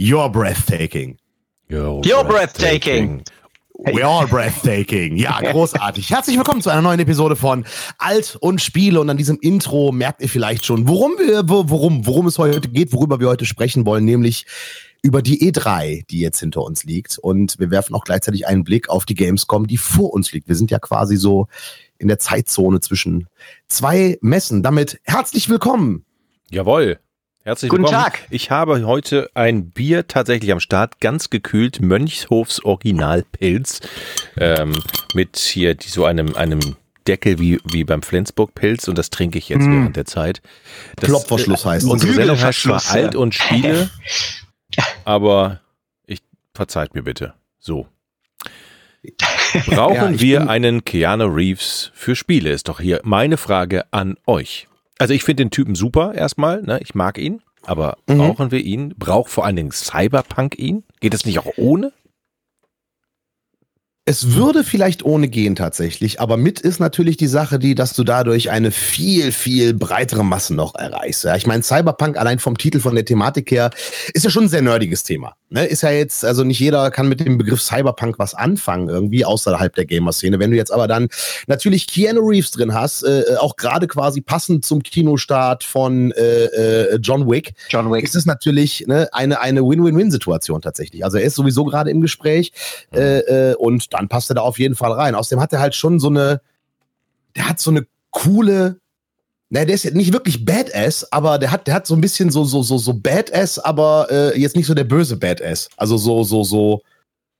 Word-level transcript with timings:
You're 0.00 0.30
breathtaking. 0.30 1.18
You're, 1.68 2.00
You're 2.04 2.22
breathtaking. 2.22 3.24
We 3.92 4.04
are 4.04 4.28
breathtaking. 4.28 5.16
Ja, 5.16 5.40
großartig. 5.52 6.08
Herzlich 6.10 6.36
willkommen 6.36 6.62
zu 6.62 6.70
einer 6.70 6.82
neuen 6.82 7.00
Episode 7.00 7.34
von 7.34 7.66
Alt 7.98 8.36
und 8.40 8.60
Spiele. 8.60 9.00
Und 9.00 9.10
an 9.10 9.16
diesem 9.16 9.40
Intro 9.40 9.90
merkt 9.90 10.22
ihr 10.22 10.28
vielleicht 10.28 10.64
schon, 10.64 10.86
worum 10.86 11.18
wir, 11.18 11.48
worum, 11.48 12.06
worum 12.06 12.28
es 12.28 12.38
heute 12.38 12.60
geht, 12.68 12.92
worüber 12.92 13.18
wir 13.18 13.26
heute 13.26 13.44
sprechen 13.44 13.86
wollen, 13.86 14.04
nämlich 14.04 14.46
über 15.02 15.20
die 15.20 15.50
E3, 15.50 16.06
die 16.06 16.20
jetzt 16.20 16.38
hinter 16.38 16.62
uns 16.62 16.84
liegt. 16.84 17.18
Und 17.18 17.58
wir 17.58 17.72
werfen 17.72 17.96
auch 17.96 18.04
gleichzeitig 18.04 18.46
einen 18.46 18.62
Blick 18.62 18.88
auf 18.90 19.04
die 19.04 19.16
Gamescom, 19.16 19.66
die 19.66 19.78
vor 19.78 20.12
uns 20.12 20.30
liegt. 20.30 20.46
Wir 20.46 20.54
sind 20.54 20.70
ja 20.70 20.78
quasi 20.78 21.16
so 21.16 21.48
in 21.98 22.06
der 22.06 22.20
Zeitzone 22.20 22.78
zwischen 22.78 23.26
zwei 23.66 24.16
Messen. 24.20 24.62
Damit 24.62 25.00
herzlich 25.02 25.48
willkommen. 25.48 26.04
Jawohl. 26.50 27.00
Herzlich 27.48 27.70
Guten 27.70 27.84
willkommen. 27.84 28.04
Tag. 28.04 28.26
Ich 28.28 28.50
habe 28.50 28.84
heute 28.84 29.30
ein 29.32 29.70
Bier 29.70 30.06
tatsächlich 30.06 30.52
am 30.52 30.60
Start, 30.60 31.00
ganz 31.00 31.30
gekühlt, 31.30 31.80
Mönchshofs 31.80 32.62
Originalpilz, 32.62 33.80
ähm, 34.36 34.74
mit 35.14 35.38
hier 35.38 35.74
die, 35.74 35.88
so 35.88 36.04
einem, 36.04 36.36
einem 36.36 36.60
Deckel 37.06 37.38
wie, 37.38 37.58
wie 37.64 37.84
beim 37.84 38.02
Flensburg-Pilz 38.02 38.86
und 38.88 38.98
das 38.98 39.08
trinke 39.08 39.38
ich 39.38 39.48
jetzt 39.48 39.62
mm. 39.62 39.72
während 39.72 39.96
der 39.96 40.04
Zeit. 40.04 40.42
Das, 40.96 41.08
Klopferschluss 41.08 41.64
heißt 41.64 41.86
äh, 41.86 41.90
Unsere 41.90 42.12
Sendung 42.12 42.38
heißt 42.38 42.64
zwar 42.64 42.82
ja. 42.82 42.90
Alt 42.90 43.16
und 43.16 43.34
Spiele, 43.34 43.88
aber 45.06 45.62
ich 46.04 46.20
verzeiht 46.52 46.94
mir 46.94 47.04
bitte. 47.04 47.32
So. 47.58 47.88
Brauchen 49.68 50.12
ja, 50.12 50.20
wir 50.20 50.50
einen 50.50 50.84
Keanu 50.84 51.24
Reeves 51.24 51.92
für 51.94 52.14
Spiele? 52.14 52.50
Ist 52.50 52.68
doch 52.68 52.78
hier 52.78 53.00
meine 53.04 53.38
Frage 53.38 53.90
an 53.90 54.18
euch. 54.26 54.67
Also 54.98 55.14
ich 55.14 55.22
finde 55.22 55.44
den 55.44 55.50
Typen 55.50 55.74
super 55.74 56.14
erstmal, 56.14 56.62
ne? 56.62 56.80
ich 56.82 56.94
mag 56.94 57.18
ihn, 57.18 57.40
aber 57.64 57.98
mhm. 58.06 58.18
brauchen 58.18 58.50
wir 58.50 58.60
ihn? 58.60 58.94
Braucht 58.98 59.30
vor 59.30 59.44
allen 59.44 59.56
Dingen 59.56 59.70
Cyberpunk 59.70 60.58
ihn? 60.58 60.82
Geht 61.00 61.14
es 61.14 61.24
nicht 61.24 61.38
auch 61.38 61.52
ohne? 61.56 61.92
Es 64.08 64.32
würde 64.32 64.64
vielleicht 64.64 65.04
ohne 65.04 65.28
gehen 65.28 65.54
tatsächlich, 65.54 66.18
aber 66.18 66.38
mit 66.38 66.60
ist 66.60 66.80
natürlich 66.80 67.18
die 67.18 67.26
Sache, 67.26 67.58
die, 67.58 67.74
dass 67.74 67.92
du 67.92 68.04
dadurch 68.04 68.50
eine 68.50 68.70
viel, 68.70 69.32
viel 69.32 69.74
breitere 69.74 70.24
Masse 70.24 70.54
noch 70.54 70.74
erreichst. 70.76 71.24
Ja, 71.24 71.36
ich 71.36 71.46
meine, 71.46 71.62
Cyberpunk 71.62 72.16
allein 72.16 72.38
vom 72.38 72.56
Titel, 72.56 72.80
von 72.80 72.94
der 72.94 73.04
Thematik 73.04 73.50
her, 73.50 73.68
ist 74.14 74.24
ja 74.24 74.30
schon 74.30 74.44
ein 74.44 74.48
sehr 74.48 74.62
nerdiges 74.62 75.02
Thema. 75.02 75.34
Ne? 75.50 75.66
Ist 75.66 75.82
ja 75.82 75.90
jetzt, 75.90 76.24
also 76.24 76.42
nicht 76.42 76.58
jeder 76.58 76.90
kann 76.90 77.08
mit 77.10 77.20
dem 77.20 77.36
Begriff 77.36 77.60
Cyberpunk 77.60 78.18
was 78.18 78.32
anfangen, 78.32 78.88
irgendwie 78.88 79.26
außerhalb 79.26 79.74
der 79.74 79.84
Gamer-Szene. 79.84 80.38
Wenn 80.38 80.52
du 80.52 80.56
jetzt 80.56 80.72
aber 80.72 80.88
dann 80.88 81.08
natürlich 81.46 81.86
Keanu 81.86 82.26
Reeves 82.26 82.50
drin 82.50 82.72
hast, 82.72 83.02
äh, 83.02 83.36
auch 83.38 83.56
gerade 83.56 83.86
quasi 83.88 84.22
passend 84.22 84.64
zum 84.64 84.82
Kinostart 84.82 85.64
von 85.64 86.12
äh, 86.12 86.44
äh, 86.44 86.96
John 86.96 87.30
Wick, 87.30 87.52
John 87.68 87.92
Wick, 87.92 88.04
ist 88.04 88.14
es 88.14 88.24
natürlich 88.24 88.84
ne, 88.86 89.08
eine, 89.12 89.40
eine 89.40 89.62
Win-Win-Win-Situation 89.62 90.62
tatsächlich. 90.62 91.04
Also 91.04 91.18
er 91.18 91.24
ist 91.24 91.34
sowieso 91.34 91.64
gerade 91.64 91.90
im 91.90 92.00
Gespräch 92.00 92.52
äh, 92.94 93.50
äh, 93.50 93.54
und 93.54 93.92
dann 93.98 94.08
passt 94.08 94.30
er 94.30 94.34
da 94.34 94.42
auf 94.42 94.58
jeden 94.58 94.74
Fall 94.74 94.92
rein. 94.92 95.14
Außerdem 95.14 95.40
hat 95.40 95.52
er 95.52 95.60
halt 95.60 95.74
schon 95.74 95.98
so 95.98 96.08
eine, 96.08 96.40
der 97.36 97.48
hat 97.48 97.60
so 97.60 97.70
eine 97.70 97.86
coole, 98.10 98.80
naja, 99.50 99.66
der 99.66 99.74
ist 99.74 99.84
ja 99.84 99.90
nicht 99.90 100.12
wirklich 100.12 100.44
Badass, 100.44 101.10
aber 101.12 101.38
der 101.38 101.50
hat, 101.50 101.66
der 101.66 101.74
hat 101.74 101.86
so 101.86 101.94
ein 101.94 102.00
bisschen 102.00 102.30
so, 102.30 102.44
so, 102.44 102.62
so, 102.62 102.78
so 102.78 102.94
Badass, 102.94 103.58
aber 103.58 104.06
äh, 104.10 104.40
jetzt 104.40 104.56
nicht 104.56 104.66
so 104.66 104.74
der 104.74 104.84
böse 104.84 105.16
Badass. 105.16 105.68
Also 105.76 105.96
so, 105.96 106.22
so, 106.22 106.44
so, 106.44 106.82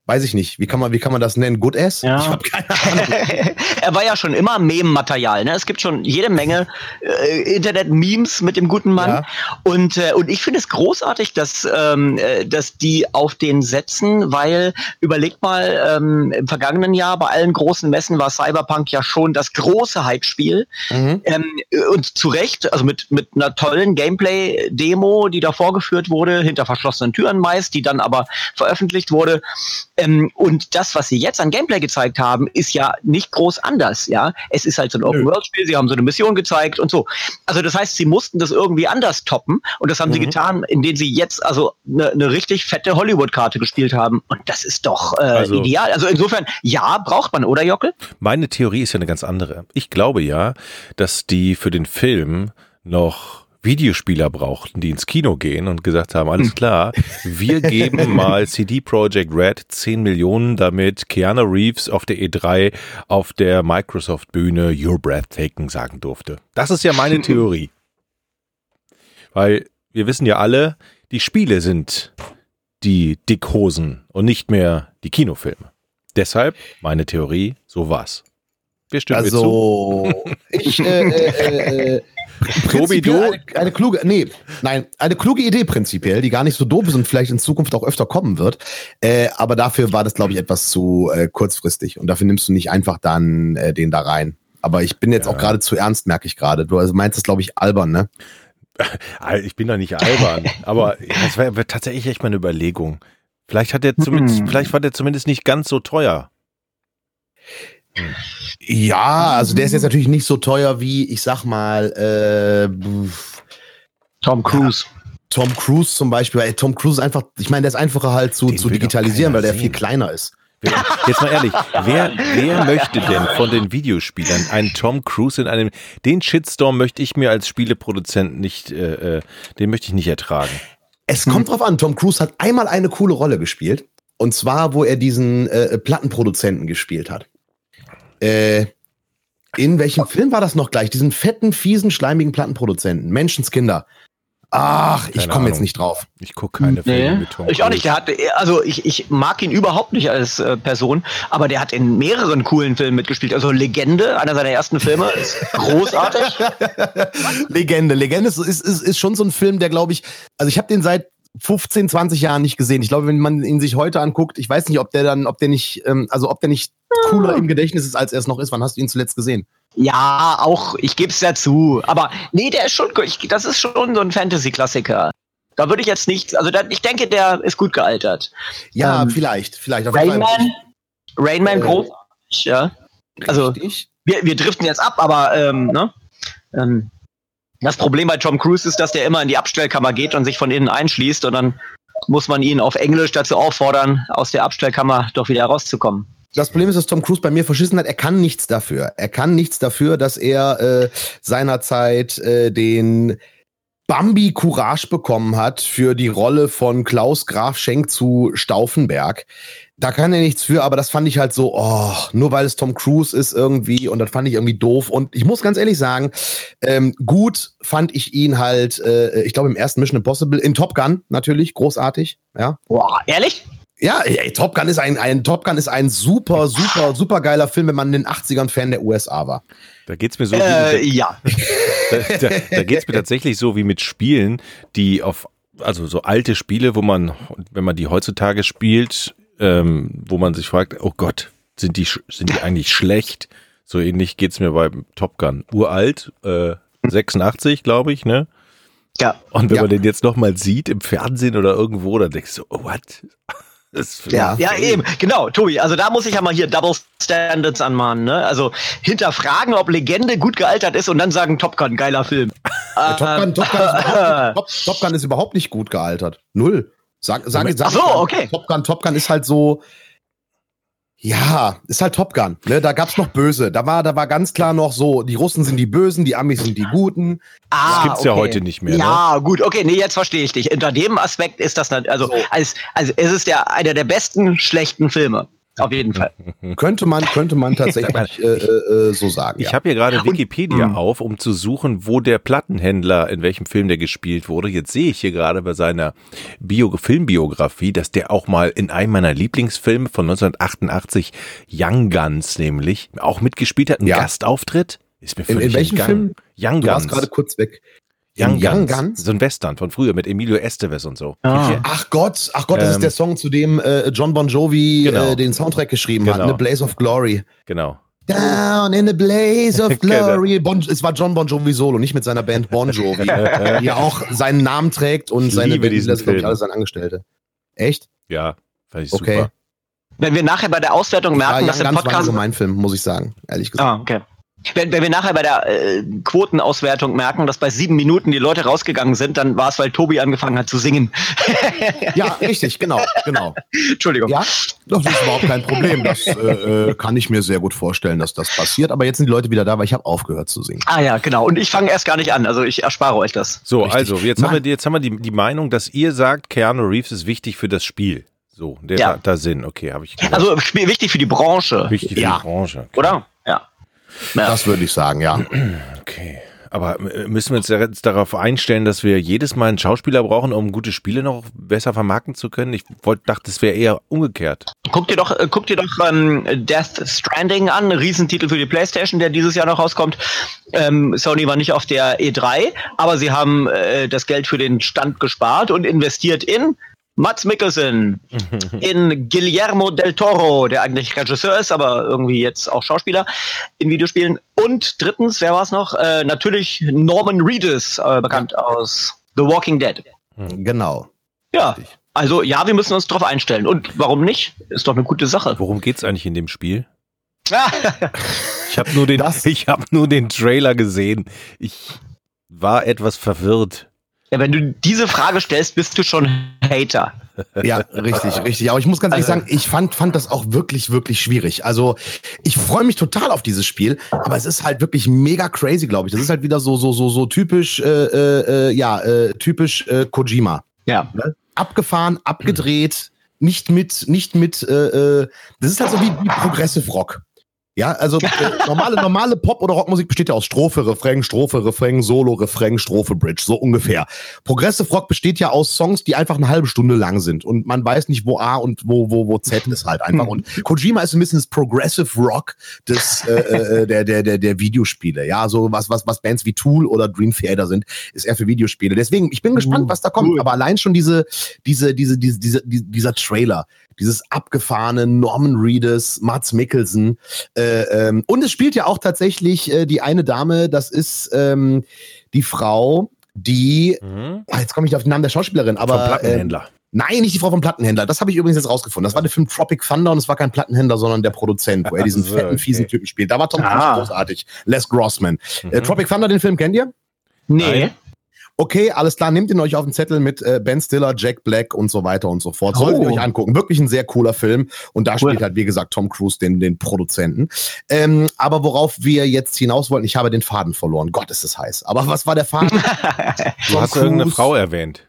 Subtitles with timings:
[0.09, 1.61] weiß ich nicht, wie kann man, wie kann man das nennen?
[1.61, 2.01] Good ass?
[2.01, 2.19] Ja.
[2.19, 3.07] Ich habe keine Ahnung.
[3.83, 5.45] er war ja schon immer Mem-Material.
[5.45, 5.53] Ne?
[5.53, 6.67] Es gibt schon jede Menge
[7.03, 9.11] äh, Internet-Memes mit dem guten Mann.
[9.11, 9.23] Ja.
[9.65, 14.33] Und, äh, und ich finde es großartig, dass, ähm, äh, dass die auf den setzen,
[14.33, 19.35] weil überlegt mal, ähm, im vergangenen Jahr bei allen großen Messen war Cyberpunk ja schon
[19.35, 20.67] das große Hype-Spiel.
[20.89, 21.21] Mhm.
[21.25, 21.45] Ähm,
[21.93, 27.13] und zu Recht, also mit, mit einer tollen Gameplay-Demo, die da vorgeführt wurde, hinter verschlossenen
[27.13, 28.25] Türen meist, die dann aber
[28.57, 29.43] veröffentlicht wurde.
[29.99, 34.07] Ähm, und das, was sie jetzt an Gameplay gezeigt haben, ist ja nicht groß anders.
[34.07, 35.67] Ja, es ist halt so ein Open-World-Spiel.
[35.67, 37.05] Sie haben so eine Mission gezeigt und so.
[37.47, 40.15] Also das heißt, sie mussten das irgendwie anders toppen und das haben mhm.
[40.15, 44.23] sie getan, indem sie jetzt also eine ne richtig fette Hollywood-Karte gespielt haben.
[44.29, 45.93] Und das ist doch äh, also, ideal.
[45.93, 47.93] Also insofern, ja, braucht man, oder Jockel?
[48.21, 49.67] Meine Theorie ist ja eine ganz andere.
[49.75, 50.55] Ich glaube ja,
[50.97, 52.53] dass die für den Film
[52.85, 56.93] noch Videospieler brauchten, die ins Kino gehen und gesagt haben, alles klar,
[57.23, 62.75] wir geben mal CD Projekt Red 10 Millionen, damit Keanu Reeves auf der E3
[63.09, 66.37] auf der Microsoft Bühne Your Breathtaking sagen durfte.
[66.55, 67.71] Das ist ja meine Theorie.
[69.35, 70.79] Weil wir wissen ja alle,
[71.13, 72.15] die Spiele sind
[72.83, 75.73] die Dickhosen und nicht mehr die Kinofilme.
[76.17, 78.25] Deshalb meine Theorie, so was.
[78.91, 80.11] Wir stimmen also,
[80.51, 82.03] ich, äh, äh, äh,
[82.71, 83.21] Tobi, du?
[83.21, 84.29] Eine, eine, kluge, nee,
[84.63, 87.75] nein, eine kluge Idee prinzipiell, die gar nicht so doof ist und vielleicht in Zukunft
[87.75, 88.59] auch öfter kommen wird.
[89.01, 92.53] Äh, aber dafür war das, glaube ich, etwas zu äh, kurzfristig und dafür nimmst du
[92.53, 94.37] nicht einfach dann äh, den da rein.
[94.63, 95.33] Aber ich bin jetzt ja.
[95.33, 96.67] auch gerade zu ernst, merke ich gerade.
[96.67, 98.09] Du also meinst das, glaube ich, albern, ne?
[99.43, 103.01] Ich bin da nicht albern, aber das wäre tatsächlich echt mal eine Überlegung.
[103.49, 104.47] Vielleicht hat der zumindest, hm.
[104.47, 106.31] vielleicht war der zumindest nicht ganz so teuer.
[108.61, 112.69] Ja, also der ist jetzt natürlich nicht so teuer wie, ich sag mal, äh,
[114.21, 114.85] Tom Cruise.
[114.85, 114.99] Ja,
[115.31, 118.49] Tom Cruise zum Beispiel, weil Tom Cruise einfach, ich meine, der ist einfacher halt zu,
[118.53, 119.61] zu digitalisieren, weil der sehen.
[119.61, 120.33] viel kleiner ist.
[121.07, 121.53] Jetzt mal ehrlich,
[121.85, 125.71] wer, wer möchte denn von den Videospielern einen Tom Cruise in einem,
[126.05, 129.21] den Shitstorm möchte ich mir als Spieleproduzent nicht, äh, äh
[129.59, 130.51] den möchte ich nicht ertragen.
[131.07, 131.33] Es hm.
[131.33, 133.85] kommt drauf an, Tom Cruise hat einmal eine coole Rolle gespielt.
[134.17, 137.29] Und zwar, wo er diesen äh, Plattenproduzenten gespielt hat.
[138.21, 138.67] Äh,
[139.57, 140.91] in welchem Film war das noch gleich?
[140.91, 143.11] Diesen fetten, fiesen, schleimigen Plattenproduzenten.
[143.11, 143.87] Menschenskinder.
[144.51, 146.07] Ach, ich komme jetzt nicht drauf.
[146.21, 147.17] Ich gucke keine Filme nee.
[147.19, 147.85] mit Tom Ich auch nicht.
[147.85, 151.75] Der hat, also ich, ich mag ihn überhaupt nicht als äh, Person, aber der hat
[151.75, 153.35] in mehreren coolen Filmen mitgespielt.
[153.35, 156.39] Also Legende, einer seiner ersten Filme, ist großartig.
[157.49, 160.03] Legende, Legende ist, ist, ist, ist schon so ein Film, der glaube ich,
[160.39, 161.09] also ich habe den seit
[161.41, 162.81] 15, 20 Jahren nicht gesehen.
[162.81, 165.37] Ich glaube, wenn man ihn sich heute anguckt, ich weiß nicht, ob der dann, ob
[165.37, 166.73] der nicht, ähm, also ob der nicht
[167.11, 168.53] cooler im Gedächtnis ist, als er es noch ist.
[168.53, 169.47] Wann hast du ihn zuletzt gesehen?
[169.75, 171.83] Ja, auch, ich gebe es ja zu.
[171.87, 175.11] Aber nee, der ist schon, ich, das ist schon so ein Fantasy-Klassiker.
[175.57, 178.31] Da würde ich jetzt nicht, also da, ich denke, der ist gut gealtert.
[178.73, 179.87] Ja, ähm, vielleicht, vielleicht.
[179.93, 180.53] Rainman,
[181.17, 182.71] Rainman äh, großartig, ja.
[183.27, 185.93] Also, wir, wir driften jetzt ab, aber, ähm, ne?
[186.55, 186.91] Ähm,
[187.61, 190.39] das Problem bei Tom Cruise ist, dass der immer in die Abstellkammer geht und sich
[190.39, 191.61] von innen einschließt und dann
[192.07, 196.07] muss man ihn auf Englisch dazu auffordern, aus der Abstellkammer doch wieder rauszukommen.
[196.35, 197.87] Das Problem ist, dass Tom Cruise bei mir verschissen hat.
[197.87, 198.93] Er kann nichts dafür.
[198.97, 200.91] Er kann nichts dafür, dass er äh,
[201.23, 203.19] seinerzeit äh, den
[203.89, 209.25] Bambi Courage bekommen hat für die Rolle von Klaus Graf Schenk zu Stauffenberg.
[209.79, 212.57] Da kann er nichts für, aber das fand ich halt so, oh, nur weil es
[212.57, 214.91] Tom Cruise ist irgendwie und das fand ich irgendwie doof.
[214.91, 216.11] Und ich muss ganz ehrlich sagen,
[216.61, 220.75] ähm, gut fand ich ihn halt, äh, ich glaube im ersten Mission Impossible, in Top
[220.75, 222.19] Gun natürlich, großartig.
[222.39, 222.59] Ja.
[222.67, 223.47] Boah, ehrlich?
[223.81, 227.47] Ja, ey, Top Gun ist ein, ein Top Gun ist ein super, super, super geiler
[227.47, 229.45] Film, wenn man in den 80ern Fan der USA war.
[229.87, 230.35] Da geht's mir so.
[230.37, 231.17] Äh, wie, ja.
[231.91, 234.43] Da, da, da geht's mir tatsächlich so wie mit Spielen,
[234.77, 235.27] die auf,
[235.59, 237.13] also so alte Spiele, wo man,
[237.51, 242.29] wenn man die heutzutage spielt, ähm, wo man sich fragt, oh Gott, sind die, sind
[242.29, 243.31] die eigentlich schlecht?
[243.65, 245.45] So ähnlich geht's mir bei Top Gun.
[245.51, 248.27] Uralt, äh, 86, glaube ich, ne?
[249.01, 249.15] Ja.
[249.31, 249.63] Und wenn Ja.
[249.63, 253.03] man den jetzt nochmal sieht im Fernsehen oder irgendwo, dann denkst du, oh, what?
[254.09, 254.35] Ja.
[254.39, 255.61] Ja, eben, genau, Tobi.
[255.61, 256.73] Also da muss ich ja mal hier Double
[257.03, 258.05] Standards anmahnen.
[258.05, 258.27] Ne?
[258.27, 262.31] Also hinterfragen, ob Legende gut gealtert ist und dann sagen Top Gun, geiler Film.
[262.77, 266.21] Äh, Top, Gun, Top, Gun ist überhaupt, Top, Top Gun ist überhaupt nicht gut gealtert.
[266.33, 266.73] Null.
[267.01, 268.29] Sag, sag, sag Ach so, okay.
[268.29, 269.63] Top Gun, Top Gun ist halt so.
[271.01, 272.37] Ja, ist halt Top Gun.
[272.47, 272.61] Ne?
[272.61, 273.53] Da gab's noch Böse.
[273.53, 276.43] Da war, da war ganz klar noch so, die Russen sind die Bösen, die Amis
[276.43, 277.21] sind die Guten.
[277.51, 278.81] Ah, Das gibt's ja heute nicht mehr, ne?
[278.81, 280.51] Ja, gut, okay, nee, jetzt verstehe ich dich.
[280.51, 282.15] Unter dem Aspekt ist das, nat- also, So.
[282.31, 285.29] als, also es ist der, einer der besten schlechten Filme.
[285.59, 286.13] Auf jeden Fall.
[286.57, 289.41] Könnte man, könnte man tatsächlich äh, äh, äh, so sagen.
[289.41, 289.53] Ich ja.
[289.55, 290.77] habe hier gerade Und- Wikipedia Mm.
[290.77, 294.49] auf, um zu suchen, wo der Plattenhändler, in welchem Film der gespielt wurde.
[294.49, 295.95] Jetzt sehe ich hier gerade bei seiner
[296.41, 301.13] Bio Filmbiografie, dass der auch mal in einem meiner Lieblingsfilme von 1988,
[301.53, 303.81] Young Guns nämlich, auch mitgespielt hat.
[303.81, 303.99] Ein Ja.
[303.99, 304.79] Gastauftritt.
[305.01, 306.15] Ist mir in, völlig in welchem entgangen.
[306.37, 306.53] Film?
[306.55, 306.93] Young Du warst Guns.
[307.01, 307.63] gerade kurz weg.
[308.19, 308.73] Young, Young Guns.
[308.73, 309.05] Guns?
[309.05, 311.17] So ein Western von früher mit Emilio Estevez und so.
[311.23, 311.57] Ah.
[311.63, 314.83] Ach Gott, ach Gott, das Ähm, ist der Song, zu dem äh, John Bon Jovi
[314.85, 315.13] Genau.
[315.13, 316.19] äh, den Soundtrack geschrieben Genau.
[316.19, 317.23] hat, ne Blaze of Glory.
[317.47, 317.79] Genau.
[318.07, 320.15] Down in the blaze of Genau.
[320.15, 320.39] glory.
[320.39, 323.03] Bon, es war John Bon Jovi solo, nicht mit seiner Band Bon Jovi,
[323.61, 326.15] die ja auch seinen Namen trägt und Ich seine liebe Band, diesen das sind, glaub
[326.17, 326.27] ich, Film.
[326.27, 327.05] alles seine Angestellte.
[327.55, 327.89] Echt?
[328.09, 328.37] Ja,
[328.71, 329.17] fand ich Okay.
[329.19, 329.33] super.
[329.99, 331.97] Wenn wir nachher bei der Auswertung Ja, merken, Young dass war Podcast.
[331.97, 333.69] also mein Film, muss ich sagen, ehrlich gesagt.
[333.69, 334.01] Ah, okay.
[334.55, 338.45] Wenn, wenn wir nachher bei der äh, Quotenauswertung merken, dass bei sieben Minuten die Leute
[338.45, 340.91] rausgegangen sind, dann war es, weil Tobi angefangen hat zu singen.
[341.95, 343.35] Ja, richtig, genau, genau.
[343.71, 344.09] Entschuldigung.
[344.11, 344.25] Ja,
[344.67, 345.83] das ist überhaupt kein Problem.
[345.85, 346.11] Das äh,
[346.71, 348.71] äh, kann ich mir sehr gut vorstellen, dass das passiert.
[348.71, 350.61] Aber jetzt sind die Leute wieder da, weil ich habe aufgehört zu singen.
[350.67, 351.25] Ah ja, genau.
[351.27, 352.27] Und ich fange erst gar nicht an.
[352.27, 353.41] Also ich erspare euch das.
[353.45, 353.79] So, Richtig.
[353.79, 354.45] also jetzt haben Mann.
[354.45, 357.49] wir, jetzt haben wir die, die Meinung, dass ihr sagt, Keanu Reeves ist wichtig für
[357.49, 358.05] das Spiel.
[358.31, 358.93] So, der Ja.
[358.95, 359.45] da, da Sinn.
[359.45, 360.15] Okay, habe ich gehört.
[360.15, 362.19] Also spiel- wichtig für die Branche, wichtig für ja.
[362.19, 362.59] die Branche.
[362.71, 362.79] Okay.
[362.79, 363.07] oder?
[364.15, 364.27] Ja.
[364.27, 365.21] Das würde ich sagen, ja.
[365.81, 366.19] Okay.
[366.51, 370.33] Aber äh, müssen wir uns jetzt darauf einstellen, dass wir jedes Mal einen Schauspieler brauchen,
[370.33, 372.53] um gute Spiele noch besser vermarkten zu können?
[372.53, 374.53] Ich wollte, dachte, es wäre eher umgekehrt.
[374.71, 378.99] Guck dir doch, äh, guck dir doch ähm, Death Stranding an, Riesentitel für die PlayStation,
[378.99, 379.99] der dieses Jahr noch rauskommt.
[380.53, 384.61] Ähm, Sony war nicht auf der E3, aber sie haben äh, das Geld für den
[384.61, 386.57] Stand gespart und investiert in
[386.99, 388.01] Mats Mikkelsen,
[388.61, 393.07] in Guillermo del Toro, der eigentlich Regisseur ist, aber irgendwie jetzt auch Schauspieler
[393.59, 394.19] in Videospielen.
[394.35, 395.75] Und drittens, wer war es noch?
[395.75, 399.83] Äh, natürlich Norman Reedus, äh, bekannt aus The Walking Dead.
[400.17, 400.89] Genau.
[401.33, 401.79] Ja, Richtig.
[401.95, 403.47] also ja, wir müssen uns drauf einstellen.
[403.47, 404.35] Und warum nicht?
[404.49, 405.37] Ist doch eine gute Sache.
[405.39, 406.67] Worum geht's eigentlich in dem Spiel?
[407.29, 407.47] Ja,
[408.51, 411.05] Ich habe nur den, Das- ich habe nur den Trailer gesehen.
[411.39, 411.55] Ich
[412.29, 413.69] war etwas verwirrt.
[414.11, 416.09] wenn du diese Frage stellst, bist du schon
[416.49, 416.93] Hater.
[417.43, 418.51] Ja, richtig, richtig.
[418.51, 421.45] Aber ich muss ganz ehrlich Also- sagen, ich fand, fand das auch wirklich, wirklich schwierig.
[421.45, 421.75] Also
[422.23, 425.89] ich freue mich total auf dieses Spiel, aber es ist halt wirklich mega crazy, glaube
[425.89, 425.93] ich.
[425.93, 429.67] Das ist halt wieder so, so, so, so typisch, äh, äh, äh, ja, äh, typisch
[429.67, 430.45] äh, Kojima.
[430.67, 430.89] Ja.
[430.95, 431.15] Ne?
[431.35, 432.91] Abgefahren, abgedreht,
[433.21, 435.09] nicht mit, nicht mit, äh, äh,
[435.41, 437.03] das ist halt so wie, wie Progressive Rock.
[437.59, 438.09] Ja, also äh,
[438.47, 442.95] normale, normale Pop- oder Rockmusik besteht ja aus Strophe, Refrain, Strophe, Refrain, Solo, Refrain, Strophe,
[442.95, 443.87] Bridge, so ungefähr.
[444.23, 447.65] Progressive Rock besteht ja aus Songs, die einfach eine halbe Stunde lang sind und man
[447.65, 450.07] weiß nicht, wo A und wo, wo, wo Z ist halt einfach.
[450.07, 452.37] Und Kojima ist ein bisschen das Progressive Rock
[452.69, 455.05] des, äh, äh, der, der, der, der Videospiele.
[455.09, 458.29] Ja, so was, was, was Bands wie Tool oder Dream Theater sind, ist eher für
[458.29, 458.77] Videospiele.
[458.77, 460.21] Deswegen, ich bin gespannt, was da kommt.
[460.21, 461.07] Aber allein schon diese,
[461.45, 463.47] diese, diese, diese, diese, dieser Trailer,
[463.79, 466.99] dieses abgefahrene Norman Reedus, Mats Mikkelsen,
[467.37, 471.65] äh, ähm, und es spielt ja auch tatsächlich äh, die eine Dame, das ist ähm,
[472.15, 474.25] die Frau, die, Mhm.
[474.31, 476.43] ah, jetzt komme ich nicht auf den Namen der Schauspielerin, aber Vom Plattenhändler.
[476.45, 477.85] Äh, nein, nicht die Frau vom Plattenhändler.
[477.87, 478.85] Das habe ich übrigens jetzt rausgefunden.
[478.87, 481.77] Das war der Film Tropic Thunder und es war kein Plattenhändler, sondern der Produzent, wo
[481.77, 482.39] er diesen So, fetten, okay.
[482.39, 483.11] fiesen Typen spielt.
[483.11, 483.77] Da war Tom Ah.
[483.79, 484.27] großartig.
[484.45, 485.19] Les Grossman.
[485.51, 485.65] Äh, Mhm.
[485.65, 486.73] Tropic Thunder, den Film kennt ihr?
[487.27, 487.43] Nee.
[487.61, 487.71] Nein.
[488.39, 491.53] Okay, alles klar, nehmt ihn euch auf den Zettel mit äh, Ben Stiller, Jack Black
[491.55, 492.57] und so weiter und so fort.
[492.57, 492.93] Solltet ihr oh.
[492.93, 493.35] euch angucken.
[493.35, 494.49] Wirklich ein sehr cooler Film.
[494.73, 495.11] Und da cool.
[495.11, 497.29] spielt halt, wie gesagt, Tom Cruise den, den Produzenten.
[497.69, 500.93] Ähm, aber worauf wir jetzt hinaus wollten, ich habe den Faden verloren.
[500.93, 501.65] Gott, ist es heiß.
[501.65, 502.51] Aber was war der Faden?
[503.51, 504.85] du hast irgendeine Frau erwähnt.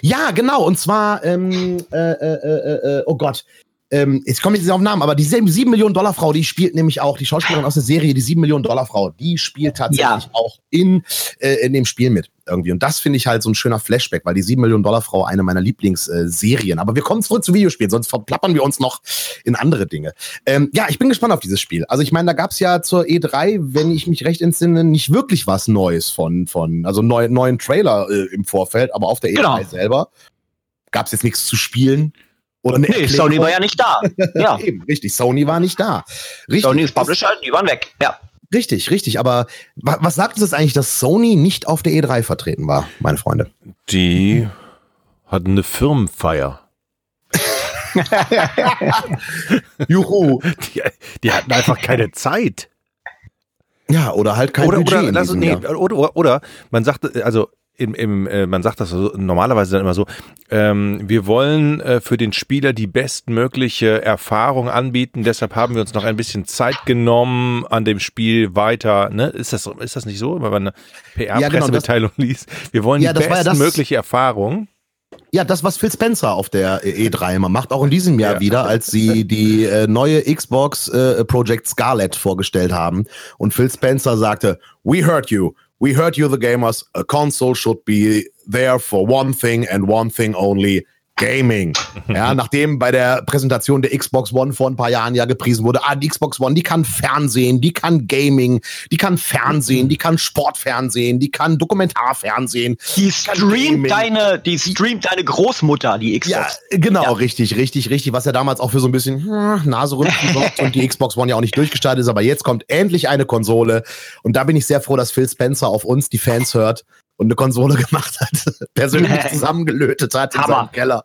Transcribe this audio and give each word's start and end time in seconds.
Ja, 0.00 0.30
genau. 0.30 0.64
Und 0.64 0.78
zwar, 0.78 1.22
ähm, 1.24 1.78
äh, 1.92 1.96
äh, 1.96 2.34
äh, 2.34 2.98
äh 2.98 3.02
oh 3.06 3.16
Gott, 3.16 3.44
ähm, 3.94 4.22
jetzt 4.26 4.42
komme 4.42 4.56
ich 4.56 4.62
nicht 4.62 4.72
auf 4.72 4.80
den 4.80 4.84
Namen, 4.84 5.02
aber 5.02 5.14
die 5.14 5.22
7 5.22 5.70
Millionen 5.70 5.94
Dollar 5.94 6.12
Frau, 6.14 6.32
die 6.32 6.42
spielt 6.42 6.74
nämlich 6.74 7.00
auch, 7.00 7.16
die 7.16 7.26
Schauspielerin 7.26 7.64
aus 7.64 7.74
der 7.74 7.82
Serie, 7.84 8.12
die 8.12 8.20
7 8.20 8.40
Millionen 8.40 8.64
Dollar 8.64 8.86
Frau, 8.86 9.10
die 9.10 9.38
spielt 9.38 9.76
tatsächlich 9.76 10.24
ja. 10.24 10.30
auch 10.32 10.58
in, 10.70 11.04
äh, 11.38 11.64
in 11.64 11.72
dem 11.72 11.84
Spiel 11.84 12.10
mit 12.10 12.28
irgendwie. 12.44 12.72
Und 12.72 12.82
das 12.82 12.98
finde 12.98 13.18
ich 13.18 13.28
halt 13.28 13.44
so 13.44 13.50
ein 13.50 13.54
schöner 13.54 13.78
Flashback, 13.78 14.24
weil 14.24 14.34
die 14.34 14.42
7 14.42 14.60
Millionen 14.60 14.82
Dollar 14.82 15.00
Frau 15.00 15.24
eine 15.24 15.44
meiner 15.44 15.60
Lieblingsserien. 15.60 16.78
Äh, 16.78 16.80
aber 16.80 16.96
wir 16.96 17.02
kommen 17.02 17.22
zurück 17.22 17.44
zu 17.44 17.54
Videospielen, 17.54 17.88
sonst 17.88 18.08
verplappern 18.08 18.52
wir 18.54 18.64
uns 18.64 18.80
noch 18.80 19.00
in 19.44 19.54
andere 19.54 19.86
Dinge. 19.86 20.12
Ähm, 20.44 20.70
ja, 20.74 20.86
ich 20.88 20.98
bin 20.98 21.08
gespannt 21.08 21.32
auf 21.32 21.40
dieses 21.40 21.60
Spiel. 21.60 21.84
Also 21.84 22.02
ich 22.02 22.10
meine, 22.10 22.26
da 22.26 22.32
gab 22.32 22.50
es 22.50 22.58
ja 22.58 22.82
zur 22.82 23.04
E3, 23.04 23.58
wenn 23.60 23.92
ich 23.92 24.08
mich 24.08 24.24
recht 24.24 24.42
entsinne, 24.42 24.82
nicht 24.82 25.12
wirklich 25.12 25.46
was 25.46 25.68
Neues 25.68 26.10
von, 26.10 26.48
von 26.48 26.84
also 26.84 27.00
neu, 27.00 27.28
neuen 27.28 27.60
Trailer 27.60 28.08
äh, 28.10 28.34
im 28.34 28.44
Vorfeld, 28.44 28.92
aber 28.92 29.06
auf 29.06 29.20
der 29.20 29.30
E3 29.30 29.36
genau. 29.36 29.62
selber 29.62 30.08
gab 30.90 31.06
es 31.06 31.12
jetzt 31.12 31.24
nichts 31.24 31.46
zu 31.46 31.54
spielen. 31.54 32.12
Oder 32.64 32.78
nee, 32.78 32.86
Erklärung. 32.86 33.10
Sony 33.10 33.38
war 33.38 33.50
ja 33.50 33.60
nicht 33.60 33.78
da. 33.78 34.00
Ja. 34.34 34.58
Eben, 34.58 34.82
richtig, 34.84 35.14
Sony 35.14 35.46
war 35.46 35.60
nicht 35.60 35.78
da. 35.78 36.04
Richtig. 36.48 36.62
Sony 36.62 36.82
ist 36.82 36.94
Publisher, 36.94 37.28
die 37.44 37.52
waren 37.52 37.66
weg. 37.66 37.94
Ja. 38.02 38.18
Richtig, 38.52 38.90
richtig. 38.90 39.18
Aber 39.18 39.46
was, 39.76 39.98
was 40.00 40.14
sagt 40.14 40.38
es 40.38 40.52
eigentlich, 40.54 40.72
dass 40.72 40.98
Sony 40.98 41.36
nicht 41.36 41.68
auf 41.68 41.82
der 41.82 41.92
E3 41.92 42.22
vertreten 42.22 42.66
war, 42.66 42.88
meine 43.00 43.18
Freunde? 43.18 43.50
Die 43.90 44.48
hatten 45.26 45.52
eine 45.52 45.62
Firmenfeier. 45.62 46.60
Juhu. 49.88 50.40
Die, 50.42 50.82
die, 51.22 51.32
hatten 51.32 51.52
einfach 51.52 51.80
keine 51.80 52.12
Zeit. 52.12 52.70
Ja, 53.88 54.12
oder 54.12 54.36
halt 54.36 54.54
kein 54.54 54.68
oder, 54.68 54.78
Budget. 54.78 54.98
Oder, 54.98 55.12
lass, 55.12 55.32
nee, 55.34 55.54
oder, 55.54 55.78
oder, 55.78 56.16
oder 56.16 56.40
man 56.70 56.84
sagt, 56.84 57.16
also 57.22 57.50
im, 57.76 57.94
im, 57.94 58.26
äh, 58.26 58.46
man 58.46 58.62
sagt 58.62 58.80
das 58.80 58.90
so, 58.90 59.12
normalerweise 59.16 59.72
dann 59.72 59.80
immer 59.80 59.94
so, 59.94 60.06
ähm, 60.50 61.00
wir 61.08 61.26
wollen 61.26 61.80
äh, 61.80 62.00
für 62.00 62.16
den 62.16 62.32
Spieler 62.32 62.72
die 62.72 62.86
bestmögliche 62.86 64.02
Erfahrung 64.02 64.68
anbieten, 64.68 65.24
deshalb 65.24 65.56
haben 65.56 65.74
wir 65.74 65.80
uns 65.80 65.94
noch 65.94 66.04
ein 66.04 66.16
bisschen 66.16 66.44
Zeit 66.46 66.86
genommen 66.86 67.66
an 67.66 67.84
dem 67.84 67.98
Spiel 67.98 68.54
weiter. 68.54 69.10
Ne? 69.10 69.26
Ist, 69.26 69.52
das, 69.52 69.68
ist 69.80 69.96
das 69.96 70.06
nicht 70.06 70.18
so, 70.18 70.34
wenn 70.40 70.50
man 70.50 70.68
eine 70.68 70.72
PR-Pressemitteilung 71.14 72.10
ja, 72.10 72.16
genau, 72.16 72.28
liest? 72.28 72.48
Wir 72.72 72.84
wollen 72.84 73.02
ja, 73.02 73.12
die 73.12 73.26
bestmögliche 73.26 73.94
ja 73.94 74.00
Erfahrung. 74.00 74.68
Ja, 75.32 75.44
das, 75.44 75.64
was 75.64 75.76
Phil 75.76 75.90
Spencer 75.90 76.32
auf 76.32 76.48
der 76.48 76.84
E3 76.84 77.36
immer 77.36 77.48
macht, 77.48 77.72
auch 77.72 77.84
in 77.84 77.90
diesem 77.90 78.18
Jahr 78.20 78.34
ja. 78.34 78.40
wieder, 78.40 78.66
als 78.66 78.86
sie 78.86 79.24
die 79.24 79.64
äh, 79.64 79.86
neue 79.86 80.22
Xbox 80.22 80.88
äh, 80.88 81.24
Project 81.24 81.66
Scarlet 81.66 82.14
vorgestellt 82.14 82.72
haben. 82.72 83.06
Und 83.38 83.52
Phil 83.52 83.70
Spencer 83.70 84.16
sagte, 84.16 84.58
We 84.84 85.04
heard 85.04 85.30
you. 85.30 85.52
We 85.84 85.92
heard 85.92 86.16
you, 86.16 86.28
the 86.28 86.38
gamers. 86.38 86.82
A 86.94 87.04
console 87.04 87.52
should 87.52 87.84
be 87.84 88.26
there 88.46 88.78
for 88.78 89.04
one 89.06 89.34
thing 89.34 89.66
and 89.70 89.86
one 89.86 90.08
thing 90.08 90.34
only. 90.34 90.86
Gaming. 91.16 91.74
Ja, 92.06 92.34
nachdem 92.34 92.78
bei 92.78 92.90
der 92.90 93.22
Präsentation 93.22 93.80
der 93.80 93.96
Xbox 93.96 94.32
One 94.32 94.52
vor 94.52 94.68
ein 94.68 94.76
paar 94.76 94.90
Jahren 94.90 95.14
ja 95.14 95.24
gepriesen 95.24 95.64
wurde, 95.64 95.80
ah, 95.84 95.94
die 95.94 96.08
Xbox 96.08 96.38
One, 96.38 96.54
die 96.54 96.62
kann 96.62 96.84
Fernsehen, 96.84 97.60
die 97.60 97.72
kann 97.72 98.06
Gaming, 98.06 98.60
die 98.92 98.98
kann 98.98 99.16
Fernsehen, 99.16 99.88
die 99.88 99.96
kann 99.96 100.18
Sportfernsehen, 100.18 101.18
die 101.18 101.30
kann 101.30 101.56
Dokumentarfernsehen. 101.56 102.76
Die 102.96 103.10
streamt 103.10 103.90
deine, 103.90 104.38
die 104.38 104.58
streamt 104.58 105.06
deine 105.06 105.24
Großmutter, 105.24 105.98
die 105.98 106.18
Xbox. 106.18 106.60
Ja, 106.70 106.78
genau, 106.78 107.04
ja. 107.04 107.12
richtig, 107.12 107.56
richtig, 107.56 107.90
richtig, 107.90 108.12
was 108.12 108.26
ja 108.26 108.32
damals 108.32 108.60
auch 108.60 108.70
für 108.70 108.80
so 108.80 108.86
ein 108.86 108.92
bisschen 108.92 109.24
hm, 109.24 109.62
Naserümpfen 109.64 110.34
sorgt 110.34 110.60
und 110.60 110.74
die 110.74 110.86
Xbox 110.88 111.16
One 111.16 111.30
ja 111.30 111.36
auch 111.36 111.40
nicht 111.40 111.56
durchgestartet 111.56 112.02
ist, 112.02 112.08
aber 112.08 112.22
jetzt 112.22 112.44
kommt 112.44 112.68
endlich 112.68 113.08
eine 113.08 113.24
Konsole 113.24 113.82
und 114.22 114.36
da 114.36 114.44
bin 114.44 114.56
ich 114.56 114.66
sehr 114.66 114.82
froh, 114.82 114.96
dass 114.96 115.10
Phil 115.10 115.28
Spencer 115.28 115.68
auf 115.68 115.84
uns, 115.84 116.10
die 116.10 116.18
Fans, 116.18 116.54
hört 116.54 116.84
und 117.16 117.26
eine 117.26 117.34
Konsole 117.34 117.74
gemacht 117.88 118.18
hat, 118.20 118.54
persönlich 118.74 119.12
zusammengelötet 119.30 120.14
hat 120.14 120.34
in 120.34 120.40
Hammer. 120.40 120.54
seinem 120.54 120.72
Keller. 120.72 121.04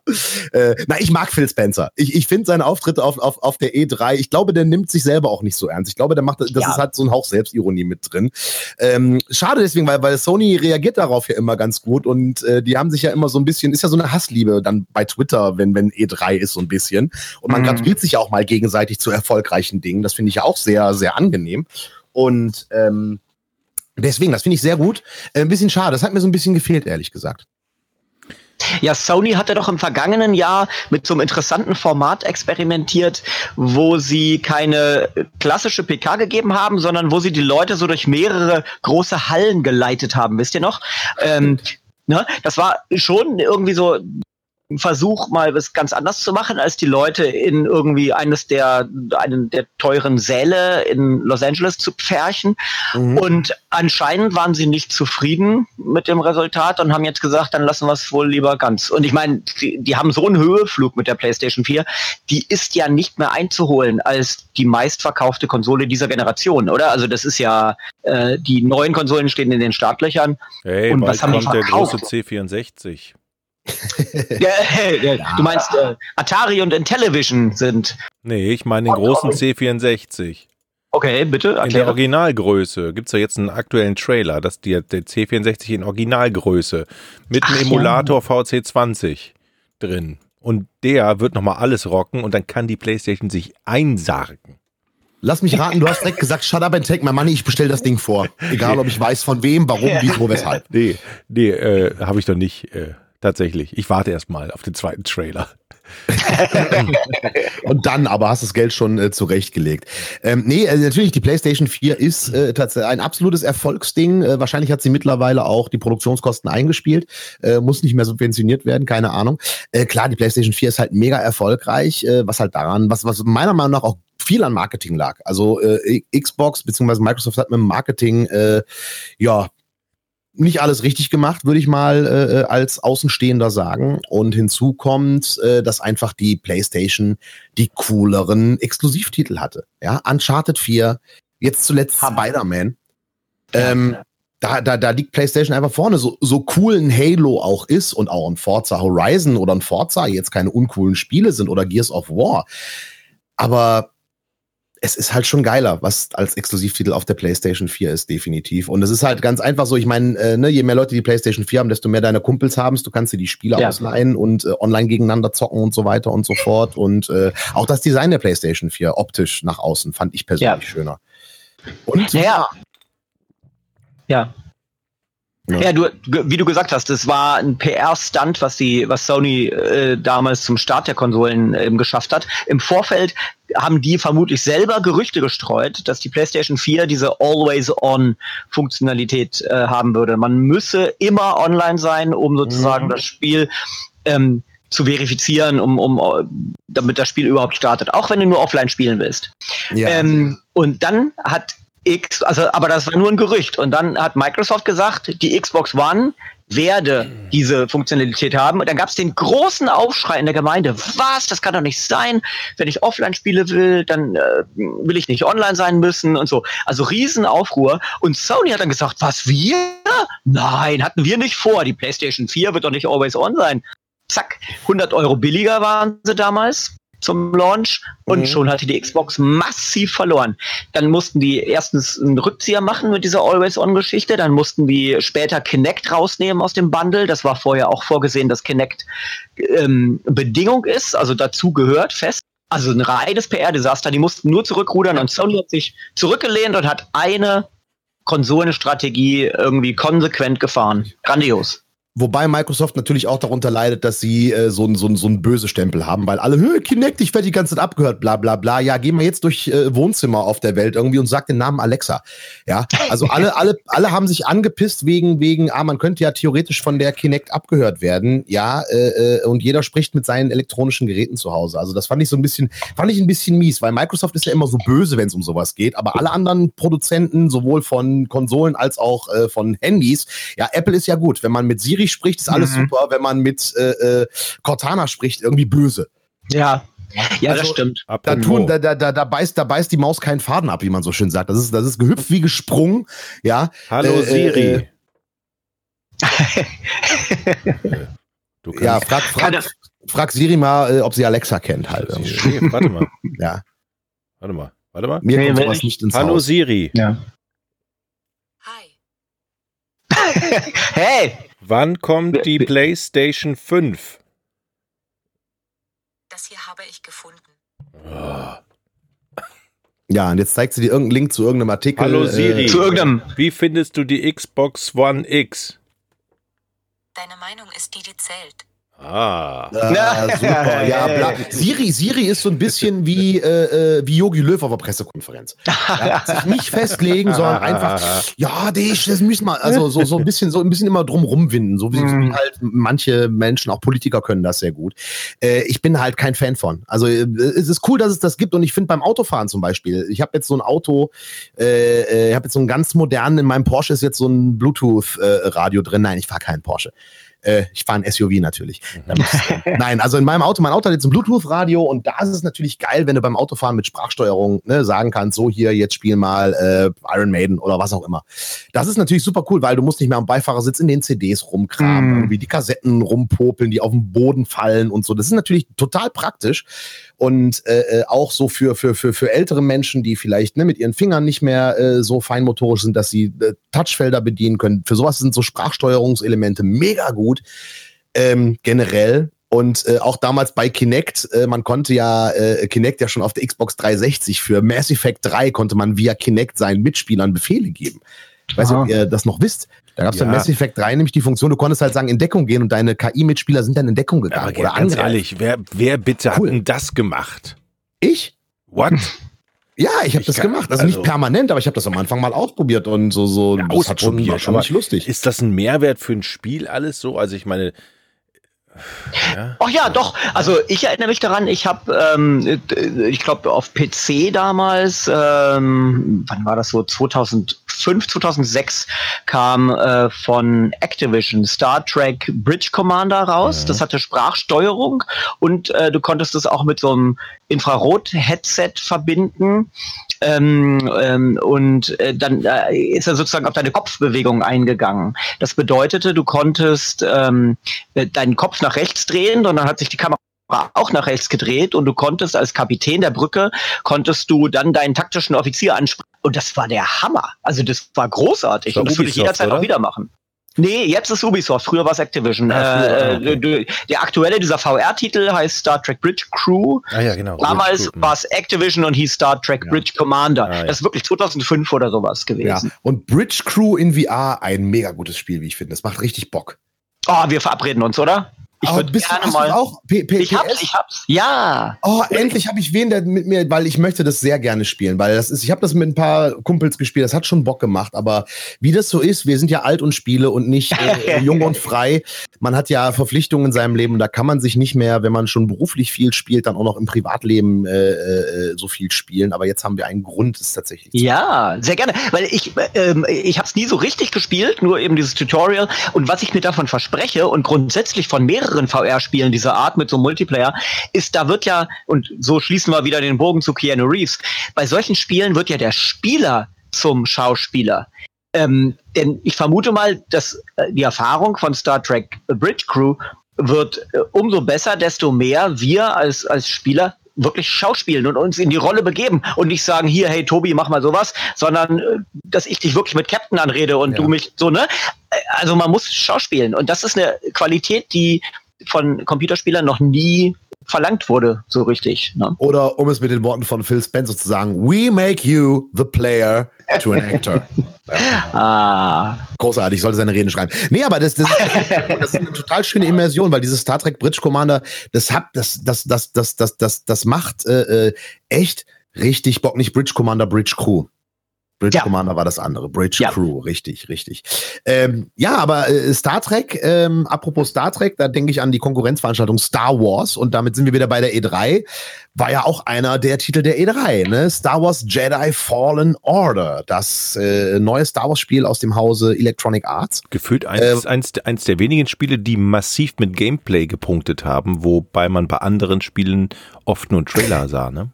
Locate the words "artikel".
321.50-321.82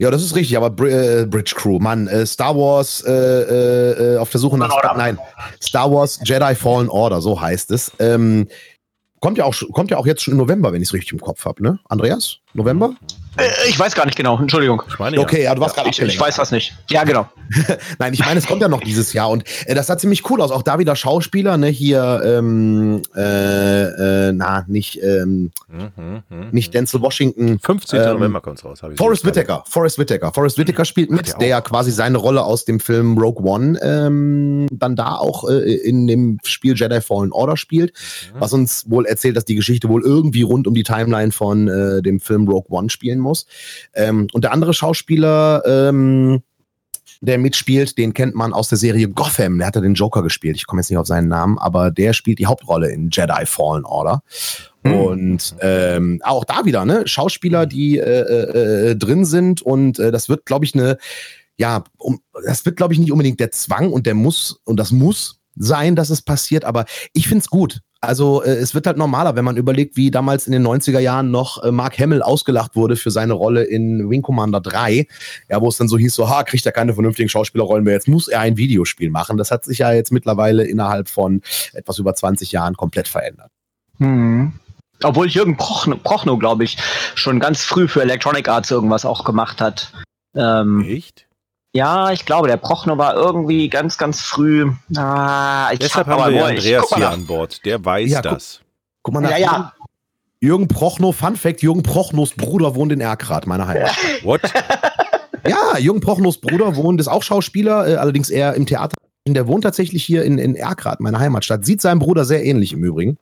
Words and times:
Ja, 0.00 0.12
das 0.12 0.22
ist 0.22 0.36
richtig, 0.36 0.56
aber 0.56 0.70
Br 0.70 0.86
äh, 0.86 1.26
Bridge 1.26 1.54
Crew, 1.56 1.80
Mann, 1.80 2.06
äh, 2.06 2.24
Star 2.24 2.56
Wars 2.56 3.02
äh, 3.04 3.12
äh, 3.12 4.14
äh, 4.14 4.16
auf 4.18 4.30
der 4.30 4.40
Suche 4.40 4.56
nach 4.56 4.70
Order. 4.72 4.94
nein, 4.96 5.18
Star 5.60 5.90
Wars 5.90 6.20
Jedi 6.24 6.54
Fallen 6.54 6.88
Order, 6.88 7.20
so 7.20 7.40
heißt 7.40 7.72
es. 7.72 7.90
Ähm, 7.98 8.46
kommt 9.20 9.38
ja 9.38 9.44
auch 9.44 9.54
kommt 9.72 9.90
ja 9.90 9.96
auch 9.96 10.06
jetzt 10.06 10.22
schon 10.22 10.32
im 10.32 10.38
November, 10.38 10.72
wenn 10.72 10.80
ich 10.80 10.88
es 10.88 10.94
richtig 10.94 11.12
im 11.12 11.20
Kopf 11.20 11.44
habe, 11.44 11.62
ne? 11.64 11.80
Andreas? 11.88 12.36
November? 12.54 12.94
Äh, 13.38 13.68
ich 13.68 13.78
weiß 13.78 13.94
gar 13.94 14.04
nicht 14.06 14.16
genau, 14.16 14.38
Entschuldigung. 14.38 14.82
Ich 14.88 14.98
meine, 14.98 15.18
Okay, 15.20 15.42
ja, 15.44 15.54
du 15.54 15.60
warst 15.60 15.74
gerade 15.74 15.88
Ich, 15.90 16.00
ich 16.00 16.20
weiß 16.20 16.36
das 16.36 16.50
nicht. 16.50 16.74
Ja, 16.90 17.04
genau. 17.04 17.26
Nein, 17.98 18.12
ich 18.12 18.20
meine, 18.24 18.38
es 18.38 18.46
kommt 18.46 18.60
ja 18.60 18.68
noch 18.68 18.80
dieses 18.82 19.12
Jahr 19.12 19.30
und 19.30 19.44
äh, 19.66 19.74
das 19.74 19.86
sah 19.86 19.96
ziemlich 19.96 20.28
cool 20.30 20.40
aus. 20.42 20.50
Auch 20.50 20.62
da 20.62 20.78
wieder 20.78 20.94
Schauspieler, 20.96 21.56
ne? 21.56 21.68
Hier, 21.68 22.20
ähm, 22.24 23.02
äh, 23.16 24.28
äh, 24.28 24.32
na, 24.32 24.64
nicht, 24.68 25.02
ähm. 25.02 25.50
Mhm, 25.68 26.22
mhm. 26.28 26.48
nicht 26.52 26.74
Denzel 26.74 27.00
Washington. 27.00 27.58
15. 27.58 28.00
ähm, 28.00 28.06
November 28.14 28.40
kommt's 28.40 28.64
raus. 28.64 28.82
hab 28.82 28.92
ich 28.92 28.98
Forrest. 28.98 29.24
Whitaker, 29.24 29.64
Forrest 29.66 29.98
Whitaker. 29.98 30.32
Forrest 30.32 30.58
Whitaker 30.58 30.84
spielt 30.84 31.10
mit, 31.10 31.28
der 31.28 31.38
der 31.38 31.48
ja 31.48 31.60
quasi 31.60 31.90
seine 31.90 32.18
Rolle 32.18 32.42
aus 32.44 32.64
dem 32.64 32.80
Film 32.80 33.16
Rogue 33.18 33.44
One 33.48 33.78
ähm, 33.82 34.66
dann 34.70 34.96
da 34.96 35.16
auch 35.16 35.48
äh, 35.48 35.74
in 35.76 36.06
dem 36.06 36.38
Spiel 36.44 36.74
Jedi 36.76 37.00
Fallen 37.00 37.32
Order 37.32 37.56
spielt, 37.56 37.92
Mhm. 38.34 38.40
was 38.40 38.52
uns 38.52 38.90
wohl 38.90 39.06
erzählt, 39.06 39.36
dass 39.36 39.44
die 39.44 39.54
Geschichte 39.54 39.88
wohl 39.88 40.02
irgendwie 40.02 40.42
rund 40.42 40.66
um 40.66 40.74
die 40.74 40.82
Timeline 40.82 41.32
von 41.32 41.68
äh, 41.68 42.02
dem 42.02 42.20
Film 42.20 42.46
Rogue 42.48 42.66
One 42.70 42.90
spielen 42.90 43.18
muss. 43.18 43.27
Ähm, 43.94 44.28
und 44.32 44.44
der 44.44 44.52
andere 44.52 44.74
Schauspieler, 44.74 45.62
ähm, 45.66 46.42
der 47.20 47.38
mitspielt, 47.38 47.98
den 47.98 48.14
kennt 48.14 48.34
man 48.34 48.52
aus 48.52 48.68
der 48.68 48.78
Serie 48.78 49.08
Gotham. 49.08 49.58
Der 49.58 49.66
hat 49.66 49.74
ja 49.74 49.80
den 49.80 49.94
Joker 49.94 50.22
gespielt. 50.22 50.56
Ich 50.56 50.66
komme 50.66 50.80
jetzt 50.80 50.90
nicht 50.90 50.98
auf 50.98 51.06
seinen 51.06 51.28
Namen, 51.28 51.58
aber 51.58 51.90
der 51.90 52.12
spielt 52.12 52.38
die 52.38 52.46
Hauptrolle 52.46 52.90
in 52.90 53.10
Jedi 53.10 53.44
Fallen 53.44 53.84
Order. 53.84 54.22
Und 54.84 55.56
ähm, 55.60 56.20
auch 56.24 56.44
da 56.44 56.64
wieder, 56.64 56.84
ne, 56.84 57.06
Schauspieler, 57.06 57.66
die 57.66 57.98
äh, 57.98 58.90
äh, 58.90 58.96
drin 58.96 59.24
sind 59.24 59.60
und 59.60 59.98
äh, 59.98 60.10
das 60.10 60.28
wird, 60.28 60.46
glaube 60.46 60.64
ich, 60.64 60.74
eine, 60.74 60.98
ja, 61.56 61.84
um, 61.98 62.20
das 62.46 62.64
wird, 62.64 62.76
glaube 62.76 62.94
ich, 62.94 63.00
nicht 63.00 63.12
unbedingt 63.12 63.40
der 63.40 63.50
Zwang 63.50 63.92
und 63.92 64.06
der 64.06 64.14
muss 64.14 64.60
und 64.64 64.78
das 64.78 64.92
muss 64.92 65.37
sein, 65.58 65.96
dass 65.96 66.10
es 66.10 66.22
passiert, 66.22 66.64
aber 66.64 66.84
ich 67.12 67.28
find's 67.28 67.48
gut. 67.48 67.80
Also 68.00 68.42
äh, 68.42 68.50
es 68.50 68.74
wird 68.74 68.86
halt 68.86 68.96
normaler, 68.96 69.34
wenn 69.34 69.44
man 69.44 69.56
überlegt, 69.56 69.96
wie 69.96 70.10
damals 70.10 70.46
in 70.46 70.52
den 70.52 70.66
90er 70.66 71.00
Jahren 71.00 71.30
noch 71.32 71.62
äh, 71.64 71.72
Mark 71.72 71.98
Hamill 71.98 72.22
ausgelacht 72.22 72.76
wurde 72.76 72.94
für 72.94 73.10
seine 73.10 73.32
Rolle 73.32 73.64
in 73.64 74.08
Wing 74.08 74.22
Commander 74.22 74.60
3, 74.60 75.06
ja, 75.48 75.60
wo 75.60 75.68
es 75.68 75.78
dann 75.78 75.88
so 75.88 75.98
hieß, 75.98 76.14
so, 76.14 76.28
ha, 76.28 76.44
kriegt 76.44 76.64
er 76.64 76.72
keine 76.72 76.94
vernünftigen 76.94 77.28
Schauspielerrollen 77.28 77.84
mehr, 77.84 77.94
jetzt 77.94 78.06
muss 78.06 78.28
er 78.28 78.40
ein 78.40 78.56
Videospiel 78.56 79.10
machen. 79.10 79.36
Das 79.36 79.50
hat 79.50 79.64
sich 79.64 79.78
ja 79.78 79.92
jetzt 79.92 80.12
mittlerweile 80.12 80.64
innerhalb 80.64 81.08
von 81.08 81.42
etwas 81.72 81.98
über 81.98 82.14
20 82.14 82.52
Jahren 82.52 82.76
komplett 82.76 83.08
verändert. 83.08 83.50
Hm. 83.98 84.52
Obwohl 85.02 85.28
Jürgen 85.28 85.56
Prochnow, 85.56 86.00
Prochnow 86.02 86.38
glaube 86.38 86.64
ich, 86.64 86.76
schon 87.14 87.40
ganz 87.40 87.64
früh 87.64 87.88
für 87.88 88.02
Electronic 88.02 88.48
Arts 88.48 88.70
irgendwas 88.70 89.04
auch 89.04 89.24
gemacht 89.24 89.60
hat. 89.60 89.92
Ähm, 90.34 90.84
Echt? 90.86 91.27
Ja, 91.74 92.10
ich 92.12 92.24
glaube, 92.26 92.48
der 92.48 92.56
Prochnow 92.56 92.98
war 92.98 93.14
irgendwie 93.14 93.68
ganz, 93.68 93.98
ganz 93.98 94.20
früh. 94.22 94.70
Ah, 94.96 95.68
ich 95.72 95.78
Deshalb 95.80 96.06
hab 96.06 96.20
haben 96.20 96.34
wir 96.34 96.44
Andreas 96.46 96.84
guck 96.88 96.96
hier 96.98 97.06
nach. 97.06 97.12
an 97.12 97.26
Bord. 97.26 97.64
Der 97.64 97.84
weiß 97.84 98.10
Ja, 98.10 98.22
guck- 98.22 98.32
das. 98.32 98.60
Guck 99.02 99.14
mal 99.14 99.20
nach. 99.20 99.30
Ja, 99.30 99.36
ja. 99.38 99.72
Jürgen 100.40 100.68
Prochnow, 100.68 101.14
Fun 101.14 101.34
Fact, 101.36 101.62
Jürgen 101.62 101.82
Prochnows 101.82 102.32
Bruder 102.34 102.74
wohnt 102.74 102.92
in 102.92 103.00
Erkrath, 103.00 103.46
meiner 103.46 103.66
Heimat. 103.68 103.90
What? 104.22 104.40
Ja, 105.46 105.78
Jürgen 105.78 106.00
Prochnows 106.00 106.38
Bruder 106.38 106.76
wohnt, 106.76 107.00
ist 107.00 107.08
auch 107.08 107.22
Schauspieler, 107.22 107.86
äh, 107.88 107.94
allerdings 107.96 108.28
eher 108.28 108.52
im 108.54 108.66
Theater. 108.66 108.96
Der 109.26 109.46
wohnt 109.46 109.62
tatsächlich 109.64 110.04
hier 110.04 110.24
in, 110.24 110.36
in 110.36 110.54
Erkrath, 110.56 111.00
meiner 111.00 111.20
Heimatstadt. 111.20 111.64
Sieht 111.64 111.80
seinem 111.80 112.00
Bruder 112.00 112.24
sehr 112.24 112.44
ähnlich 112.44 112.72
im 112.74 112.82
Übrigen. 112.84 113.18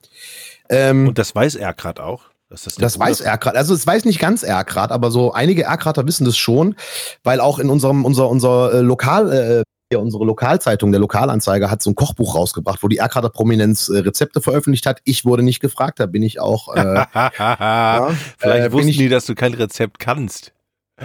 Ähm, 0.69 1.09
Und 1.09 1.17
das 1.19 1.33
weiß 1.35 1.55
er 1.55 1.73
gerade 1.73 2.03
auch. 2.03 2.23
Das 2.49 2.63
das 2.63 2.75
Bruder 2.75 3.09
weiß 3.09 3.21
Erkrath. 3.21 3.55
Also 3.55 3.73
es 3.73 3.85
weiß 3.85 4.05
nicht 4.05 4.19
ganz 4.19 4.43
Erkrath, 4.43 4.91
aber 4.91 5.11
so 5.11 5.33
einige 5.33 5.63
Erkrather 5.63 6.07
wissen 6.07 6.25
das 6.25 6.37
schon, 6.37 6.75
weil 7.23 7.39
auch 7.41 7.59
in 7.59 7.69
unserem 7.69 8.05
unser 8.05 8.29
unser 8.29 8.73
äh, 8.73 8.79
Lokal 8.81 9.31
äh, 9.33 9.63
hier 9.89 10.01
unsere 10.01 10.25
Lokalzeitung, 10.25 10.91
der 10.91 10.99
Lokalanzeiger, 10.99 11.71
hat 11.71 11.81
so 11.81 11.89
ein 11.89 11.95
Kochbuch 11.95 12.35
rausgebracht, 12.35 12.83
wo 12.83 12.89
die 12.89 12.97
Erkrather 12.97 13.29
Prominenz 13.29 13.87
äh, 13.87 13.99
Rezepte 13.99 14.41
veröffentlicht 14.41 14.85
hat. 14.85 14.99
Ich 15.05 15.23
wurde 15.23 15.43
nicht 15.43 15.61
gefragt, 15.61 15.99
da 16.01 16.05
bin 16.07 16.23
ich 16.23 16.39
auch. 16.41 16.73
Äh, 16.75 17.05
ja, 17.39 18.11
Vielleicht 18.37 18.65
äh, 18.67 18.71
wussten 18.73 18.89
ich- 18.89 18.97
die, 18.97 19.07
dass 19.09 19.25
du 19.25 19.35
kein 19.35 19.53
Rezept 19.53 19.99
kannst. 19.99 20.51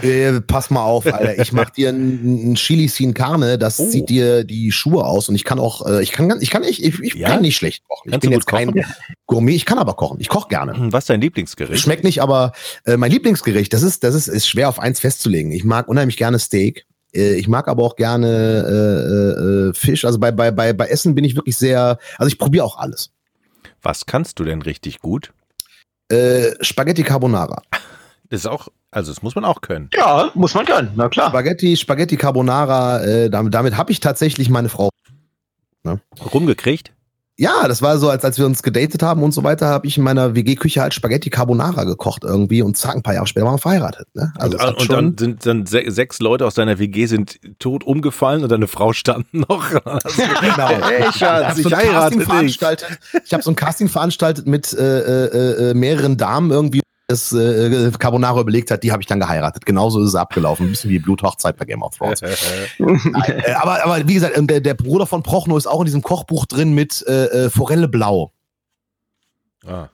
Äh, 0.01 0.41
pass 0.41 0.71
mal 0.71 0.83
auf, 0.83 1.05
Alter. 1.07 1.39
Ich 1.39 1.53
mach 1.53 1.69
dir 1.71 1.91
ein, 1.91 2.53
ein 2.53 2.55
Chili 2.55 2.89
sin 2.89 3.13
Carne, 3.13 3.59
das 3.59 3.79
Oh. 3.79 3.89
zieht 3.89 4.09
dir 4.09 4.43
die 4.45 4.73
Schuhe 4.73 5.05
aus 5.05 5.29
und 5.29 5.35
ich 5.35 5.45
kann 5.45 5.59
auch, 5.59 5.87
äh, 5.87 6.03
ich 6.03 6.13
kann, 6.13 6.33
ich 6.41 6.49
kann 6.51 6.63
nicht, 6.63 6.83
ich, 6.83 6.99
ich 7.01 7.15
Ja? 7.15 7.29
kann 7.29 7.43
nicht 7.43 7.57
schlecht 7.57 7.85
kochen. 7.87 8.03
Ich 8.07 8.11
Kannst 8.13 8.23
bin 8.23 8.31
du 8.31 8.37
jetzt 8.37 8.47
kein 8.47 8.85
Gourmet, 9.27 9.55
ich 9.55 9.67
kann 9.67 9.79
aber 9.79 9.93
kochen. 9.95 10.19
Ich 10.21 10.29
koche 10.29 10.49
gerne. 10.49 10.75
Hm, 10.75 10.93
Was 10.93 11.05
ist 11.05 11.11
dein 11.11 11.21
Lieblingsgericht? 11.21 11.83
Schmeckt 11.83 12.05
nicht, 12.05 12.23
aber 12.23 12.53
äh, 12.87 12.97
mein 12.97 13.11
Lieblingsgericht, 13.11 13.73
das 13.75 13.83
ist, 13.83 14.03
das 14.03 14.15
ist, 14.15 14.29
ist 14.29 14.49
schwer 14.49 14.71
auf 14.71 14.79
eins 14.81 14.99
festzulegen. 15.01 15.53
Ich 15.53 15.65
mag 15.65 15.89
unheimlich 15.89 16.17
gerne 16.17 16.39
Steak. 16.39 16.87
Äh, 17.15 17.35
Ich 17.35 17.47
mag 17.49 17.69
aber 17.69 17.83
auch 17.83 17.97
gerne 17.97 18.29
äh, 18.67 19.39
äh, 19.43 19.69
äh, 19.69 19.75
Fisch. 19.75 20.07
Also 20.07 20.19
bei, 20.19 20.33
bei, 20.33 20.51
bei, 20.51 20.73
bei 20.73 20.87
Essen 20.87 21.15
bin 21.15 21.25
ich 21.25 21.37
wirklich 21.37 21.57
sehr, 21.59 21.99
also 22.17 22.29
ich 22.29 22.39
probiere 22.39 22.65
auch 22.65 22.79
alles. 22.79 23.11
Was 23.83 24.07
kannst 24.07 24.39
du 24.39 24.45
denn 24.45 24.63
richtig 24.63 25.01
gut? 25.01 25.33
Äh, 26.09 26.53
Spaghetti 26.63 27.03
Carbonara. 27.03 27.61
Das 28.31 28.41
ist 28.41 28.47
auch, 28.47 28.69
also 28.93 29.11
das 29.13 29.23
muss 29.23 29.35
man 29.35 29.45
auch 29.45 29.61
können. 29.63 29.89
Ja, 29.95 30.31
muss 30.35 30.55
man 30.55 30.67
können, 30.67 30.93
na 30.95 31.09
klar. 31.09 31.31
Spaghetti, 31.31 31.77
Spaghetti 31.77 32.17
Carbonara, 32.17 33.03
äh, 33.03 33.31
damit, 33.31 33.53
damit 33.55 33.77
habe 33.77 33.91
ich 33.91 34.01
tatsächlich 34.01 34.49
meine 34.51 34.69
Frau. 34.69 34.91
Rumgekriegt? 36.33 36.93
Ja, 37.39 37.67
das 37.67 37.81
war 37.81 37.97
so, 37.99 38.11
als, 38.11 38.25
als 38.25 38.39
wir 38.39 38.45
uns 38.45 38.63
gedatet 38.63 39.03
haben 39.03 39.23
und 39.23 39.33
so 39.33 39.43
weiter, 39.43 39.67
habe 39.67 39.87
ich 39.87 39.97
in 39.97 40.05
meiner 40.05 40.35
WG-Küche 40.37 40.83
halt 40.83 40.93
Spaghetti 40.93 41.31
Carbonara 41.31 41.85
gekocht 41.85 42.25
irgendwie 42.25 42.61
und 42.61 42.77
zack, 42.77 42.95
ein 42.95 43.03
paar 43.03 43.15
Jahre 43.15 43.27
später 43.27 43.47
waren 43.47 43.55
wir 43.55 43.59
verheiratet. 43.59 44.07
Ne? 44.15 44.33
Also 44.37 44.59
und, 44.59 44.77
und 44.83 44.93
dann 44.93 45.17
sind 45.19 45.47
dann 45.47 45.65
se 45.67 45.83
sechs 45.89 46.21
Leute 46.21 46.47
aus 46.47 46.55
deiner 46.55 46.79
WG 46.79 47.07
sind 47.07 47.41
tot 47.59 47.85
umgefallen 47.85 48.43
und 48.43 48.53
deine 48.53 48.69
Frau 48.69 48.93
stand 48.93 49.33
noch. 49.49 49.71
Genau. 50.43 50.69
Hey, 50.69 51.07
ich 51.09 51.17
Schatz, 51.17 51.45
habe 51.47 51.63
so 51.63 51.69
ich 51.69 51.75
ein 51.75 51.81
Casting 51.81 51.93
heirate 51.93 52.19
dich. 52.19 52.27
veranstaltet. 52.29 52.99
Ich 53.25 53.33
habe 53.33 53.43
so 53.43 53.51
ein 53.51 53.57
Casting 53.57 53.89
veranstaltet 53.89 54.47
mit 54.47 54.73
äh, 54.75 55.01
äh, 55.01 55.71
äh, 55.71 55.75
mehreren 55.75 56.17
Damen 56.19 56.51
irgendwie, 56.51 56.83
das 57.13 57.33
äh, 57.33 57.91
Carbonara 57.99 58.41
überlegt 58.41 58.71
hat, 58.71 58.83
die 58.83 58.93
habe 58.93 59.03
ich 59.03 59.07
dann 59.07 59.21
geheiratet. 59.21 59.65
Genauso 59.67 60.01
ist 60.01 60.09
es 60.09 60.15
abgelaufen, 60.15 60.67
ein 60.67 60.71
bisschen 60.71 60.91
wie 60.91 60.99
Bluthochzeit 60.99 61.57
bei 61.57 61.65
Game 61.65 61.83
of 61.83 61.97
Thrones. 61.97 62.23
äh, 62.79 63.53
aber, 63.55 63.85
aber 63.85 64.09
wie 64.09 64.15
gesagt, 64.15 64.37
ähm, 64.37 64.47
der, 64.47 64.61
der 64.61 64.75
Bruder 64.75 65.07
von 65.07 65.23
Prochnow 65.23 65.57
ist 65.57 65.67
auch 65.67 65.81
in 65.81 65.87
diesem 65.87 66.03
Kochbuch 66.03 66.47
drin 66.47 66.75
mit 66.75 67.05
äh, 67.07 67.27
äh, 67.47 67.51
Forelle 67.51 67.89
Blau. 67.89 68.33
ah. 69.67 69.89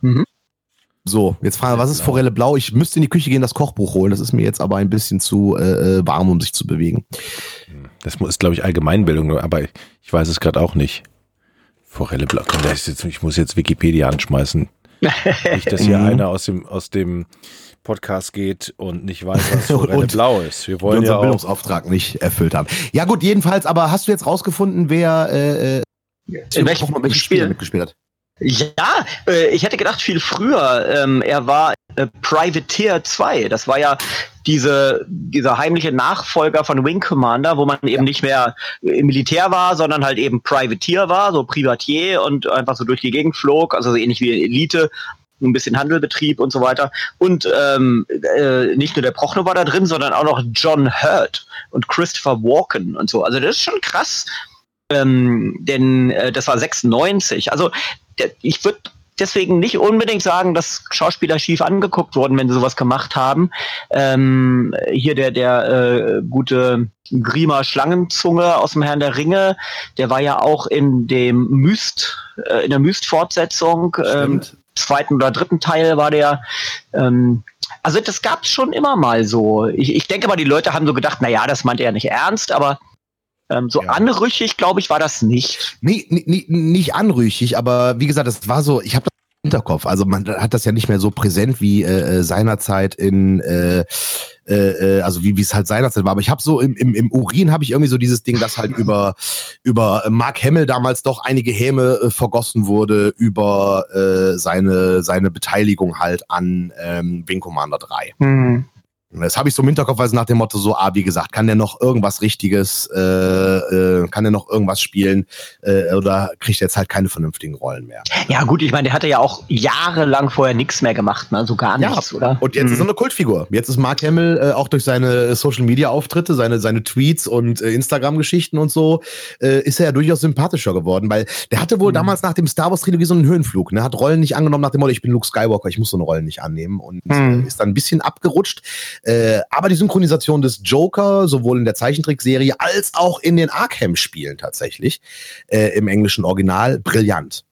So, 1.09 1.37
jetzt 1.42 1.57
fragen 1.57 1.78
wir, 1.78 1.83
was 1.83 1.90
ist 1.90 2.02
Forelle 2.02 2.31
Blau? 2.31 2.57
Ich 2.57 2.72
müsste 2.72 2.96
in 2.96 3.02
die 3.02 3.09
Küche 3.09 3.31
gehen, 3.31 3.40
das 3.40 3.54
Kochbuch 3.54 3.94
holen. 3.94 4.11
Das 4.11 4.20
ist 4.20 4.33
mir 4.33 4.42
jetzt 4.42 4.61
aber 4.61 4.76
ein 4.76 4.90
bisschen 4.90 5.20
zu 5.20 5.57
äh, 5.57 5.98
äh, 5.98 6.07
warm, 6.07 6.28
um 6.28 6.40
sich 6.40 6.52
zu 6.52 6.66
bewegen. 6.66 7.07
Das 8.02 8.16
ist, 8.16 8.40
glaube 8.40 8.54
ich, 8.54 8.62
Allgemeinbildung, 8.62 9.38
aber 9.38 9.62
ich 9.62 10.12
weiß 10.12 10.28
es 10.28 10.40
gerade 10.40 10.61
auch 10.61 10.74
nicht. 10.74 11.02
Forelle 11.85 12.26
Blau. 12.26 12.42
Komm, 12.46 12.62
das 12.62 12.72
ist 12.72 12.88
jetzt, 12.88 13.04
ich 13.04 13.22
muss 13.22 13.37
jetzt 13.37 13.57
Wikipedia 13.57 14.09
anschmeißen. 14.09 14.68
Nicht, 15.54 15.72
dass 15.72 15.80
hier 15.82 15.98
Mhm. 15.98 16.06
einer 16.06 16.28
aus 16.28 16.44
dem, 16.44 16.66
aus 16.66 16.90
dem 16.90 17.26
Podcast 17.84 18.32
geht 18.32 18.74
und 18.76 19.04
nicht 19.04 19.24
weiß, 19.24 19.40
was 19.54 19.66
Forelle 19.66 19.98
Und- 20.02 20.12
Blau 20.12 20.40
ist. 20.40 20.68
Wir 20.68 20.80
wollen 20.80 20.96
ja 20.96 20.98
unseren 21.00 21.16
auch. 21.16 21.20
Bildungsauftrag 21.22 21.88
nicht 21.88 22.16
erfüllt 22.16 22.54
haben. 22.54 22.68
Ja 22.92 23.04
gut, 23.04 23.22
jedenfalls, 23.22 23.64
aber 23.66 23.90
hast 23.90 24.08
du 24.08 24.12
jetzt 24.12 24.26
rausgefunden, 24.26 24.90
wer 24.90 25.28
äh, 25.32 25.78
äh, 25.78 25.82
In 26.54 26.66
welchem? 26.66 27.11
Spiel 27.14 27.48
mitgespielt 27.48 27.82
hat? 27.84 27.94
Ja, 28.40 29.04
äh, 29.26 29.48
ich 29.48 29.62
hätte 29.64 29.76
gedacht 29.76 30.00
viel 30.00 30.20
früher. 30.20 30.87
Ähm, 31.02 31.22
er 31.22 31.46
war 31.46 31.74
äh, 31.98 32.06
Privateer 32.22 33.02
2. 33.02 33.48
Das 33.48 33.66
war 33.66 33.78
ja 33.78 33.98
diese, 34.46 35.04
dieser 35.08 35.58
heimliche 35.58 35.92
Nachfolger 35.92 36.64
von 36.64 36.84
Wing 36.84 37.00
Commander, 37.00 37.56
wo 37.56 37.66
man 37.66 37.78
eben 37.82 38.04
nicht 38.04 38.22
mehr 38.22 38.54
im 38.82 39.06
Militär 39.06 39.50
war, 39.50 39.74
sondern 39.76 40.04
halt 40.04 40.18
eben 40.18 40.42
Privateer 40.42 41.08
war, 41.08 41.32
so 41.32 41.44
Privatier 41.44 42.22
und 42.22 42.48
einfach 42.50 42.76
so 42.76 42.84
durch 42.84 43.00
die 43.00 43.11
Gegend 43.11 43.37
flog, 43.37 43.74
also 43.74 43.90
so 43.90 43.96
ähnlich 43.96 44.20
wie 44.20 44.44
Elite, 44.44 44.90
ein 45.40 45.52
bisschen 45.52 45.78
Handel 45.78 46.00
betrieb 46.00 46.40
und 46.40 46.52
so 46.52 46.61
weiter. 46.61 46.90
Und 47.18 47.48
ähm, 47.52 48.06
äh, 48.37 48.76
nicht 48.76 48.96
nur 48.96 49.02
der 49.02 49.11
Prochnow 49.11 49.44
war 49.44 49.54
da 49.54 49.64
drin, 49.64 49.87
sondern 49.87 50.12
auch 50.12 50.24
noch 50.24 50.42
John 50.52 50.90
Hurt 50.90 51.46
und 51.70 51.88
Christopher 51.88 52.42
Walken 52.42 52.96
und 52.96 53.11
so. 53.11 53.24
Also 53.24 53.40
das 53.40 53.56
ist 53.56 53.62
schon 53.62 53.80
krass. 53.80 54.24
Ähm, 54.90 55.56
denn 55.61 56.11
äh, 56.11 56.32
das 56.32 56.46
war 56.48 56.58
96. 56.58 57.52
Also 57.52 57.70
ich 58.40 58.64
würde 58.64 58.78
deswegen 59.20 59.59
nicht 59.59 59.78
unbedingt 59.78 60.22
sagen, 60.22 60.54
dass 60.54 60.85
Schauspieler 60.90 61.38
schief 61.38 61.61
angeguckt 61.62 62.16
wurden, 62.16 62.38
wenn 62.38 62.48
sie 62.48 62.54
sowas 62.54 62.76
gemacht 62.76 63.16
haben. 63.16 63.50
Ähm, 63.90 64.74
hier 64.90 65.14
der, 65.14 65.31
der 65.31 65.68
äh, 65.68 66.22
gute 66.28 66.88
Grima 67.11 67.64
Schlangenzunge 67.64 68.57
aus 68.57 68.72
dem 68.72 68.83
Herrn 68.83 69.00
der 69.00 69.16
Ringe, 69.16 69.57
der 69.96 70.11
war 70.11 70.20
ja 70.20 70.40
auch 70.40 70.66
in 70.66 71.07
dem 71.07 71.48
Myst, 71.48 72.16
äh, 72.46 72.64
in 72.64 72.70
der 72.70 72.78
Myst-Fortsetzung, 72.78 73.96
ähm, 74.14 74.42
zweiten 74.74 75.14
oder 75.14 75.31
dritten 75.31 75.61
Teil 75.61 75.96
war 75.96 76.11
der. 76.11 76.42
Ähm, 76.92 77.42
also 77.83 78.00
das 78.00 78.22
gab 78.22 78.44
es 78.44 78.50
schon 78.50 78.72
immer 78.72 78.96
mal 78.96 79.24
so. 79.24 79.66
Ich, 79.66 79.94
ich 79.94 80.07
denke 80.07 80.28
mal, 80.28 80.37
die 80.37 80.44
Leute 80.44 80.72
haben 80.72 80.87
so 80.87 80.94
gedacht, 80.94 81.18
na 81.20 81.28
ja, 81.28 81.46
das 81.46 81.64
meint 81.64 81.81
er 81.81 81.92
nicht 81.92 82.07
ernst, 82.07 82.52
aber 82.52 82.78
ähm, 83.50 83.70
so 83.70 83.83
Ja. 83.83 83.90
anrüchig, 83.90 84.57
glaube 84.57 84.81
ich, 84.81 84.90
war 84.90 84.98
das 84.98 85.22
nicht. 85.22 85.78
Nee, 85.81 86.07
nee, 86.11 86.22
nee, 86.26 86.44
nicht 86.48 86.94
anrüchig, 86.94 87.57
aber 87.57 87.98
wie 87.98 88.07
gesagt, 88.07 88.28
das 88.28 88.46
war 88.46 88.62
so, 88.62 88.83
ich 88.83 88.94
habe 88.94 89.07
Hinterkopf. 89.42 89.87
Also 89.87 90.05
man 90.05 90.27
hat 90.27 90.53
das 90.53 90.64
ja 90.64 90.72
nicht 90.72 90.88
mehr 90.88 90.98
so 90.98 91.11
präsent 91.12 91.61
wie 91.61 91.85
äh, 91.85 92.18
äh, 92.18 92.22
seinerzeit 92.24 92.96
in, 92.96 93.38
äh, 93.40 93.85
äh, 94.48 94.98
äh, 94.98 95.01
also 95.03 95.22
wie 95.22 95.40
es 95.40 95.55
halt 95.55 95.68
seinerzeit 95.68 96.05
war. 96.05 96.11
Aber 96.11 96.20
ich 96.20 96.29
habe 96.29 96.42
so 96.42 96.61
im, 96.61 96.74
im, 96.74 96.94
im 96.94 97.12
Urin 97.12 97.53
habe 97.53 97.62
ich 97.62 97.70
irgendwie 97.70 97.88
so 97.88 97.98
dieses 97.98 98.24
Ding, 98.24 98.40
dass 98.40 98.59
halt 98.59 98.77
über 98.77 99.14
über 99.62 100.03
Mark 100.09 100.42
Hemmel 100.42 100.66
damals 100.66 101.05
doch 101.05 101.24
einige 101.24 101.53
Häme 101.53 102.01
äh, 102.03 102.11
vergossen 102.11 102.66
wurde 102.66 103.14
über 103.16 103.85
äh, 103.94 104.38
seine 104.38 105.05
seine 105.05 105.31
Beteiligung 105.31 106.01
halt 106.01 106.29
an 106.29 106.72
ähm, 106.81 107.22
Wing 107.27 107.38
Commander 107.38 107.79
3. 107.79 108.14
Und 108.18 108.64
Das 109.10 109.38
habe 109.38 109.48
ich 109.48 109.54
so 109.54 109.62
im 109.62 109.68
Hinterkopf, 109.68 109.98
also 110.00 110.14
nach 110.14 110.26
dem 110.26 110.36
Motto 110.36 110.58
so, 110.58 110.76
ah, 110.76 110.90
wie 110.92 111.02
gesagt, 111.02 111.32
kann 111.32 111.46
der 111.46 111.56
noch 111.56 111.80
irgendwas 111.80 112.20
Richtiges, 112.20 112.90
äh, 112.94 112.98
äh, 113.00 114.08
kann 114.08 114.22
der 114.24 114.30
noch 114.30 114.50
irgendwas 114.50 114.82
spielen 114.82 115.26
äh, 115.62 115.94
oder 115.94 116.30
kriegt 116.40 116.60
er 116.60 116.66
jetzt 116.66 116.76
halt 116.76 116.90
keine 116.90 117.08
vernünftigen 117.08 117.54
Rollen 117.54 117.86
mehr. 117.86 118.02
Ja, 118.28 118.44
gut, 118.44 118.60
ich 118.60 118.70
meine, 118.70 118.84
der 118.84 118.92
hatte 118.92 119.06
ja 119.08 119.18
auch 119.18 119.44
jahrelang 119.48 120.28
vorher 120.28 120.54
nichts 120.54 120.82
mehr 120.82 120.92
gemacht, 120.92 121.32
ne? 121.32 121.46
So 121.46 121.56
gar 121.56 121.80
Ja, 121.80 121.88
nichts, 121.88 122.12
oder? 122.12 122.36
Und 122.40 122.54
jetzt 122.54 122.66
ist 122.66 122.72
er 122.72 122.84
Mhm. 122.84 122.90
eine 122.90 122.94
Kultfigur. 122.94 123.46
Jetzt 123.50 123.70
ist 123.70 123.78
Mark 123.78 124.02
Hamill 124.02 124.38
äh, 124.42 124.52
auch 124.52 124.68
durch 124.68 124.84
seine 124.84 125.34
Social-Media-Auftritte, 125.34 126.34
seine, 126.34 126.58
seine 126.60 126.84
Tweets 126.84 127.26
und 127.26 127.62
äh, 127.62 127.70
Instagram-Geschichten 127.70 128.58
und 128.58 128.70
so, 128.70 129.02
äh, 129.40 129.60
ist 129.62 129.80
er 129.80 129.86
ja 129.86 129.92
durchaus 129.92 130.20
sympathischer 130.20 130.74
geworden, 130.74 131.08
weil 131.08 131.24
der 131.50 131.62
hatte 131.62 131.80
wohl 131.80 131.92
Mhm. 131.92 131.94
damals 131.94 132.20
nach 132.22 132.34
dem 132.34 132.46
Star 132.46 132.70
Wars-Trilogie 132.70 133.06
so 133.06 133.14
einen 133.14 133.24
Höhenflug. 133.24 133.72
Ne? 133.72 133.82
Hat 133.82 133.94
Rollen 133.98 134.20
nicht 134.20 134.36
angenommen 134.36 134.60
nach 134.62 134.70
dem 134.70 134.80
Motto, 134.80 134.90
ich 134.92 135.00
bin 135.00 135.12
Luke 135.12 135.26
Skywalker, 135.26 135.70
ich 135.70 135.78
muss 135.78 135.88
so 135.88 135.96
eine 135.96 136.04
Rolle 136.04 136.20
nicht 136.22 136.42
annehmen 136.42 136.78
und 136.78 137.00
Mhm. 137.06 137.44
äh, 137.44 137.46
ist 137.46 137.58
dann 137.58 137.70
ein 137.70 137.74
bisschen 137.74 138.02
abgerutscht. 138.02 138.60
Äh, 139.02 139.40
aber 139.50 139.68
die 139.68 139.74
Synchronisation 139.74 140.42
des 140.42 140.61
Joker, 140.62 141.28
sowohl 141.28 141.58
in 141.58 141.64
der 141.64 141.74
Zeichentrickserie 141.74 142.54
als 142.58 142.92
auch 142.94 143.20
in 143.20 143.37
den 143.37 143.50
Arkham-Spielen 143.50 144.38
tatsächlich, 144.38 145.00
äh, 145.48 145.76
im 145.76 145.88
englischen 145.88 146.24
Original, 146.24 146.78
brillant. 146.78 147.44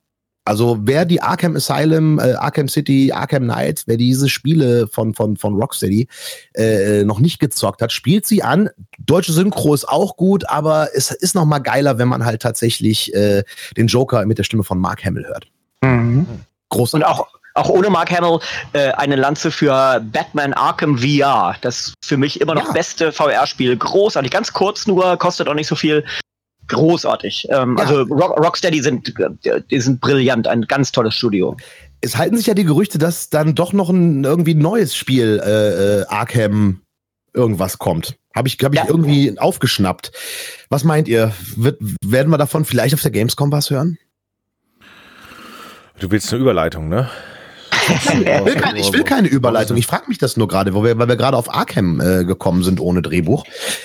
Also 0.46 0.78
wer 0.82 1.04
die 1.04 1.20
Arkham 1.20 1.56
Asylum, 1.56 2.20
äh, 2.20 2.34
Arkham 2.34 2.68
City, 2.68 3.10
Arkham 3.12 3.42
Knight, 3.42 3.82
wer 3.86 3.96
diese 3.96 4.28
Spiele 4.28 4.86
von, 4.86 5.12
von, 5.12 5.36
von 5.36 5.54
Rocksteady 5.54 6.06
äh, 6.54 7.02
noch 7.02 7.18
nicht 7.18 7.40
gezockt 7.40 7.82
hat, 7.82 7.90
spielt 7.90 8.26
sie 8.26 8.44
an. 8.44 8.70
Deutsche 8.98 9.32
Synchro 9.32 9.74
ist 9.74 9.88
auch 9.88 10.16
gut, 10.16 10.48
aber 10.48 10.90
es 10.94 11.10
ist 11.10 11.34
noch 11.34 11.46
mal 11.46 11.58
geiler, 11.58 11.98
wenn 11.98 12.06
man 12.06 12.24
halt 12.24 12.42
tatsächlich 12.42 13.12
äh, 13.12 13.42
den 13.76 13.88
Joker 13.88 14.24
mit 14.24 14.38
der 14.38 14.44
Stimme 14.44 14.62
von 14.62 14.78
Mark 14.78 15.04
Hamill 15.04 15.26
hört. 15.26 15.48
Mhm. 15.82 16.26
Groß 16.68 16.94
Und 16.94 17.02
auch, 17.02 17.26
auch 17.56 17.68
ohne 17.68 17.90
Mark 17.90 18.10
Hamill 18.10 18.38
äh, 18.72 18.90
eine 18.92 19.16
Lanze 19.16 19.50
für 19.50 20.00
Batman 20.12 20.52
Arkham 20.52 20.98
VR. 20.98 21.56
Das 21.62 21.94
für 22.04 22.16
mich 22.16 22.40
immer 22.40 22.54
noch 22.54 22.66
Ja. 22.66 22.72
beste 22.72 23.12
VR-Spiel. 23.12 23.76
Großartig, 23.76 24.30
ganz 24.30 24.52
kurz 24.52 24.86
nur, 24.86 25.16
kostet 25.16 25.48
auch 25.48 25.54
nicht 25.54 25.68
so 25.68 25.74
viel. 25.76 26.04
Großartig. 26.68 27.46
Ähm, 27.50 27.76
Ja. 27.78 27.84
Also 27.84 28.02
Rock, 28.02 28.38
Rocksteady 28.44 28.82
sind, 28.82 29.14
die 29.70 29.80
sind 29.80 30.00
brillant, 30.00 30.48
ein 30.48 30.62
ganz 30.62 30.90
tolles 30.92 31.14
Studio. 31.14 31.56
es 32.02 32.16
halten 32.16 32.36
sich 32.36 32.46
ja 32.46 32.54
die 32.54 32.64
Gerüchte, 32.64 32.98
dass 32.98 33.30
dann 33.30 33.54
doch 33.54 33.72
noch 33.72 33.88
ein 33.88 34.22
irgendwie 34.24 34.54
neues 34.54 34.94
Spiel 34.94 35.40
äh, 35.44 36.00
äh, 36.02 36.06
Arkham 36.08 36.82
irgendwas 37.34 37.78
kommt. 37.78 38.16
Habe 38.34 38.48
ich, 38.48 38.58
hab 38.62 38.72
ich 38.74 38.80
Ja. 38.80 38.86
irgendwie 38.88 39.38
aufgeschnappt. 39.38 40.12
Was 40.68 40.84
meint 40.84 41.08
ihr? 41.08 41.32
Wird, 41.56 41.78
werden 42.04 42.30
wir 42.30 42.38
davon 42.38 42.64
vielleicht 42.64 42.94
auf 42.94 43.00
der 43.02 43.10
Gamescom 43.12 43.50
was 43.52 43.70
hören? 43.70 43.96
Du 45.98 46.10
willst 46.10 46.30
eine 46.32 46.42
Überleitung, 46.42 46.88
ne? 46.88 47.08
Ich 47.88 48.10
will, 48.44 48.54
keine, 48.56 48.78
ich 48.80 48.92
will 48.92 49.04
keine 49.04 49.28
Überleitung. 49.28 49.76
Ich 49.76 49.86
frage 49.86 50.04
mich 50.08 50.18
das 50.18 50.36
nur 50.36 50.48
gerade, 50.48 50.74
weil 50.74 50.96
wir 51.08 51.16
gerade 51.16 51.36
auf 51.36 51.52
Arkham 51.54 52.00
äh, 52.00 52.24
gekommen 52.24 52.62
sind 52.62 52.80
ohne 52.80 53.02
Drehbuch. 53.02 53.44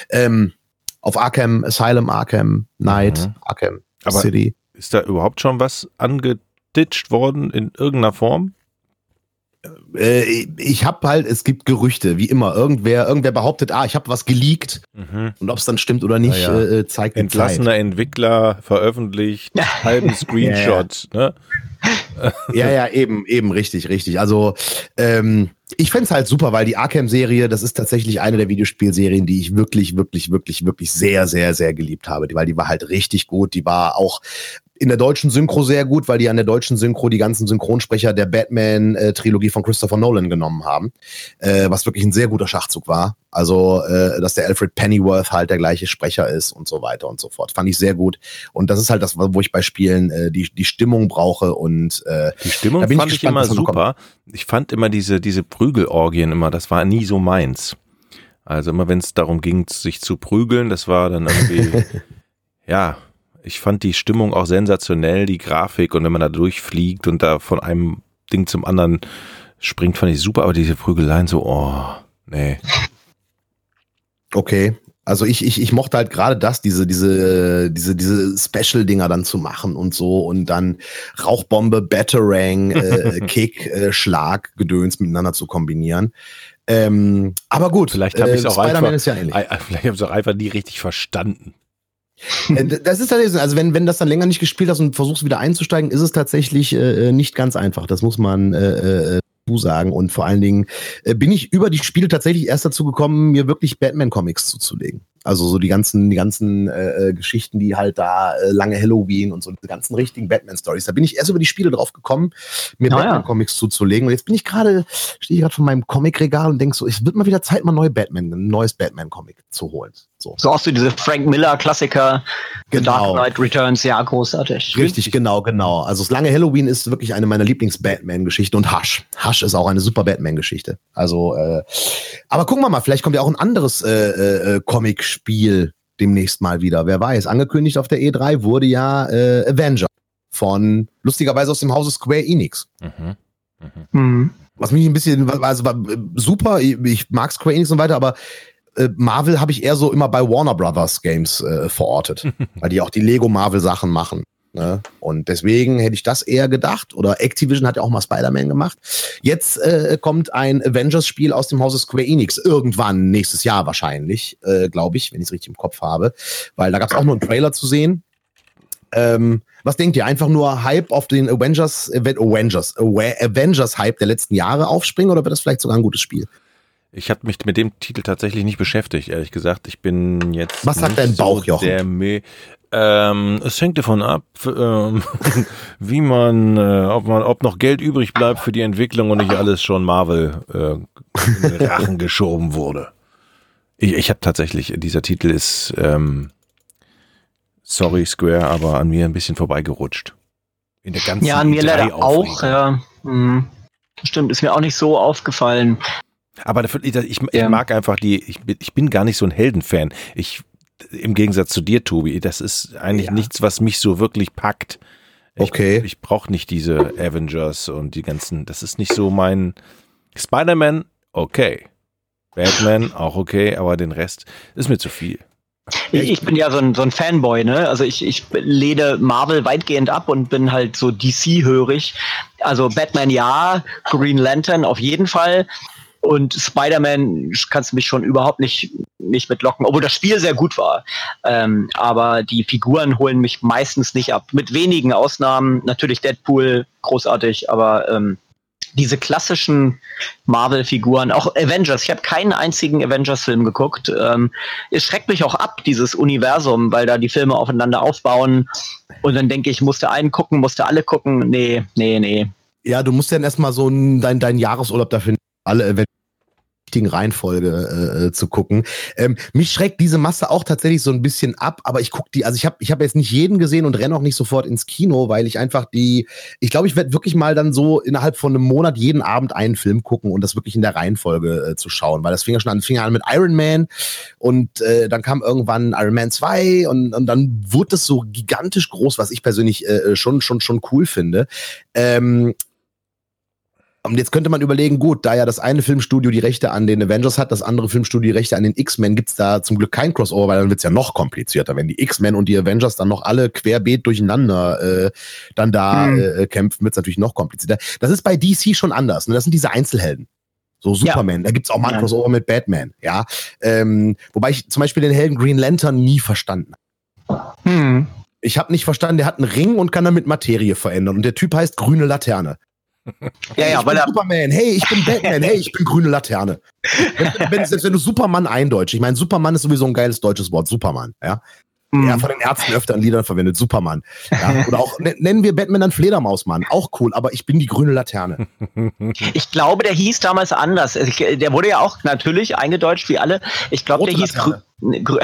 Ähm, 0.10 0.54
auf 1.02 1.18
Arkham 1.18 1.64
Asylum, 1.64 2.10
Arkham 2.10 2.68
Knight, 2.80 3.20
Mhm. 3.20 3.36
Arkham 3.42 3.80
Aber- 4.04 4.20
City. 4.20 4.56
Ist 4.74 4.94
da 4.94 5.02
überhaupt 5.02 5.42
schon 5.42 5.60
was 5.60 5.88
angeditscht 6.00 7.12
worden 7.12 7.52
in 7.52 7.72
irgendeiner 7.78 8.14
Form? 8.14 8.54
Äh, 9.96 10.48
ich 10.58 10.86
habe 10.86 11.08
halt, 11.08 11.28
es 11.28 11.44
gibt 11.44 11.66
Gerüchte, 11.66 12.18
wie 12.18 12.26
immer. 12.26 12.56
Irgendwer, 12.56 13.08
irgendwer 13.08 13.32
behauptet, 13.32 13.72
ah, 13.72 13.86
ich 13.86 13.96
habe 13.96 14.08
was 14.10 14.26
geleakt 14.26 14.82
Mhm. 14.94 15.34
und 15.40 15.50
ob 15.50 15.58
es 15.58 15.66
dann 15.66 15.78
stimmt 15.78 16.04
oder 16.04 16.18
nicht, 16.20 16.42
ja. 16.42 16.60
äh, 16.60 16.88
zeigt. 16.88 17.16
Entlassener 17.18 17.76
Entwickler 17.76 18.60
veröffentlicht, 18.62 19.52
halben 19.84 20.14
Screenshot, 20.14 21.08
ne? 21.14 21.34
Ja, 22.54 22.70
ja, 22.70 22.88
eben, 22.90 23.26
eben, 23.26 23.52
richtig, 23.52 23.90
richtig. 23.90 24.20
Also, 24.20 24.54
ähm, 24.98 25.50
ich 25.78 25.90
fänd's 25.90 26.12
halt 26.12 26.28
super, 26.28 26.52
weil 26.52 26.66
die 26.66 26.78
Arkham-Serie, 26.78 27.50
das 27.50 27.64
ist 27.64 27.74
tatsächlich 27.74 28.22
eine 28.22 28.38
der 28.38 28.50
Videospielserien, 28.50 29.26
die 29.26 29.40
ich 29.40 29.56
wirklich, 29.56 29.96
wirklich, 29.96 30.30
wirklich, 30.30 30.64
wirklich 30.64 30.92
sehr, 30.92 31.28
sehr, 31.28 31.56
sehr 31.56 31.74
geliebt 31.74 32.08
habe. 32.08 32.28
Weil 32.34 32.46
die 32.46 32.56
war 32.58 32.68
halt 32.68 32.90
richtig 32.90 33.26
gut. 33.26 33.56
Die 33.56 33.66
war 33.66 33.98
auch 33.98 34.22
in 34.82 34.88
der 34.88 34.98
deutschen 34.98 35.30
Synchro 35.30 35.62
sehr 35.62 35.86
gut, 35.86 36.08
weil 36.08 36.18
die 36.18 36.28
an 36.28 36.38
der 36.38 36.46
deutschen 36.46 36.76
Synchro 36.76 37.08
die 37.08 37.20
ganzen 37.20 37.46
Synchronsprecher 37.46 38.14
der 38.14 38.26
Batman-Trilogie 38.26 39.52
von 39.52 39.62
Christopher 39.62 39.96
Nolan 39.96 40.28
genommen 40.28 40.66
haben, 40.66 40.92
äh, 41.38 41.70
was 41.70 41.86
wirklich 41.86 42.04
ein 42.04 42.12
sehr 42.12 42.28
guter 42.28 42.48
Schachzug 42.48 42.88
war. 42.88 43.16
Also, 43.30 43.84
äh, 43.84 44.20
dass 44.20 44.34
der 44.34 44.48
Alfred 44.48 44.74
Pennyworth 44.74 45.32
halt 45.32 45.52
der 45.52 45.60
gleiche 45.60 45.86
Sprecher 45.86 46.28
ist 46.28 46.52
und 46.52 46.68
so 46.68 46.82
weiter 46.82 47.08
und 47.08 47.22
so 47.22 47.30
fort. 47.30 47.52
Fand 47.54 47.70
ich 47.70 47.78
sehr 47.78 47.94
gut. 47.94 48.18
Und 48.54 48.72
das 48.72 48.80
ist 48.80 48.90
halt 48.90 49.04
das, 49.04 49.16
wo 49.16 49.40
ich 49.40 49.52
bei 49.52 49.62
Spielen 49.62 50.10
äh, 50.10 50.32
die, 50.32 50.50
die 50.52 50.66
Stimmung 50.66 51.10
brauche 51.10 51.54
und 51.54 52.02
äh, 52.08 52.32
die 52.44 52.50
Stimmung 52.50 52.82
fand 52.82 52.92
ich, 52.92 52.98
gespannt, 52.98 53.14
ich 53.14 53.24
immer 53.24 53.46
super. 53.46 53.96
Ich 54.34 54.46
fand 54.46 54.72
immer 54.72 54.90
diese, 54.90 55.22
diese 55.22 55.44
Prügelorgien 55.44 56.32
immer, 56.32 56.50
das 56.50 56.72
war 56.72 56.86
nie 56.86 57.06
so 57.06 57.20
meins. 57.20 57.78
Also 58.46 58.72
immer 58.72 58.88
wenn 58.88 58.98
es 58.98 59.14
darum 59.14 59.42
ging, 59.42 59.68
sich 59.70 60.02
zu 60.02 60.18
prügeln, 60.18 60.70
das 60.70 60.88
war 60.88 61.12
dann 61.12 61.28
irgendwie, 61.28 61.84
ja, 62.68 62.98
ich 63.44 63.60
fand 63.60 63.84
die 63.84 63.94
Stimmung 63.94 64.34
auch 64.34 64.46
sensationell, 64.46 65.26
die 65.26 65.38
Grafik 65.38 65.94
und 65.96 66.04
wenn 66.04 66.12
man 66.12 66.22
da 66.22 66.30
durchfliegt 66.30 67.08
und 67.08 67.24
da 67.24 67.40
von 67.40 67.60
einem 67.60 68.02
Ding 68.32 68.48
zum 68.48 68.66
anderen 68.66 69.02
springt, 69.60 69.98
fand 69.98 70.12
ich 70.12 70.20
super, 70.20 70.44
aber 70.44 70.54
diese 70.54 70.76
Prügeleien 70.76 71.28
so, 71.28 71.46
oh, 71.46 71.86
nee. 72.26 72.60
Okay. 74.34 74.76
Also 75.04 75.26
ich, 75.26 75.44
ich, 75.44 75.60
ich 75.60 75.72
mochte 75.72 75.98
halt 75.98 76.12
gerade 76.12 76.38
das, 76.38 76.62
diese, 76.62 76.86
diese, 76.86 77.72
diese, 77.72 77.96
diese 77.96 78.38
Special-Dinger 78.38 79.10
dann 79.10 79.26
zu 79.26 79.40
machen 79.40 79.76
und 79.76 79.96
so 79.96 80.20
und 80.26 80.46
dann 80.46 80.78
Rauchbombe, 81.24 81.82
Batarang, 81.82 82.72
äh, 82.72 83.20
Kick, 83.28 83.66
äh, 83.66 83.92
Schlag, 83.92 84.52
Gedöns 84.58 85.00
miteinander 85.00 85.34
zu 85.34 85.48
kombinieren. 85.48 86.14
Ähm, 86.68 87.34
aber 87.50 87.72
gut, 87.72 87.92
vielleicht 87.92 88.22
habe 88.22 88.32
ich 88.32 88.38
es 88.38 88.44
äh, 88.46 88.48
auch, 88.48 88.60
einfach, 88.60 88.92
ja 88.92 89.58
vielleicht 89.58 89.86
hab 89.86 90.02
auch 90.02 90.12
einfach 90.12 90.36
nie 90.36 90.50
richtig 90.50 90.80
verstanden. 90.80 91.56
Äh, 92.50 92.66
das 92.66 93.00
ist 93.00 93.10
tatsächlich, 93.10 93.40
also 93.42 93.56
wenn, 93.56 93.74
wenn 93.74 93.86
das 93.86 93.98
dann 93.98 94.08
länger 94.08 94.26
nicht 94.26 94.40
gespielt 94.40 94.70
hast 94.70 94.80
und 94.80 94.96
versuchst 94.96 95.26
wieder 95.26 95.40
einzusteigen, 95.40 95.92
ist 95.92 96.02
es 96.02 96.12
tatsächlich 96.12 96.74
äh, 96.74 97.10
äh 97.10 97.12
nicht 97.12 97.36
ganz 97.36 97.56
einfach. 97.56 97.88
Das 97.88 98.02
muss 98.02 98.18
man 98.18 98.54
äh, 98.54 99.18
äh, 99.18 99.20
sagen. 99.58 99.92
Und 99.92 100.12
vor 100.12 100.26
allen 100.26 100.42
Dingen 100.42 100.66
äh, 101.04 101.16
bin 101.16 101.32
ich 101.32 101.52
über 101.52 101.70
die 101.70 101.80
Spiele 101.80 102.08
tatsächlich 102.08 102.48
erst 102.48 102.66
dazu 102.66 102.86
gekommen, 102.86 103.32
mir 103.32 103.48
wirklich 103.48 103.80
Batman-Comics 103.80 104.48
zuzulegen. 104.48 105.02
Also 105.24 105.48
so 105.48 105.60
die 105.60 105.68
ganzen, 105.68 106.10
die 106.10 106.16
ganzen 106.16 106.68
äh, 106.68 107.10
äh, 107.10 107.14
Geschichten, 107.14 107.60
die 107.60 107.76
halt 107.76 108.00
da 108.00 108.36
äh, 108.38 108.52
lange 108.52 108.80
Halloween 108.80 109.32
und 109.32 109.44
so 109.44 109.52
die 109.52 109.68
ganzen 109.68 109.96
richtigen 109.96 110.28
Batman-Stories. 110.28 110.86
Da 110.86 110.94
bin 110.94 111.04
ich 111.04 111.18
erst 111.18 111.30
über 111.30 111.40
die 111.40 111.46
Spiele 111.46 111.70
drauf 111.70 111.94
gekommen, 111.94 112.32
mir 112.80 112.92
ah, 112.94 112.98
Batman-Comics 112.98 113.56
zuzulegen. 113.56 114.08
Und 114.08 114.14
jetzt 114.14 114.26
bin 114.26 114.36
ich 114.36 114.44
gerade, 114.44 114.86
stehe 115.20 115.38
ich 115.38 115.42
gerade 115.42 115.54
vor 115.54 115.66
meinem 115.66 115.86
Comic-Regal 115.86 116.50
und 116.50 116.60
denke 116.60 116.76
so, 116.76 116.88
es 116.88 117.06
wird 117.06 117.16
mal 117.16 117.26
wieder 117.26 117.42
Zeit, 117.42 117.64
mal 117.66 117.72
neue 117.72 117.92
Batman, 117.92 118.32
ein 118.34 118.48
neues 118.48 118.74
Batman-Comic 118.74 119.44
zu 119.52 119.72
holen. 119.72 119.92
So. 120.22 120.36
so 120.38 120.52
auch 120.52 120.60
so 120.60 120.72
diese 120.72 120.92
Frank 120.92 121.26
Miller-Klassiker, 121.28 122.24
genau. 122.70 123.16
Dark 123.16 123.36
Knight 123.36 123.40
Returns, 123.40 123.84
ja, 123.84 124.02
großartig. 124.02 124.78
Richtig, 124.78 125.12
genau, 125.12 125.42
genau. 125.42 125.82
Also 125.82 126.04
das 126.04 126.12
lange 126.12 126.32
Halloween 126.32 126.68
ist 126.68 126.90
wirklich 126.90 127.14
eine 127.14 127.26
meiner 127.26 127.44
Lieblings-Batman-Geschichten 127.44 128.56
und 128.56 128.72
Hush. 128.72 129.06
Hush 129.26 129.42
ist 129.42 129.56
auch 129.56 129.68
eine 129.68 129.80
super 129.80 130.04
Batman-Geschichte. 130.04 130.78
Also, 130.94 131.36
äh, 131.36 131.64
aber 132.30 132.46
gucken 132.46 132.64
wir 132.64 132.70
mal, 132.70 132.82
vielleicht 132.82 133.04
kommt 133.04 133.16
ja 133.16 133.22
auch 133.22 133.28
ein 133.28 133.36
anderes 133.36 133.82
äh, 133.82 134.56
äh, 134.56 134.62
Comic 134.64 135.04
Spiel 135.04 135.74
demnächst 136.00 136.42
mal 136.42 136.62
wieder. 136.62 136.86
Wer 136.86 137.00
weiß, 137.00 137.28
angekündigt 137.28 137.78
auf 137.78 137.88
der 137.88 138.00
E3 138.00 138.44
wurde 138.44 138.66
ja 138.66 139.10
äh, 139.10 139.50
Avenger 139.50 139.88
von 140.32 140.88
lustigerweise 141.02 141.52
aus 141.52 141.60
dem 141.60 141.74
Hause 141.74 141.92
Square 141.92 142.26
Enix. 142.26 142.68
Mhm. 142.82 143.16
Mhm. 143.60 144.00
Mhm. 144.00 144.30
Was 144.56 144.72
mich 144.72 144.86
ein 144.86 144.94
bisschen, 144.94 145.28
also 145.44 145.66
war 145.66 145.76
super, 146.16 146.60
ich 146.60 147.10
mag 147.10 147.32
Square 147.32 147.56
Enix 147.56 147.72
und 147.72 147.80
weiter, 147.80 147.96
aber 147.96 148.16
äh, 148.76 148.90
Marvel 148.96 149.40
habe 149.40 149.52
ich 149.52 149.64
eher 149.64 149.76
so 149.76 149.92
immer 149.92 150.10
bei 150.10 150.22
Warner 150.22 150.56
Brothers 150.56 151.02
Games 151.02 151.42
äh, 151.42 151.70
verortet, 151.70 152.26
weil 152.56 152.70
die 152.70 152.82
auch 152.82 152.90
die 152.90 153.02
Lego 153.02 153.28
Marvel 153.28 153.60
Sachen 153.60 153.90
machen. 153.90 154.24
Ne? 154.54 154.82
Und 155.00 155.30
deswegen 155.30 155.80
hätte 155.80 155.94
ich 155.94 156.04
das 156.04 156.22
eher 156.22 156.50
gedacht. 156.50 156.94
Oder 156.94 157.22
Activision 157.22 157.66
hat 157.68 157.78
ja 157.78 157.84
auch 157.84 157.90
mal 157.90 158.02
Spider-Man 158.02 158.50
gemacht. 158.50 158.78
Jetzt 159.22 159.58
äh, 159.58 159.98
kommt 160.00 160.34
ein 160.34 160.62
Avengers-Spiel 160.62 161.32
aus 161.32 161.48
dem 161.48 161.62
Hause 161.62 161.80
Square 161.80 162.06
Enix. 162.06 162.38
Irgendwann 162.38 163.12
nächstes 163.12 163.46
Jahr 163.46 163.66
wahrscheinlich, 163.66 164.38
äh, 164.44 164.68
glaube 164.68 164.98
ich, 164.98 165.14
wenn 165.14 165.22
ich 165.22 165.28
es 165.28 165.32
richtig 165.32 165.50
im 165.50 165.56
Kopf 165.56 165.82
habe. 165.82 166.14
Weil 166.58 166.72
da 166.72 166.80
gab 166.80 166.92
es 166.92 166.98
auch 166.98 167.04
nur 167.04 167.14
einen 167.14 167.22
Trailer 167.22 167.54
zu 167.54 167.66
sehen. 167.66 168.04
Ähm, 168.94 169.42
was 169.64 169.78
denkt 169.78 169.96
ihr? 169.96 170.06
Einfach 170.06 170.28
nur 170.28 170.64
Hype 170.64 170.92
auf 170.92 171.08
den 171.08 171.30
Avengers, 171.30 171.90
Avengers, 171.94 172.76
Avengers 172.78 173.78
Hype 173.78 174.00
der 174.00 174.08
letzten 174.08 174.36
Jahre 174.36 174.68
aufspringen 174.68 175.12
oder 175.12 175.24
wird 175.24 175.32
das 175.32 175.40
vielleicht 175.40 175.62
sogar 175.62 175.78
ein 175.78 175.84
gutes 175.84 176.02
Spiel? 176.02 176.28
Ich 176.92 177.10
habe 177.10 177.22
mich 177.24 177.38
mit 177.46 177.58
dem 177.58 177.80
Titel 177.80 178.02
tatsächlich 178.02 178.44
nicht 178.44 178.58
beschäftigt, 178.58 179.08
ehrlich 179.08 179.32
gesagt. 179.32 179.68
Ich 179.68 179.80
bin 179.80 180.34
jetzt. 180.34 180.66
Was 180.66 180.78
sagt 180.78 180.98
dein 180.98 181.16
Bauch, 181.16 181.44
so 181.46 181.58
der 181.58 181.84
Me 181.84 182.22
ähm, 182.74 183.42
es 183.44 183.60
hängt 183.60 183.78
davon 183.78 184.02
ab, 184.02 184.24
ähm, 184.46 185.04
wie 185.80 186.00
man, 186.00 186.56
äh, 186.56 186.86
ob 186.86 187.06
man, 187.06 187.22
ob 187.22 187.44
noch 187.44 187.60
Geld 187.60 187.82
übrig 187.82 188.14
bleibt 188.14 188.40
für 188.40 188.54
die 188.54 188.62
Entwicklung 188.62 189.12
und 189.12 189.18
nicht 189.18 189.32
alles 189.32 189.62
schon 189.62 189.84
Marvel 189.84 190.42
äh, 190.54 190.76
in 191.26 191.42
den 191.42 191.68
Rachen 191.68 191.98
geschoben 191.98 192.54
wurde. 192.54 192.94
Ich, 193.78 193.94
ich 193.94 194.10
habe 194.10 194.22
tatsächlich, 194.22 194.74
dieser 194.78 195.02
Titel 195.02 195.30
ist, 195.30 195.74
ähm, 195.78 196.32
sorry 197.62 198.06
Square, 198.06 198.48
aber 198.48 198.80
an 198.80 198.88
mir 198.88 199.04
ein 199.04 199.14
bisschen 199.14 199.36
vorbeigerutscht. 199.36 200.16
In 200.84 200.94
der 200.94 201.02
ganzen 201.02 201.26
ja, 201.26 201.40
an 201.40 201.50
mir 201.50 201.64
leider 201.64 201.94
auch. 201.94 202.42
Ja. 202.42 202.80
Hm. 203.04 203.48
Stimmt, 204.04 204.32
ist 204.32 204.42
mir 204.42 204.54
auch 204.54 204.62
nicht 204.62 204.76
so 204.76 204.98
aufgefallen. 204.98 205.78
Aber 206.44 206.62
dafür, 206.62 206.82
ich, 206.84 206.96
ich, 206.96 207.20
ich 207.32 207.50
mag 207.50 207.72
einfach 207.72 207.98
die, 207.98 208.24
ich, 208.24 208.40
ich 208.60 208.74
bin 208.74 208.90
gar 208.90 209.04
nicht 209.04 209.18
so 209.18 209.26
ein 209.26 209.32
Heldenfan. 209.32 209.94
Ich 210.16 210.42
im 210.90 211.14
Gegensatz 211.14 211.50
zu 211.50 211.62
dir, 211.62 211.84
Tobi, 211.84 212.20
das 212.20 212.42
ist 212.42 212.76
eigentlich 212.76 213.08
ja. 213.08 213.14
nichts, 213.14 213.42
was 213.42 213.62
mich 213.62 213.80
so 213.80 214.00
wirklich 214.00 214.34
packt. 214.36 214.80
Ich, 215.36 215.44
okay. 215.44 215.82
Ich 215.86 216.02
brauche 216.02 216.32
nicht 216.32 216.50
diese 216.50 216.94
Avengers 216.98 217.70
und 217.70 217.96
die 217.96 218.02
ganzen, 218.02 218.46
das 218.46 218.64
ist 218.64 218.80
nicht 218.80 218.94
so 218.94 219.10
mein 219.10 219.54
Spider-Man, 220.16 220.86
okay. 221.14 221.68
Batman, 222.36 222.94
auch 222.94 223.16
okay, 223.16 223.56
aber 223.58 223.78
den 223.78 223.92
Rest 223.92 224.26
ist 224.56 224.70
mir 224.70 224.78
zu 224.78 224.90
viel. 224.90 225.20
Ich 225.92 226.22
bin 226.22 226.36
ja 226.36 226.50
so 226.50 226.58
ein, 226.58 226.74
so 226.74 226.82
ein 226.82 226.92
Fanboy, 226.92 227.44
ne? 227.44 227.68
Also 227.68 227.84
ich, 227.84 228.06
ich 228.06 228.26
lehne 228.32 228.98
Marvel 229.00 229.46
weitgehend 229.46 229.90
ab 229.90 230.10
und 230.10 230.30
bin 230.30 230.52
halt 230.52 230.76
so 230.76 230.92
DC-hörig. 230.92 231.94
Also 232.40 232.70
Batman 232.70 233.10
ja, 233.10 233.64
Green 233.86 234.18
Lantern 234.18 234.66
auf 234.66 234.80
jeden 234.80 235.08
Fall. 235.08 235.48
Und 236.02 236.34
Spider-Man 236.34 237.32
kannst 237.52 237.72
du 237.72 237.76
mich 237.76 237.86
schon 237.86 238.04
überhaupt 238.04 238.40
nicht, 238.40 238.72
nicht 238.98 239.30
mitlocken, 239.30 239.66
obwohl 239.66 239.82
das 239.82 239.94
Spiel 239.94 240.20
sehr 240.20 240.34
gut 240.34 240.58
war. 240.58 240.84
Ähm, 241.24 241.70
aber 241.76 242.24
die 242.24 242.44
Figuren 242.44 242.98
holen 242.98 243.20
mich 243.20 243.42
meistens 243.42 243.94
nicht 243.94 244.14
ab. 244.14 244.28
Mit 244.32 244.52
wenigen 244.52 244.94
Ausnahmen. 244.94 245.62
Natürlich 245.66 246.02
Deadpool, 246.02 246.66
großartig, 246.82 247.52
aber 247.52 247.88
ähm, 247.90 248.18
diese 248.74 248.98
klassischen 248.98 249.80
Marvel-Figuren, 250.26 251.12
auch 251.12 251.36
Avengers, 251.36 251.84
ich 251.84 251.90
habe 251.90 252.02
keinen 252.02 252.34
einzigen 252.34 252.84
Avengers-Film 252.84 253.44
geguckt. 253.44 253.92
Ähm, 254.00 254.32
es 254.72 254.84
schreckt 254.84 255.08
mich 255.08 255.24
auch 255.24 255.36
ab, 255.36 255.64
dieses 255.66 255.94
Universum, 255.94 256.72
weil 256.72 256.86
da 256.86 256.98
die 256.98 257.10
Filme 257.10 257.36
aufeinander 257.36 257.82
aufbauen. 257.82 258.50
Und 259.02 259.16
dann 259.16 259.30
denke 259.30 259.50
ich, 259.50 259.62
musste 259.62 259.92
einen 259.92 260.12
gucken, 260.12 260.40
musste 260.40 260.66
alle 260.66 260.84
gucken. 260.84 261.20
Nee, 261.30 261.64
nee, 261.76 262.00
nee. 262.00 262.32
Ja, 262.64 262.82
du 262.84 262.92
musst 262.92 263.12
dann 263.12 263.24
erstmal 263.24 263.54
so 263.54 263.70
deinen 263.70 264.20
dein 264.20 264.38
Jahresurlaub 264.38 264.90
dafür 264.90 265.16
alle 265.44 265.86
richtigen 266.72 266.88
Reihenfolge 266.88 267.50
äh, 267.50 268.06
äh, 268.06 268.12
zu 268.14 268.28
gucken. 268.28 268.64
Ähm, 268.96 269.18
mich 269.34 269.52
schreckt 269.52 269.82
diese 269.82 269.98
Masse 269.98 270.30
auch 270.30 270.46
tatsächlich 270.46 270.82
so 270.82 270.92
ein 270.92 271.02
bisschen 271.02 271.38
ab, 271.38 271.60
aber 271.66 271.82
ich 271.82 271.92
gucke 271.92 272.10
die, 272.14 272.24
also 272.24 272.38
ich 272.38 272.46
habe 272.46 272.56
ich 272.60 272.72
hab 272.72 272.82
jetzt 272.82 272.96
nicht 272.96 273.12
jeden 273.12 273.40
gesehen 273.40 273.66
und 273.66 273.78
renne 273.78 273.94
auch 273.94 274.02
nicht 274.02 274.16
sofort 274.16 274.46
ins 274.46 274.66
Kino, 274.66 275.10
weil 275.10 275.28
ich 275.28 275.38
einfach 275.38 275.66
die, 275.66 276.08
ich 276.40 276.50
glaube, 276.50 276.68
ich 276.68 276.78
werde 276.78 276.94
wirklich 276.94 277.14
mal 277.14 277.36
dann 277.36 277.52
so 277.52 277.82
innerhalb 277.82 278.16
von 278.16 278.34
einem 278.34 278.46
Monat 278.46 278.78
jeden 278.78 279.02
Abend 279.02 279.36
einen 279.36 279.58
Film 279.58 279.84
gucken 279.84 280.12
und 280.12 280.22
das 280.22 280.36
wirklich 280.36 280.56
in 280.56 280.62
der 280.62 280.74
Reihenfolge 280.74 281.52
äh, 281.52 281.56
zu 281.58 281.68
schauen, 281.68 282.06
weil 282.06 282.12
das 282.12 282.24
fing 282.24 282.36
ja 282.36 282.40
schon 282.40 282.54
an, 282.54 282.62
fing 282.62 282.80
an 282.80 282.94
mit 282.94 283.04
Iron 283.12 283.36
Man 283.36 283.68
und 284.18 284.62
äh, 284.62 284.88
dann 284.88 285.02
kam 285.02 285.22
irgendwann 285.22 285.76
Iron 285.78 285.94
Man 285.94 286.10
2 286.10 286.70
und, 286.70 286.94
und 286.94 287.06
dann 287.06 287.44
wurde 287.46 287.72
das 287.72 287.86
so 287.86 288.06
gigantisch 288.08 288.70
groß, 288.70 288.98
was 288.98 289.12
ich 289.12 289.24
persönlich 289.24 289.68
äh, 289.68 289.98
schon, 289.98 290.22
schon, 290.22 290.40
schon 290.40 290.62
cool 290.72 290.86
finde. 290.86 291.28
Ähm, 291.74 292.34
und 293.84 293.98
jetzt 293.98 294.12
könnte 294.12 294.30
man 294.30 294.42
überlegen, 294.42 294.78
gut, 294.78 295.06
da 295.08 295.16
ja 295.16 295.26
das 295.26 295.40
eine 295.40 295.64
Filmstudio 295.64 296.12
die 296.12 296.20
Rechte 296.20 296.52
an 296.52 296.68
den 296.68 296.84
Avengers 296.84 297.18
hat, 297.18 297.32
das 297.32 297.42
andere 297.42 297.68
Filmstudio 297.68 298.12
die 298.12 298.18
Rechte 298.18 298.38
an 298.38 298.44
den 298.44 298.54
X-Men, 298.56 298.96
gibt's 298.96 299.16
da 299.16 299.42
zum 299.42 299.58
Glück 299.58 299.72
kein 299.72 299.94
Crossover, 299.94 300.28
weil 300.28 300.40
dann 300.40 300.50
wird's 300.52 300.62
ja 300.62 300.70
noch 300.70 300.94
komplizierter, 300.94 301.56
wenn 301.56 301.68
die 301.68 301.82
X-Men 301.82 302.14
und 302.14 302.30
die 302.30 302.38
Avengers 302.38 302.76
dann 302.76 302.90
noch 302.90 303.02
alle 303.02 303.32
querbeet 303.32 303.86
durcheinander 303.88 304.86
äh, 304.86 304.92
dann 305.34 305.52
da 305.52 305.88
hm. 305.88 306.00
äh, 306.00 306.28
kämpfen, 306.28 306.64
wird's 306.64 306.78
natürlich 306.78 307.00
noch 307.00 307.16
komplizierter. 307.16 307.58
Das 307.80 307.90
ist 307.90 308.04
bei 308.04 308.18
DC 308.18 308.56
schon 308.56 308.72
anders. 308.72 309.08
Ne? 309.08 309.16
Das 309.16 309.24
sind 309.24 309.34
diese 309.34 309.52
Einzelhelden. 309.52 310.08
So 310.60 310.76
Superman, 310.76 311.22
ja. 311.22 311.24
da 311.24 311.32
gibt's 311.32 311.50
auch 311.50 311.58
mal 311.58 311.74
ein 311.74 311.80
Crossover 311.80 312.08
mit 312.08 312.28
Batman, 312.28 312.76
ja. 312.84 313.06
Ähm, 313.42 313.96
wobei 314.14 314.30
ich 314.30 314.48
zum 314.48 314.60
Beispiel 314.60 314.82
den 314.82 314.92
Helden 314.92 315.18
Green 315.18 315.40
Lantern 315.40 315.84
nie 315.84 316.00
verstanden 316.00 316.54
habe. 317.08 317.34
Hm. 317.46 317.88
Ich 318.22 318.38
habe 318.38 318.52
nicht 318.52 318.64
verstanden, 318.64 318.98
der 318.98 319.08
hat 319.08 319.18
einen 319.18 319.28
Ring 319.28 319.56
und 319.56 319.72
kann 319.72 319.86
damit 319.86 320.06
Materie 320.06 320.54
verändern. 320.54 320.98
Und 320.98 321.02
der 321.02 321.16
Typ 321.16 321.34
heißt 321.34 321.58
grüne 321.58 321.86
Laterne 321.86 322.38
ja, 323.36 323.48
ja, 323.48 323.60
ich 323.60 323.66
weil 323.66 323.76
bin 323.76 323.84
Superman, 323.88 324.32
hey, 324.32 324.52
ich 324.52 324.68
bin 324.70 324.86
Batman, 324.86 325.24
hey, 325.24 325.38
ich 325.38 325.52
bin 325.52 325.66
grüne 325.66 325.90
Laterne. 325.90 326.42
wenn, 326.98 327.32
wenn, 327.32 327.46
selbst 327.46 327.64
wenn 327.64 327.74
du 327.74 327.80
Superman 327.80 328.28
eindeutsch, 328.28 328.74
ich 328.74 328.80
meine, 328.80 328.96
Superman 328.96 329.36
ist 329.36 329.44
sowieso 329.44 329.66
ein 329.66 329.74
geiles 329.74 330.00
deutsches 330.00 330.32
Wort, 330.32 330.48
Superman, 330.48 330.94
ja. 331.04 331.22
Mhm. 331.74 331.88
Ja, 331.88 331.98
von 331.98 332.10
den 332.10 332.20
Ärzten 332.20 332.54
öfter 332.54 332.76
in 332.76 332.82
Liedern 332.82 333.06
verwendet. 333.06 333.38
Superman. 333.38 333.82
Ja, 334.12 334.46
oder 334.48 334.60
auch 334.60 334.78
nennen 334.80 335.24
wir 335.24 335.34
Batman 335.34 335.62
dann 335.62 335.72
Fledermausmann. 335.72 336.44
Auch 336.50 336.70
cool, 336.80 336.94
aber 336.94 337.14
ich 337.14 337.26
bin 337.26 337.40
die 337.40 337.46
grüne 337.46 337.72
Laterne. 337.72 338.28
Ich 339.14 339.32
glaube, 339.32 339.64
der 339.64 339.74
hieß 339.74 340.02
damals 340.02 340.34
anders. 340.34 340.74
Der 340.74 341.32
wurde 341.32 341.50
ja 341.50 341.60
auch 341.60 341.82
natürlich 341.84 342.38
eingedeutscht 342.38 342.90
wie 342.90 343.00
alle. 343.00 343.22
Ich 343.52 343.64
glaube, 343.64 343.86
der 343.86 343.96
hieß 343.96 344.16
Grü 344.16 344.34
Grü 344.84 345.00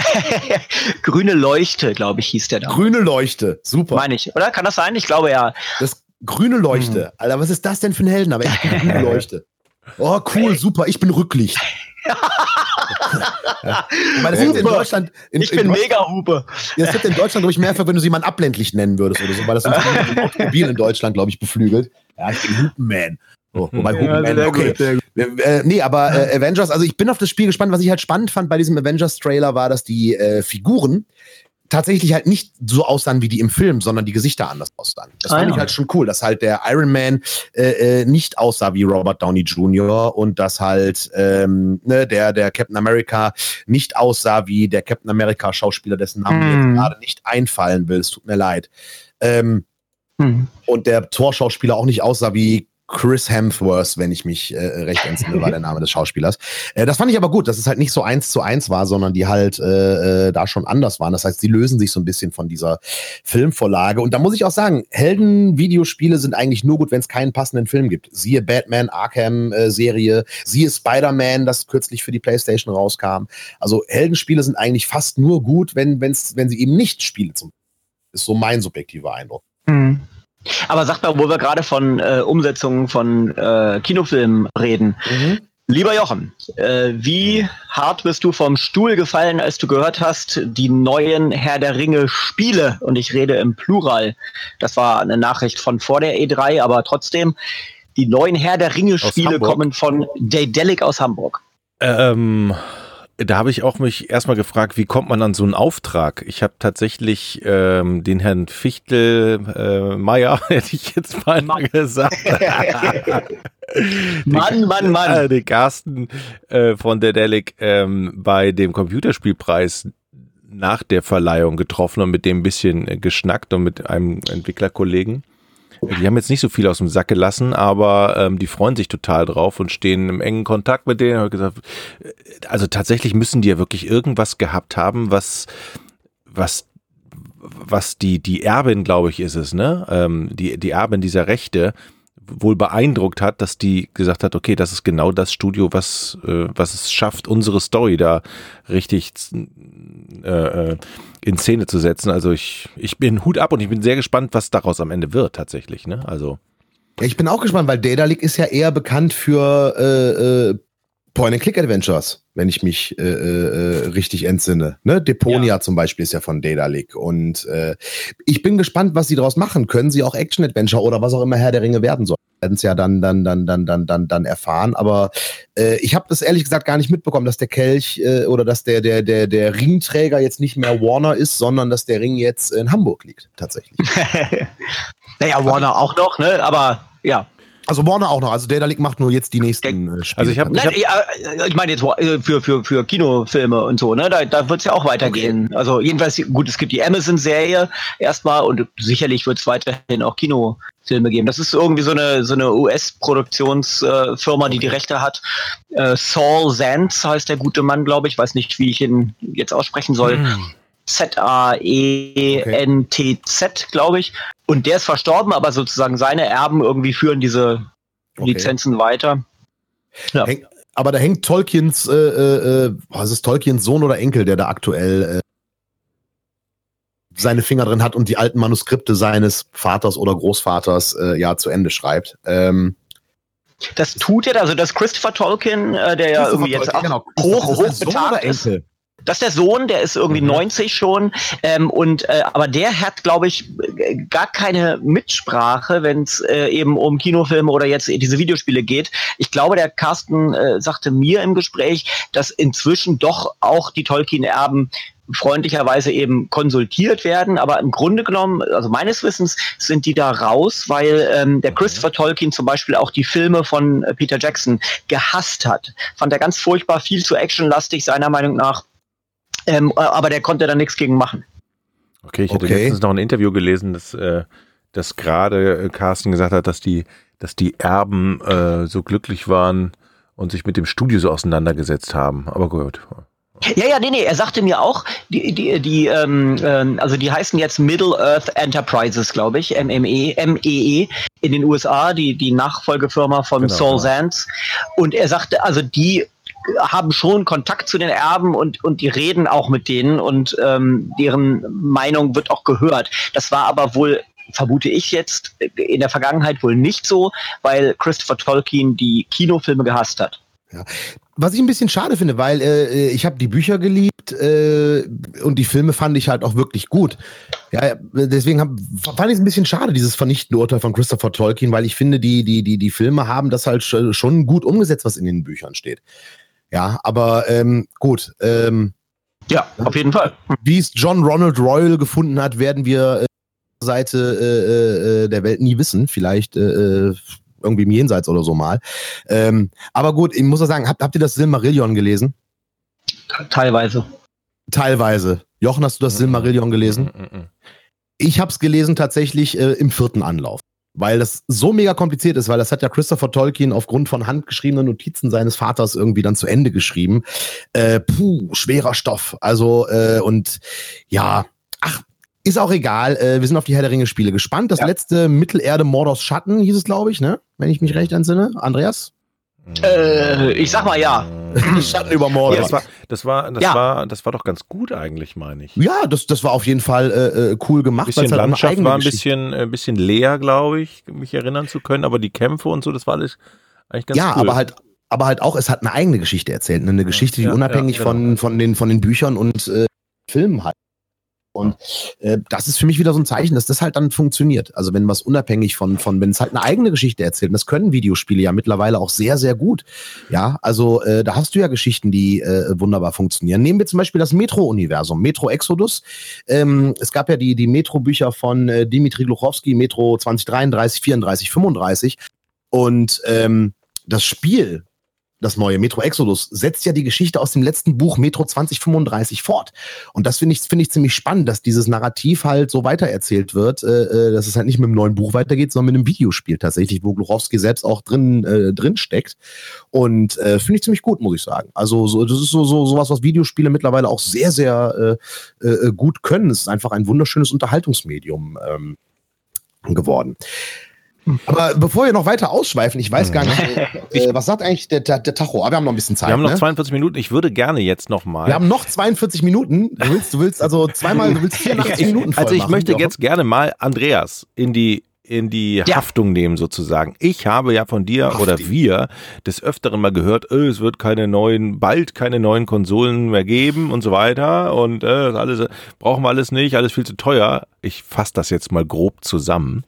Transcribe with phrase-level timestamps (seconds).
[1.04, 2.70] Grüne Leuchte, glaube ich, hieß der da.
[2.70, 3.96] Grüne Leuchte, super.
[3.96, 4.52] Meine ich, oder?
[4.52, 4.96] Kann das sein?
[4.96, 5.54] Ich glaube ja.
[5.80, 7.06] Das Grüne Leuchte.
[7.06, 7.12] Hm.
[7.18, 8.34] Alter, was ist das denn für ein Helden?
[8.34, 9.46] Aber ich bin grüne Leuchte.
[9.98, 10.86] Oh, cool, super.
[10.88, 11.58] Ich bin Rücklicht.
[14.22, 16.46] Meine, in Deutschland, in, ich bin in mega Hupe.
[16.78, 19.34] Das wird in Deutschland, glaube ich, mehr wenn du sie mal abländlich nennen würdest oder
[19.34, 21.92] so, weil das ein Automobil in Deutschland, glaube ich, beflügelt.
[22.18, 23.20] Ja, ich bin Hupenman.
[23.54, 24.98] Oh, wobei ja, Hupenman, okay.
[25.16, 27.72] Gut, äh, nee, aber äh, Avengers, also ich bin auf das Spiel gespannt.
[27.72, 31.06] Was ich halt spannend fand bei diesem Avengers-Trailer war, dass die äh, Figuren
[31.70, 35.12] tatsächlich halt nicht so aussahen wie die im Film, sondern die Gesichter anders aussahen.
[35.22, 37.22] Das fand ah, ich halt schon cool, dass halt der Iron Man
[37.54, 40.18] äh, äh, nicht aussah wie Robert Downey Jr.
[40.18, 43.34] und dass halt ähm, ne, der, der Captain America
[43.66, 46.76] nicht aussah wie der Captain America Schauspieler, dessen Namen mir hm.
[46.76, 48.00] gerade nicht einfallen will.
[48.00, 48.70] Es tut mir leid.
[49.20, 49.66] Ähm,
[50.22, 50.48] hm.
[50.66, 55.42] Und der Torschauspieler auch nicht aussah wie Chris Hemsworth, wenn ich mich äh, recht entsinne,
[55.42, 56.38] war der Name des Schauspielers.
[56.74, 58.86] Äh, das fand ich aber gut, dass es halt nicht so eins zu eins war,
[58.86, 61.12] sondern die halt äh, äh, da schon anders waren.
[61.12, 62.80] Das heißt, sie lösen sich so ein bisschen von dieser
[63.24, 64.02] Filmvorlage.
[64.02, 67.68] Und da muss ich auch sagen, Helden-Videospiele sind eigentlich nur gut, wenn es keinen passenden
[67.68, 68.08] Film gibt.
[68.12, 73.26] Siehe Batman, Arkham-Serie, siehe Spider-Man, das kürzlich für die PlayStation rauskam.
[73.60, 77.52] Also Heldenspiele sind eigentlich fast nur gut, wenn, wenn's, wenn sie eben nicht Spiele zum.
[78.14, 79.44] Ist so mein subjektiver Eindruck.
[79.66, 80.00] Mhm.
[80.68, 84.96] Aber sag mal, wo wir gerade von äh, Umsetzungen von äh, Kinofilmen reden.
[85.10, 85.40] Mhm.
[85.70, 90.70] Lieber Jochen, äh, wie hart bist du vom Stuhl gefallen, als du gehört hast, die
[90.70, 94.16] neuen Herr der Ringe Spiele, und ich rede im Plural,
[94.62, 97.36] das war eine Nachricht von vor der E3, aber trotzdem,
[97.98, 101.42] die neuen Herr der Ringe Spiele kommen von Daedalic aus Hamburg.
[101.82, 102.56] Ähm,
[103.18, 106.24] da habe ich auch mich erstmal gefragt, wie kommt man an so einen Auftrag?
[106.28, 111.68] Ich habe tatsächlich ähm, den Herrn Fichtel äh, Meier, hätte ich jetzt mal Mann.
[111.72, 112.16] gesagt.
[114.26, 115.12] Mann, Mann, Mann.
[115.12, 116.08] Äh, den Carsten
[116.50, 119.90] äh, von der Delic ähm, bei dem Computerspielpreis
[120.50, 125.24] nach der Verleihung getroffen und mit dem ein bisschen äh, geschnackt und mit einem Entwicklerkollegen.
[125.82, 128.88] Die haben jetzt nicht so viel aus dem Sack gelassen, aber ähm, die freuen sich
[128.88, 131.30] total drauf und stehen im engen Kontakt mit denen.
[131.30, 131.60] Gesagt,
[132.00, 132.12] äh,
[132.48, 135.46] also tatsächlich müssen die ja wirklich irgendwas gehabt haben, was,
[136.26, 136.68] was,
[137.40, 139.86] was die, die Erbin, glaube ich, ist es, ne?
[139.90, 141.74] Ähm, die, die Erbin dieser Rechte
[142.28, 146.48] wohl beeindruckt hat, dass die gesagt hat, okay, das ist genau das Studio, was, äh,
[146.54, 148.22] was es schafft, unsere Story da
[148.70, 149.12] richtig
[150.24, 150.78] äh, äh,
[151.24, 152.10] in Szene zu setzen.
[152.10, 155.14] Also ich, ich bin Hut ab und ich bin sehr gespannt, was daraus am Ende
[155.14, 155.88] wird tatsächlich.
[155.88, 156.08] Ne?
[156.08, 156.40] Also
[157.00, 160.60] ich bin auch gespannt, weil Daedalic ist ja eher bekannt für äh, äh,
[161.18, 164.78] Point-and-Click-Adventures, wenn ich mich äh, äh, richtig entsinne.
[164.84, 165.02] Ne?
[165.02, 165.60] Deponia ja.
[165.60, 166.96] zum Beispiel ist ja von Daedalic.
[166.96, 167.76] Und äh,
[168.28, 169.66] ich bin gespannt, was sie daraus machen.
[169.66, 172.18] Können sie auch Action-Adventure oder was auch immer Herr der Ringe werden soll?
[172.40, 174.76] Werden es ja dann, dann, dann, dann, dann, dann, dann erfahren.
[174.76, 175.10] Aber
[175.58, 178.64] äh, ich habe das ehrlich gesagt gar nicht mitbekommen, dass der Kelch äh, oder dass
[178.64, 182.52] der, der, der, der Ringträger jetzt nicht mehr Warner ist, sondern dass der Ring jetzt
[182.52, 183.80] in Hamburg liegt, tatsächlich.
[185.20, 186.44] naja, Warner auch noch, ne?
[186.44, 187.26] Aber ja.
[187.68, 188.32] Also Warner auch noch.
[188.32, 190.20] Also Data League macht nur jetzt die nächsten äh, Spiele.
[190.20, 193.94] Also ich habe, ich, hab, ich meine jetzt äh, für für für Kinofilme und so,
[193.94, 194.10] ne?
[194.10, 195.48] Da, da wird es ja auch weitergehen.
[195.48, 195.56] Okay.
[195.56, 201.10] Also jedenfalls gut, es gibt die Amazon-Serie erstmal und sicherlich wird es weiterhin auch Kinofilme
[201.10, 201.28] geben.
[201.28, 205.22] Das ist irgendwie so eine so eine US-Produktionsfirma, äh, die die Rechte hat.
[205.72, 208.18] Äh, Saul Zantz heißt der gute Mann, glaube ich.
[208.18, 210.18] Weiß nicht, wie ich ihn jetzt aussprechen soll.
[210.18, 210.46] Hm.
[210.88, 211.68] Z-A-E-N-T-Z,
[213.72, 214.14] glaube ich.
[214.48, 217.66] Und der ist verstorben, aber sozusagen seine Erben irgendwie führen diese
[218.18, 218.32] okay.
[218.32, 219.24] Lizenzen weiter.
[220.14, 220.26] Ja.
[220.26, 224.36] Häng, aber da hängt Tolkiens, äh, äh, äh, was ist Tolkiens Sohn oder Enkel, der
[224.36, 225.22] da aktuell äh,
[227.16, 231.50] seine Finger drin hat und die alten Manuskripte seines Vaters oder Großvaters äh, ja zu
[231.50, 232.18] Ende schreibt.
[232.26, 232.76] Ähm,
[233.76, 237.06] das tut er, also das Christopher Tolkien, äh, der ja irgendwie Tolkien, jetzt auch genau.
[237.20, 238.48] hoch, hoch betagt ist.
[239.08, 240.28] Das ist der Sohn, der ist irgendwie mhm.
[240.28, 241.12] 90 schon.
[241.42, 243.46] Ähm, und äh, aber der hat, glaube ich,
[244.10, 248.92] gar keine Mitsprache, wenn es äh, eben um Kinofilme oder jetzt diese Videospiele geht.
[249.18, 254.70] Ich glaube, der Carsten äh, sagte mir im Gespräch, dass inzwischen doch auch die Tolkien-Erben
[255.14, 260.66] freundlicherweise eben konsultiert werden, aber im Grunde genommen, also meines Wissens sind die da raus,
[260.68, 265.46] weil ähm, der Christopher Tolkien zum Beispiel auch die Filme von äh, Peter Jackson gehasst
[265.46, 265.74] hat.
[265.96, 268.66] Fand er ganz furchtbar, viel zu actionlastig seiner Meinung nach.
[269.48, 271.24] Ähm, aber der konnte da nichts gegen machen.
[272.04, 272.64] Okay, ich hatte okay.
[272.64, 274.24] letztens noch ein Interview gelesen, dass, äh,
[274.74, 276.86] dass gerade äh, Carsten gesagt hat, dass die,
[277.20, 279.72] dass die Erben äh, so glücklich waren
[280.16, 282.28] und sich mit dem Studio so auseinandergesetzt haben.
[282.28, 282.82] Aber gut.
[283.56, 287.12] Ja, ja, nee, nee, er sagte mir auch, die, die, die, ähm, ähm, also die
[287.12, 290.90] heißen jetzt Middle Earth Enterprises, glaube ich, MME, MEE
[291.22, 294.28] in den USA, die, die Nachfolgefirma von genau, Saul Sands.
[294.76, 296.06] Und er sagte, also die
[296.60, 300.92] haben schon Kontakt zu den Erben und, und die reden auch mit denen und ähm,
[301.00, 302.90] deren Meinung wird auch gehört.
[303.14, 304.02] Das war aber wohl
[304.34, 307.12] vermute ich jetzt in der Vergangenheit wohl nicht so,
[307.44, 310.20] weil Christopher Tolkien die Kinofilme gehasst hat.
[310.52, 310.64] Ja.
[311.18, 314.84] Was ich ein bisschen schade finde, weil äh, ich habe die Bücher geliebt äh,
[315.24, 316.98] und die Filme fand ich halt auch wirklich gut.
[317.52, 318.50] Ja, deswegen hab,
[318.96, 322.00] fand ich es ein bisschen schade, dieses vernichtende Urteil von Christopher Tolkien, weil ich finde,
[322.00, 325.56] die, die, die, die Filme haben das halt schon gut umgesetzt, was in den Büchern
[325.56, 325.82] steht.
[326.52, 328.14] Ja, aber ähm, gut.
[328.22, 328.74] Ähm,
[329.30, 330.14] ja, auf jeden Fall.
[330.44, 333.06] Wie es John Ronald Royal gefunden hat, werden wir äh,
[333.64, 335.88] Seite äh, äh, der Welt nie wissen.
[335.88, 336.96] Vielleicht äh, äh
[337.44, 338.60] irgendwie im Jenseits oder so mal.
[339.08, 342.16] Ähm, aber gut, ich muss auch sagen, habt, habt ihr das Silmarillion gelesen?
[343.30, 343.86] Teilweise.
[344.50, 345.22] Teilweise.
[345.40, 346.86] Jochen, hast du das Silmarillion gelesen?
[346.86, 347.28] Mm, mm,
[348.00, 350.42] ich habe es gelesen tatsächlich äh, im vierten Anlauf
[350.78, 354.66] weil das so mega kompliziert ist, weil das hat ja Christopher Tolkien aufgrund von handgeschriebenen
[354.66, 357.04] Notizen seines Vaters irgendwie dann zu Ende geschrieben.
[357.54, 359.18] Äh, puh, schwerer Stoff.
[359.20, 360.40] Also, äh, und
[360.88, 361.26] ja,
[361.62, 361.82] ach,
[362.24, 362.96] ist auch egal.
[362.98, 364.52] Äh, wir sind auf die Herr der Ringe-Spiele gespannt.
[364.52, 364.68] Das ja.
[364.68, 367.20] letzte Mittelerde Mordors Schatten hieß es, glaube ich, ne?
[367.38, 368.32] Wenn ich mich recht entsinne.
[368.36, 368.94] Andreas?
[369.64, 371.06] Äh, ich sag mal ja.
[371.62, 372.36] Schatten über Mordor.
[372.36, 373.54] Ja, das war, das war, das ja.
[373.54, 375.56] war, das war doch ganz gut eigentlich, meine ich.
[375.56, 377.88] Ja, das, das war auf jeden Fall äh, äh cool gemacht.
[377.88, 381.60] Bisschen halt Landschaft war ein bisschen, ein äh, bisschen leer, glaube ich, mich erinnern zu
[381.60, 383.18] können, aber die Kämpfe und so, das war alles
[383.70, 384.16] eigentlich ganz ja, cool.
[384.16, 384.56] Ja, aber halt,
[384.90, 386.72] aber halt auch, es hat eine eigene Geschichte erzählt, ne?
[386.72, 387.90] eine Geschichte, die ja, unabhängig genau.
[387.90, 389.66] von, von den, von den Büchern und äh,
[390.10, 390.56] Filmen hat.
[391.38, 391.56] Und
[392.00, 394.56] äh, das ist für mich wieder so ein Zeichen, dass das halt dann funktioniert.
[394.56, 397.46] Also wenn was unabhängig von, von wenn es halt eine eigene Geschichte erzählt, und das
[397.46, 399.64] können Videospiele ja mittlerweile auch sehr, sehr gut.
[400.10, 403.42] Ja, also äh, da hast du ja Geschichten, die äh, wunderbar funktionieren.
[403.42, 405.84] Nehmen wir zum Beispiel das Metro-Universum, Metro Exodus.
[406.28, 411.98] Ähm, es gab ja die, die Metro-Bücher von äh, Dimitri Gluchowski, Metro 2033, 34, 35.
[412.50, 413.54] Und ähm,
[413.86, 414.64] das Spiel
[415.20, 419.52] das neue Metro Exodus setzt ja die Geschichte aus dem letzten Buch Metro 2035 fort.
[419.94, 423.64] Und das finde ich, finde ich ziemlich spannend, dass dieses Narrativ halt so weitererzählt wird,
[423.64, 426.38] äh, äh, dass es halt nicht mit einem neuen Buch weitergeht, sondern mit einem Videospiel
[426.38, 429.18] tatsächlich, wo Gluchowski selbst auch drin, äh, drin steckt.
[429.72, 431.50] Und äh, finde ich ziemlich gut, muss ich sagen.
[431.56, 434.98] Also so, das ist so, so sowas, was Videospiele mittlerweile auch sehr, sehr
[435.42, 436.30] äh, äh, gut können.
[436.30, 438.78] Es ist einfach ein wunderschönes Unterhaltungsmedium ähm,
[439.64, 440.16] geworden.
[441.26, 443.40] Aber bevor wir noch weiter ausschweifen, ich weiß gar nicht,
[443.94, 445.42] äh, was sagt eigentlich der, der, der Tacho?
[445.42, 446.10] Aber wir haben noch ein bisschen Zeit.
[446.10, 446.38] Wir haben noch ne?
[446.38, 446.98] 42 Minuten.
[446.98, 448.28] Ich würde gerne jetzt noch mal.
[448.28, 449.76] Wir haben noch 42 Minuten.
[449.76, 452.74] Du willst, du willst also zweimal, du willst 84 Minuten voll Also ich machen, möchte
[452.74, 455.76] jetzt gerne mal Andreas in die in die ja.
[455.76, 456.96] Haftung nehmen sozusagen.
[457.00, 458.24] Ich habe ja von dir Haftung.
[458.24, 458.90] oder wir
[459.26, 463.72] des Öfteren mal gehört, äh, es wird keine neuen, bald keine neuen Konsolen mehr geben
[463.72, 465.48] und so weiter und äh, alles
[465.80, 467.48] brauchen wir alles nicht, alles viel zu teuer.
[467.62, 469.64] Ich fasse das jetzt mal grob zusammen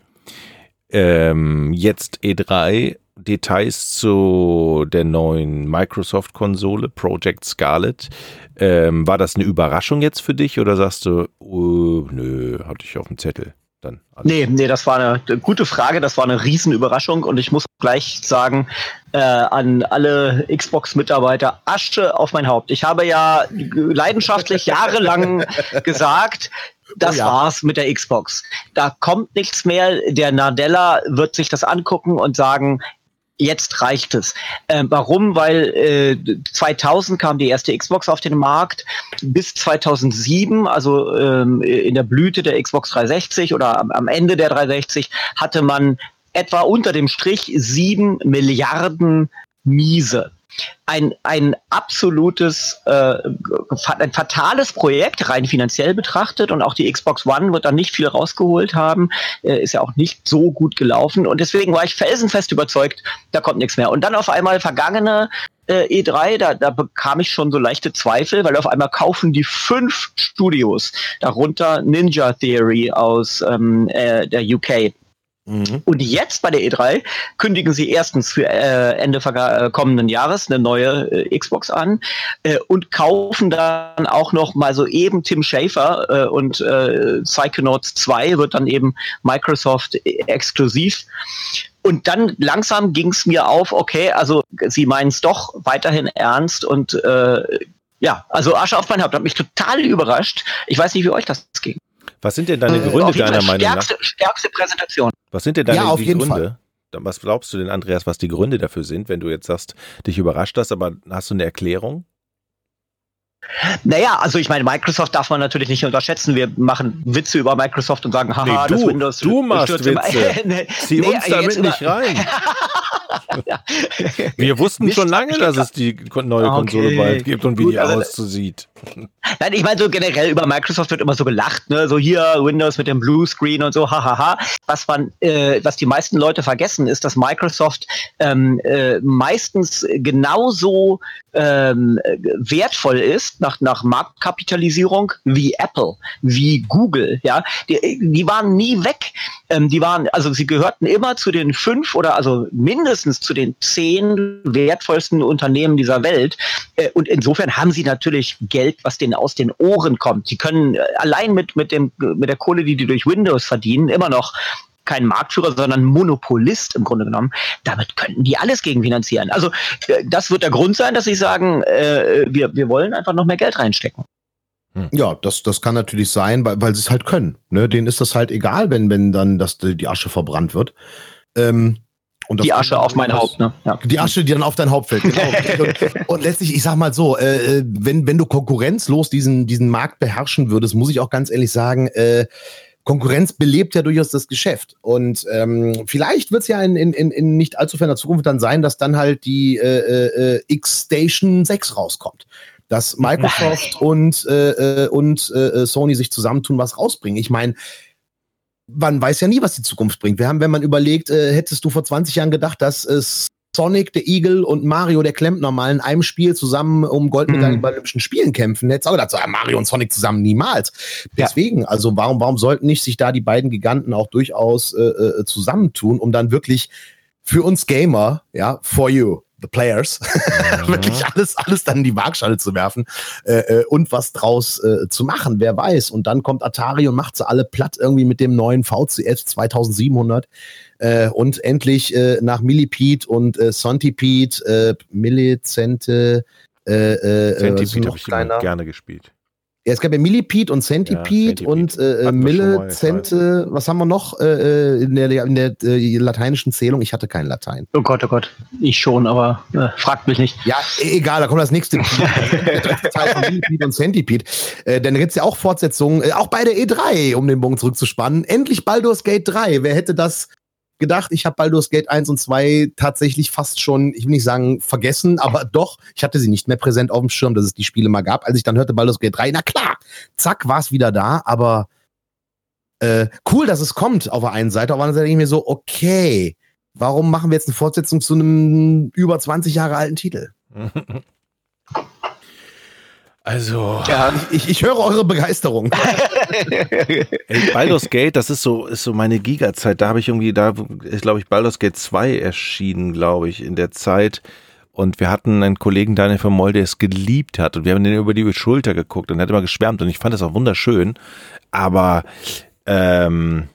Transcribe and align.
ähm, 0.90 1.74
jetzt 1.74 2.20
E3 2.24 2.98
Details 3.16 3.92
zu 3.92 4.86
der 4.88 5.04
neuen 5.04 5.70
Microsoft-Konsole 5.70 6.90
Project 6.90 7.46
Scarlet. 7.46 8.10
Ähm, 8.58 9.08
war 9.08 9.18
das 9.18 9.36
eine 9.36 9.46
Überraschung 9.46 10.02
jetzt 10.02 10.22
für 10.22 10.34
dich 10.34 10.60
oder 10.60 10.76
sagst 10.76 11.06
du, 11.06 11.28
oh, 11.40 12.08
nö, 12.12 12.60
hatte 12.66 12.86
ich 12.86 12.98
auf 12.98 13.08
dem 13.08 13.18
Zettel? 13.18 13.54
Dann 13.82 14.02
nee, 14.24 14.46
nee, 14.46 14.68
das 14.68 14.86
war 14.86 14.98
eine, 14.98 15.22
eine 15.26 15.38
gute 15.38 15.66
Frage, 15.66 16.02
das 16.02 16.18
war 16.18 16.26
eine 16.26 16.44
Riesenüberraschung 16.44 17.24
und 17.24 17.38
ich 17.38 17.54
muss 17.54 17.64
gleich 17.80 18.20
sagen, 18.22 18.68
äh, 19.14 19.20
an 19.20 19.84
alle 19.84 20.46
Xbox-Mitarbeiter, 20.54 21.62
Asche 21.64 22.18
auf 22.18 22.34
mein 22.34 22.46
Haupt. 22.46 22.72
Ich 22.72 22.84
habe 22.84 23.06
ja 23.06 23.46
leidenschaftlich 23.50 24.66
jahrelang 24.66 25.46
gesagt, 25.86 26.52
das 26.96 27.18
ja. 27.18 27.26
war's 27.26 27.64
mit 27.64 27.78
der 27.78 27.94
Xbox. 27.94 28.44
Da 28.74 28.96
kommt 29.00 29.36
nichts 29.36 29.66
mehr. 29.66 30.00
Der 30.10 30.32
Nadella 30.32 31.02
wird 31.08 31.36
sich 31.36 31.50
das 31.50 31.64
angucken 31.64 32.20
und 32.20 32.36
sagen, 32.36 32.80
jetzt 33.38 33.82
reicht 33.82 34.14
es. 34.14 34.34
Äh, 34.68 34.84
warum? 34.88 35.36
Weil 35.36 35.74
äh, 35.76 36.18
2000 36.54 37.20
kam 37.20 37.38
die 37.38 37.48
erste 37.48 37.76
Xbox 37.76 38.10
auf 38.10 38.20
den 38.20 38.36
Markt. 38.36 38.86
Bis 39.22 39.54
2007, 39.54 40.68
also 40.68 41.16
ähm, 41.18 41.62
in 41.62 41.96
der 41.96 42.04
Blüte 42.04 42.44
der 42.44 42.62
Xbox 42.62 42.92
360 42.92 43.54
oder 43.54 43.80
am, 43.80 43.92
am 43.92 44.08
Ende 44.08 44.36
der 44.36 44.50
360, 44.50 45.10
hatte 45.36 45.62
man 45.62 45.98
etwa 46.34 46.62
unter 46.62 46.92
dem 46.92 47.08
Strich 47.08 47.52
sieben 47.56 48.20
Milliarden 48.24 49.30
Miese 49.64 50.32
ein, 50.86 51.14
ein 51.24 51.56
absolutes, 51.70 52.82
äh, 52.86 53.16
ein 54.00 54.12
fatales 54.12 54.74
Projekt, 54.74 55.30
rein 55.30 55.46
finanziell 55.46 55.94
betrachtet. 55.94 56.52
Und 56.52 56.62
auch 56.62 56.74
die 56.74 56.92
Xbox 56.92 57.26
One 57.26 57.54
wird 57.54 57.66
dann 57.66 57.76
nicht 57.76 57.96
viel 57.96 58.08
rausgeholt 58.08 58.74
haben. 58.74 59.10
Äh, 59.44 59.62
ist 59.62 59.74
ja 59.74 59.82
auch 59.82 59.96
nicht 59.96 60.28
so 60.28 60.52
gut 60.52 60.76
gelaufen. 60.76 61.28
Und 61.28 61.40
deswegen 61.40 61.74
war 61.74 61.84
ich 61.84 61.96
felsenfest 61.96 62.52
überzeugt, 62.52 63.04
da 63.32 63.42
kommt 63.42 63.60
nichts 63.60 63.78
mehr. 63.78 63.92
Und 63.92 64.02
dann 64.02 64.16
auf 64.16 64.30
einmal 64.30 64.60
vergangene 64.60 65.30
äh, 65.68 65.86
E3, 66.02 66.38
da, 66.38 66.54
da 66.56 66.72
bekam 66.72 67.20
ich 67.20 67.32
schon 67.32 67.52
so 67.52 67.60
leichte 67.60 67.94
Zweifel, 67.94 68.44
weil 68.44 68.56
auf 68.58 68.68
einmal 68.68 68.90
kaufen 68.90 69.32
die 69.32 69.44
fünf 69.44 70.12
Studios, 70.16 70.92
darunter 71.20 71.82
Ninja 71.84 72.34
Theory 72.34 72.92
aus 72.92 73.42
ähm, 73.48 73.88
äh, 73.90 74.28
der 74.28 74.42
UK 74.42 74.94
Mhm. 75.50 75.82
Und 75.86 76.00
jetzt 76.00 76.44
bei 76.44 76.52
der 76.52 76.62
E3 76.62 77.04
kündigen 77.40 77.74
sie 77.74 77.90
erstens 77.90 78.32
für 78.32 78.48
äh, 78.48 78.92
Ende 79.00 79.18
äh, 79.18 79.72
kommenden 79.72 80.08
Jahres 80.08 80.48
eine 80.48 80.60
neue 80.60 81.12
äh, 81.12 81.38
Xbox 81.38 81.72
an 81.72 82.00
äh, 82.44 82.60
und 82.68 82.92
kaufen 82.92 83.50
dann 83.50 84.06
auch 84.06 84.32
noch 84.32 84.54
mal 84.54 84.76
so 84.76 84.86
eben 84.86 85.24
Tim 85.24 85.42
Schafer 85.42 86.06
äh, 86.08 86.28
und 86.28 86.62
äh, 86.62 87.22
Psychonauts 87.24 87.96
2 87.96 88.38
wird 88.38 88.54
dann 88.54 88.68
eben 88.68 88.94
Microsoft 89.24 89.96
äh, 89.96 90.20
exklusiv. 90.28 91.04
Und 91.82 92.08
dann 92.08 92.36
langsam 92.38 92.94
ging 92.94 93.10
es 93.10 93.26
mir 93.26 93.48
auf, 93.48 93.72
okay, 93.72 94.12
also 94.12 94.44
sie 94.68 94.86
meinen 94.86 95.08
es 95.08 95.22
doch 95.22 95.56
weiterhin 95.64 96.08
ernst 96.08 96.64
und 96.66 97.02
ja, 98.02 98.26
also 98.30 98.56
Asche 98.56 98.78
auf 98.78 98.88
mein 98.90 99.02
Haupt 99.02 99.14
hat 99.14 99.24
mich 99.24 99.34
total 99.34 99.82
überrascht. 99.82 100.44
Ich 100.68 100.78
weiß 100.78 100.94
nicht, 100.94 101.04
wie 101.04 101.10
euch 101.10 101.26
das 101.26 101.48
ging. 101.62 101.78
Was 102.22 102.36
sind 102.36 102.50
denn 102.50 102.60
deine 102.60 102.78
äh, 102.78 102.90
Gründe 102.90 103.18
deiner 103.18 103.42
Meinung 103.44 103.68
stärkste, 103.68 103.94
nach? 103.94 104.04
Stärkste 104.04 104.50
Präsentation. 104.50 105.12
Was 105.32 105.44
sind 105.44 105.58
denn 105.58 105.66
deine 105.66 105.80
ja, 105.80 105.96
Gründe? 105.96 106.26
Fall. 106.26 106.60
Was 106.92 107.20
glaubst 107.20 107.54
du 107.54 107.58
denn, 107.60 107.70
Andreas, 107.70 108.08
was 108.08 108.18
die 108.18 108.28
Gründe 108.28 108.58
dafür 108.58 108.84
sind, 108.84 109.10
wenn 109.10 109.20
du 109.20 109.30
jetzt 109.30 109.46
sagst, 109.46 109.76
dich 110.08 110.18
überrascht 110.18 110.58
das, 110.58 110.72
aber 110.72 110.94
hast 111.10 111.30
du 111.30 111.36
eine 111.36 111.44
Erklärung? 111.44 112.06
Naja, 113.84 114.18
also 114.20 114.38
ich 114.38 114.50
meine, 114.50 114.64
Microsoft 114.64 115.16
darf 115.16 115.30
man 115.30 115.40
natürlich 115.40 115.70
nicht 115.70 115.86
unterschätzen. 115.86 116.36
Wir 116.36 116.52
machen 116.58 117.02
Witze 117.06 117.40
über 117.40 117.56
Microsoft 117.56 118.06
und 118.06 118.12
sagen, 118.12 118.36
haha, 118.36 118.46
nee, 118.46 118.68
du, 118.68 118.74
das 118.74 118.88
Windows. 118.88 119.18
Du 119.20 119.42
machst 119.42 119.86
Witze. 119.86 120.42
nee, 120.46 120.68
Zieh 120.80 121.02
uns 121.02 121.26
damit 121.26 121.60
nicht 121.60 121.82
rein. 121.84 122.26
Wir 124.38 124.58
wussten 124.60 124.86
nicht 124.86 124.96
schon 124.96 125.08
lange, 125.08 125.38
dass 125.38 125.58
es 125.58 125.72
die 125.72 125.96
neue 126.24 126.50
Konsole 126.50 126.88
okay. 126.88 126.98
bald 126.98 127.26
gibt 127.26 127.46
und 127.46 127.58
wie 127.58 127.64
Gut, 127.64 127.74
die 127.74 127.80
also, 127.80 128.00
auszusieht. 128.00 128.68
Nein, 129.40 129.54
ich 129.54 129.64
meine 129.64 129.80
so 129.80 129.90
generell 129.90 130.30
über 130.30 130.48
Microsoft 130.48 130.92
wird 130.92 131.02
immer 131.02 131.16
so 131.16 131.26
gelacht, 131.26 131.70
ne? 131.70 131.88
So 131.88 131.98
hier 131.98 132.22
Windows 132.40 132.78
mit 132.78 132.88
dem 132.88 133.00
Bluescreen 133.00 133.64
und 133.64 133.74
so, 133.74 133.90
hahaha. 133.90 134.38
Was 134.68 134.88
man, 134.88 135.12
äh, 135.20 135.60
was 135.64 135.76
die 135.76 135.86
meisten 135.86 136.18
Leute 136.18 136.44
vergessen, 136.44 136.88
ist, 136.88 137.04
dass 137.04 137.16
Microsoft 137.16 137.88
ähm, 138.20 138.60
äh, 138.64 139.00
meistens 139.02 139.86
genauso 139.96 141.00
ähm, 141.34 142.00
wertvoll 142.38 143.00
ist 143.00 143.42
nach, 143.42 143.62
nach 143.62 143.84
Marktkapitalisierung 143.84 145.14
wie 145.24 145.54
Apple, 145.58 145.96
wie 146.22 146.62
Google. 146.68 147.20
Ja, 147.24 147.44
die, 147.68 148.00
die 148.02 148.28
waren 148.28 148.56
nie 148.56 148.84
weg. 148.84 149.14
Ähm, 149.50 149.70
die 149.70 149.82
waren, 149.82 150.08
also 150.10 150.34
sie 150.34 150.48
gehörten 150.48 150.86
immer 150.86 151.16
zu 151.16 151.32
den 151.32 151.54
fünf 151.54 151.96
oder 151.96 152.16
also 152.16 152.48
mindestens 152.52 153.20
zu 153.20 153.34
den 153.34 153.56
zehn 153.60 154.42
wertvollsten 154.44 155.22
Unternehmen 155.22 155.78
dieser 155.78 156.04
Welt. 156.04 156.38
Äh, 156.76 156.90
und 156.94 157.08
insofern 157.08 157.56
haben 157.58 157.72
sie 157.72 157.84
natürlich 157.84 158.38
Geld, 158.42 158.78
was 158.84 158.98
denen 158.98 159.14
aus 159.14 159.36
den 159.36 159.52
Ohren 159.58 159.98
kommt. 160.00 160.28
Sie 160.28 160.38
können 160.38 160.78
allein 160.98 161.34
mit, 161.34 161.56
mit, 161.56 161.72
dem, 161.72 161.92
mit 161.98 162.30
der 162.30 162.38
Kohle, 162.38 162.64
die 162.64 162.76
die 162.76 162.86
durch 162.86 163.06
Windows 163.06 163.46
verdienen, 163.46 163.90
immer 163.90 164.10
noch 164.10 164.34
kein 164.90 165.06
Marktführer, 165.06 165.56
sondern 165.56 165.84
Monopolist 165.84 166.76
im 166.76 166.84
Grunde 166.84 167.06
genommen. 167.06 167.32
Damit 167.64 167.96
könnten 167.96 168.24
die 168.24 168.38
alles 168.38 168.64
gegenfinanzieren. 168.64 169.30
Also 169.30 169.52
äh, 169.88 170.04
das 170.10 170.32
wird 170.32 170.42
der 170.42 170.50
Grund 170.50 170.76
sein, 170.76 170.96
dass 170.96 171.04
sie 171.04 171.14
sagen, 171.14 171.62
äh, 171.64 172.26
wir, 172.28 172.56
wir 172.56 172.68
wollen 172.70 172.96
einfach 172.96 173.14
noch 173.14 173.26
mehr 173.26 173.38
Geld 173.38 173.60
reinstecken. 173.60 174.04
Hm. 174.74 174.90
Ja, 174.92 175.14
das, 175.14 175.44
das 175.44 175.62
kann 175.62 175.76
natürlich 175.76 176.10
sein, 176.10 176.44
weil, 176.44 176.60
weil 176.60 176.74
sie 176.74 176.82
es 176.82 176.90
halt 176.90 177.06
können. 177.06 177.38
Ne? 177.52 177.70
Denen 177.70 177.86
ist 177.86 178.02
das 178.02 178.16
halt 178.16 178.32
egal, 178.32 178.72
wenn, 178.72 178.90
wenn 178.90 179.12
dann 179.12 179.38
das, 179.38 179.60
die 179.60 179.88
Asche 179.88 180.10
verbrannt 180.10 180.56
wird. 180.56 180.74
Ähm, 181.38 181.78
die 182.32 182.54
Asche 182.54 182.78
auf 182.80 182.94
mein 182.94 183.12
Haupt, 183.12 183.40
ne? 183.40 183.54
Ja. 183.66 183.80
Die 183.84 184.00
Asche, 184.00 184.24
die 184.24 184.34
dann 184.34 184.44
auf 184.44 184.54
dein 184.54 184.70
Haupt 184.70 184.90
fällt. 184.90 185.02
Genau. 185.02 185.22
und, 185.60 186.10
und, 186.10 186.24
letztlich, 186.24 186.54
ich 186.54 186.62
sag 186.62 186.76
mal 186.76 186.94
so, 186.94 187.18
äh, 187.18 187.64
wenn, 187.66 188.06
wenn 188.06 188.20
du 188.20 188.28
konkurrenzlos 188.28 189.10
diesen, 189.10 189.48
diesen 189.48 189.68
Markt 189.68 189.98
beherrschen 189.98 190.52
würdest, 190.52 190.76
muss 190.76 190.92
ich 190.92 191.00
auch 191.00 191.10
ganz 191.10 191.32
ehrlich 191.32 191.52
sagen, 191.52 191.88
äh, 191.88 192.28
Konkurrenz 192.90 193.34
belebt 193.34 193.76
ja 193.76 193.84
durchaus 193.84 194.10
das 194.10 194.28
Geschäft. 194.28 194.76
Und 194.82 195.24
ähm, 195.32 195.84
vielleicht 195.86 196.32
wird 196.32 196.42
es 196.42 196.48
ja 196.48 196.60
in, 196.64 196.76
in, 196.76 197.12
in 197.12 197.38
nicht 197.38 197.60
allzu 197.60 197.78
ferner 197.78 197.96
Zukunft 197.96 198.26
dann 198.26 198.40
sein, 198.40 198.64
dass 198.64 198.78
dann 198.78 198.98
halt 198.98 199.26
die 199.26 199.58
äh, 199.58 200.38
äh, 200.38 200.44
X-Station 200.48 201.46
6 201.46 201.78
rauskommt. 201.78 202.26
Dass 202.68 202.98
Microsoft 202.98 203.80
und, 203.80 204.26
äh, 204.28 204.86
äh, 204.86 204.88
und 204.88 205.30
äh, 205.30 205.68
Sony 205.68 205.94
sich 205.94 206.12
zusammentun, 206.12 206.58
was 206.58 206.80
rausbringen. 206.80 207.20
Ich 207.20 207.30
meine, 207.30 207.54
man 208.66 209.00
weiß 209.00 209.20
ja 209.20 209.28
nie, 209.28 209.44
was 209.44 209.54
die 209.54 209.62
Zukunft 209.62 210.00
bringt. 210.00 210.18
Wir 210.18 210.28
haben, 210.28 210.40
wenn 210.40 210.50
man 210.50 210.64
überlegt, 210.64 211.12
äh, 211.12 211.32
hättest 211.32 211.64
du 211.66 211.70
vor 211.70 211.84
20 211.84 212.16
Jahren 212.16 212.32
gedacht, 212.32 212.60
dass 212.60 212.86
es 212.86 213.28
Sonic, 213.56 213.94
der 213.94 214.08
Eagle 214.08 214.44
und 214.44 214.64
Mario, 214.64 215.02
der 215.02 215.14
Klempner, 215.14 215.52
mal 215.52 215.72
in 215.72 215.82
einem 215.82 216.04
Spiel 216.04 216.36
zusammen 216.36 216.84
um 216.84 217.10
Goldmedaillen 217.10 217.58
mhm. 217.58 217.62
bei 217.62 217.72
Olympischen 217.72 218.00
Spielen 218.00 218.32
kämpfen. 218.32 218.70
Hättest 218.70 218.88
auch 218.88 218.94
gedacht, 218.94 219.12
so, 219.12 219.18
ja, 219.18 219.28
Mario 219.28 219.58
und 219.58 219.66
Sonic 219.66 219.92
zusammen 219.92 220.22
niemals. 220.22 220.72
Deswegen, 221.18 221.62
ja. 221.62 221.68
also 221.68 221.96
warum, 221.98 222.20
warum 222.20 222.38
sollten 222.38 222.68
nicht 222.68 222.84
sich 222.84 222.96
da 222.96 223.12
die 223.12 223.22
beiden 223.22 223.50
Giganten 223.50 223.94
auch 223.94 224.08
durchaus 224.08 224.74
äh, 224.74 224.82
äh, 224.82 225.26
zusammentun, 225.26 226.00
um 226.00 226.12
dann 226.12 226.32
wirklich 226.32 226.70
für 227.24 227.44
uns 227.44 227.66
Gamer, 227.66 228.24
ja, 228.34 228.60
for 228.62 228.90
you, 228.90 229.22
the 229.42 229.48
players, 229.48 230.00
mhm. 230.64 230.68
wirklich 230.68 231.06
alles, 231.06 231.36
alles 231.38 231.64
dann 231.64 231.78
in 231.78 231.84
die 231.84 231.96
Waagschale 231.96 232.38
zu 232.38 232.54
werfen 232.54 232.86
äh, 233.26 233.40
äh, 233.40 233.66
und 233.66 233.92
was 233.92 234.14
draus 234.14 234.64
äh, 234.64 234.88
zu 234.90 235.04
machen, 235.04 235.40
wer 235.40 235.56
weiß. 235.56 235.92
Und 235.92 236.08
dann 236.08 236.24
kommt 236.24 236.44
Atari 236.44 236.88
und 236.88 236.96
macht 236.96 237.18
sie 237.18 237.28
alle 237.28 237.46
platt 237.46 237.78
irgendwie 237.80 238.06
mit 238.06 238.20
dem 238.20 238.36
neuen 238.36 238.64
VCS 238.64 239.26
2700 239.26 240.28
äh, 240.80 241.10
und 241.10 241.44
endlich 241.44 241.96
äh, 241.96 242.18
nach 242.22 242.42
Millipede 242.42 243.08
und 243.08 243.40
äh, 243.40 243.52
Centipede, 243.52 244.46
äh, 244.46 244.76
Millicente, 244.92 246.26
äh, 246.68 246.94
äh, 246.94 247.38
Centipede 247.38 247.88
habe 247.88 247.98
ich 247.98 248.06
gerne 248.42 248.66
gespielt. 248.66 249.12
Ja, 249.70 249.74
es 249.74 249.82
gab 249.82 249.94
ja 249.94 250.00
Millipede 250.00 250.52
und 250.52 250.64
Centipede, 250.64 251.44
ja, 251.44 251.48
und 251.48 251.78
äh, 251.78 252.08
äh 252.08 252.12
Mille, 252.12 252.70
Cente, 252.70 253.46
was 253.52 253.68
haben 253.68 253.78
wir 253.78 253.86
noch 253.86 254.20
äh, 254.20 254.80
äh, 254.80 254.82
in 254.82 254.96
der, 254.96 255.26
in 255.26 255.36
der 255.36 255.56
äh, 255.62 255.98
lateinischen 256.00 256.52
Zählung? 256.52 256.82
Ich 256.82 256.92
hatte 256.92 257.08
kein 257.08 257.28
Latein. 257.28 257.68
Oh 257.78 257.82
Gott, 257.84 258.04
oh 258.04 258.08
Gott. 258.08 258.32
Ich 258.60 258.80
schon, 258.80 259.06
aber 259.06 259.44
äh, 259.54 259.68
fragt 259.78 260.08
mich 260.08 260.18
nicht. 260.18 260.44
Ja, 260.44 260.56
e-, 260.82 260.98
egal, 260.98 261.22
da 261.22 261.28
kommt 261.28 261.40
das 261.40 261.52
nächste 261.52 261.78
Teil 262.94 263.10
von 263.10 263.22
Millipede 263.22 263.64
und 263.64 263.72
Centipede. 263.74 264.26
Äh, 264.66 264.82
dann 264.82 264.96
gibt 264.96 265.10
es 265.10 265.16
ja 265.16 265.22
auch 265.22 265.38
Fortsetzungen, 265.38 266.02
äh, 266.02 266.14
auch 266.14 266.30
bei 266.30 266.44
der 266.44 266.56
E3, 266.56 267.14
um 267.14 267.28
den 267.28 267.40
Bogen 267.40 267.60
zurückzuspannen. 267.60 268.24
Endlich 268.24 268.66
Baldur's 268.66 269.04
Gate 269.04 269.28
3. 269.28 269.62
Wer 269.62 269.76
hätte 269.76 269.94
das 269.94 270.30
gedacht, 270.80 271.12
ich 271.12 271.26
habe 271.26 271.36
Baldur's 271.36 271.70
Gate 271.70 271.90
1 271.90 272.10
und 272.10 272.20
2 272.20 272.72
tatsächlich 272.76 273.32
fast 273.32 273.62
schon, 273.62 273.94
ich 273.94 274.06
will 274.06 274.12
nicht 274.12 274.24
sagen 274.24 274.62
vergessen, 274.62 275.20
aber 275.20 275.46
doch, 275.46 275.78
ich 275.96 276.04
hatte 276.04 276.20
sie 276.20 276.30
nicht 276.30 276.48
mehr 276.48 276.58
präsent 276.58 276.92
auf 276.92 277.02
dem 277.02 277.10
Schirm, 277.10 277.36
dass 277.36 277.46
es 277.46 277.54
die 277.54 277.64
Spiele 277.64 277.90
mal 277.90 278.02
gab. 278.02 278.26
Als 278.26 278.38
ich 278.38 278.44
dann 278.44 278.58
hörte 278.58 278.74
Baldur's 278.74 279.00
Gate 279.00 279.18
3, 279.18 279.32
na 279.32 279.42
klar, 279.42 279.78
zack, 280.18 280.48
war 280.48 280.60
es 280.60 280.72
wieder 280.72 280.92
da, 280.92 281.22
aber 281.26 281.68
äh, 282.80 283.08
cool, 283.32 283.46
dass 283.46 283.60
es 283.60 283.74
kommt 283.74 284.12
auf 284.12 284.22
der 284.22 284.32
einen 284.32 284.52
Seite, 284.52 284.74
auf 284.74 284.78
der 284.78 284.84
anderen 284.86 284.96
Seite 284.96 285.06
denke 285.06 285.24
ich 285.24 285.26
mir 285.26 285.28
so, 285.28 285.46
okay, 285.48 286.36
warum 286.74 287.12
machen 287.12 287.30
wir 287.30 287.36
jetzt 287.36 287.48
eine 287.48 287.56
Fortsetzung 287.56 288.02
zu 288.02 288.16
einem 288.16 288.92
über 288.96 289.20
20 289.20 289.54
Jahre 289.54 289.76
alten 289.76 289.96
Titel? 289.96 290.30
Also. 293.24 293.84
Ja, 293.88 294.14
ich, 294.32 294.50
ich 294.50 294.64
höre 294.64 294.78
eure 294.78 295.04
Begeisterung. 295.06 295.72
Ey, 297.28 297.52
Baldur's 297.54 297.90
Gate, 297.90 298.16
das 298.16 298.30
ist 298.30 298.42
so, 298.42 298.68
ist 298.68 298.84
so 298.84 298.94
meine 298.94 299.20
Giga-Zeit. 299.20 299.82
Da 299.82 299.90
habe 299.90 300.00
ich 300.00 300.08
irgendwie, 300.08 300.34
da 300.34 300.54
ist, 300.84 301.02
glaube 301.02 301.20
ich, 301.20 301.28
Baldur's 301.28 301.60
Gate 301.60 301.76
2 301.76 302.20
erschienen, 302.20 302.94
glaube 302.94 303.30
ich, 303.30 303.44
in 303.44 303.56
der 303.56 303.72
Zeit. 303.72 304.22
Und 304.72 305.00
wir 305.02 305.10
hatten 305.10 305.44
einen 305.44 305.60
Kollegen, 305.60 305.96
Daniel 305.96 306.20
von 306.20 306.32
Moll, 306.34 306.54
der 306.54 306.64
es 306.64 306.78
geliebt 306.78 307.38
hat. 307.38 307.58
Und 307.58 307.66
wir 307.66 307.76
haben 307.76 307.84
den 307.84 307.96
über 307.96 308.14
die 308.14 308.34
Schulter 308.34 308.74
geguckt 308.74 309.12
und 309.12 309.20
er 309.20 309.24
hat 309.24 309.30
immer 309.30 309.42
geschwärmt. 309.42 309.82
Und 309.82 309.90
ich 309.90 309.98
fand 309.98 310.14
das 310.14 310.22
auch 310.22 310.34
wunderschön. 310.34 310.94
Aber 311.52 312.06
ähm, 312.66 313.50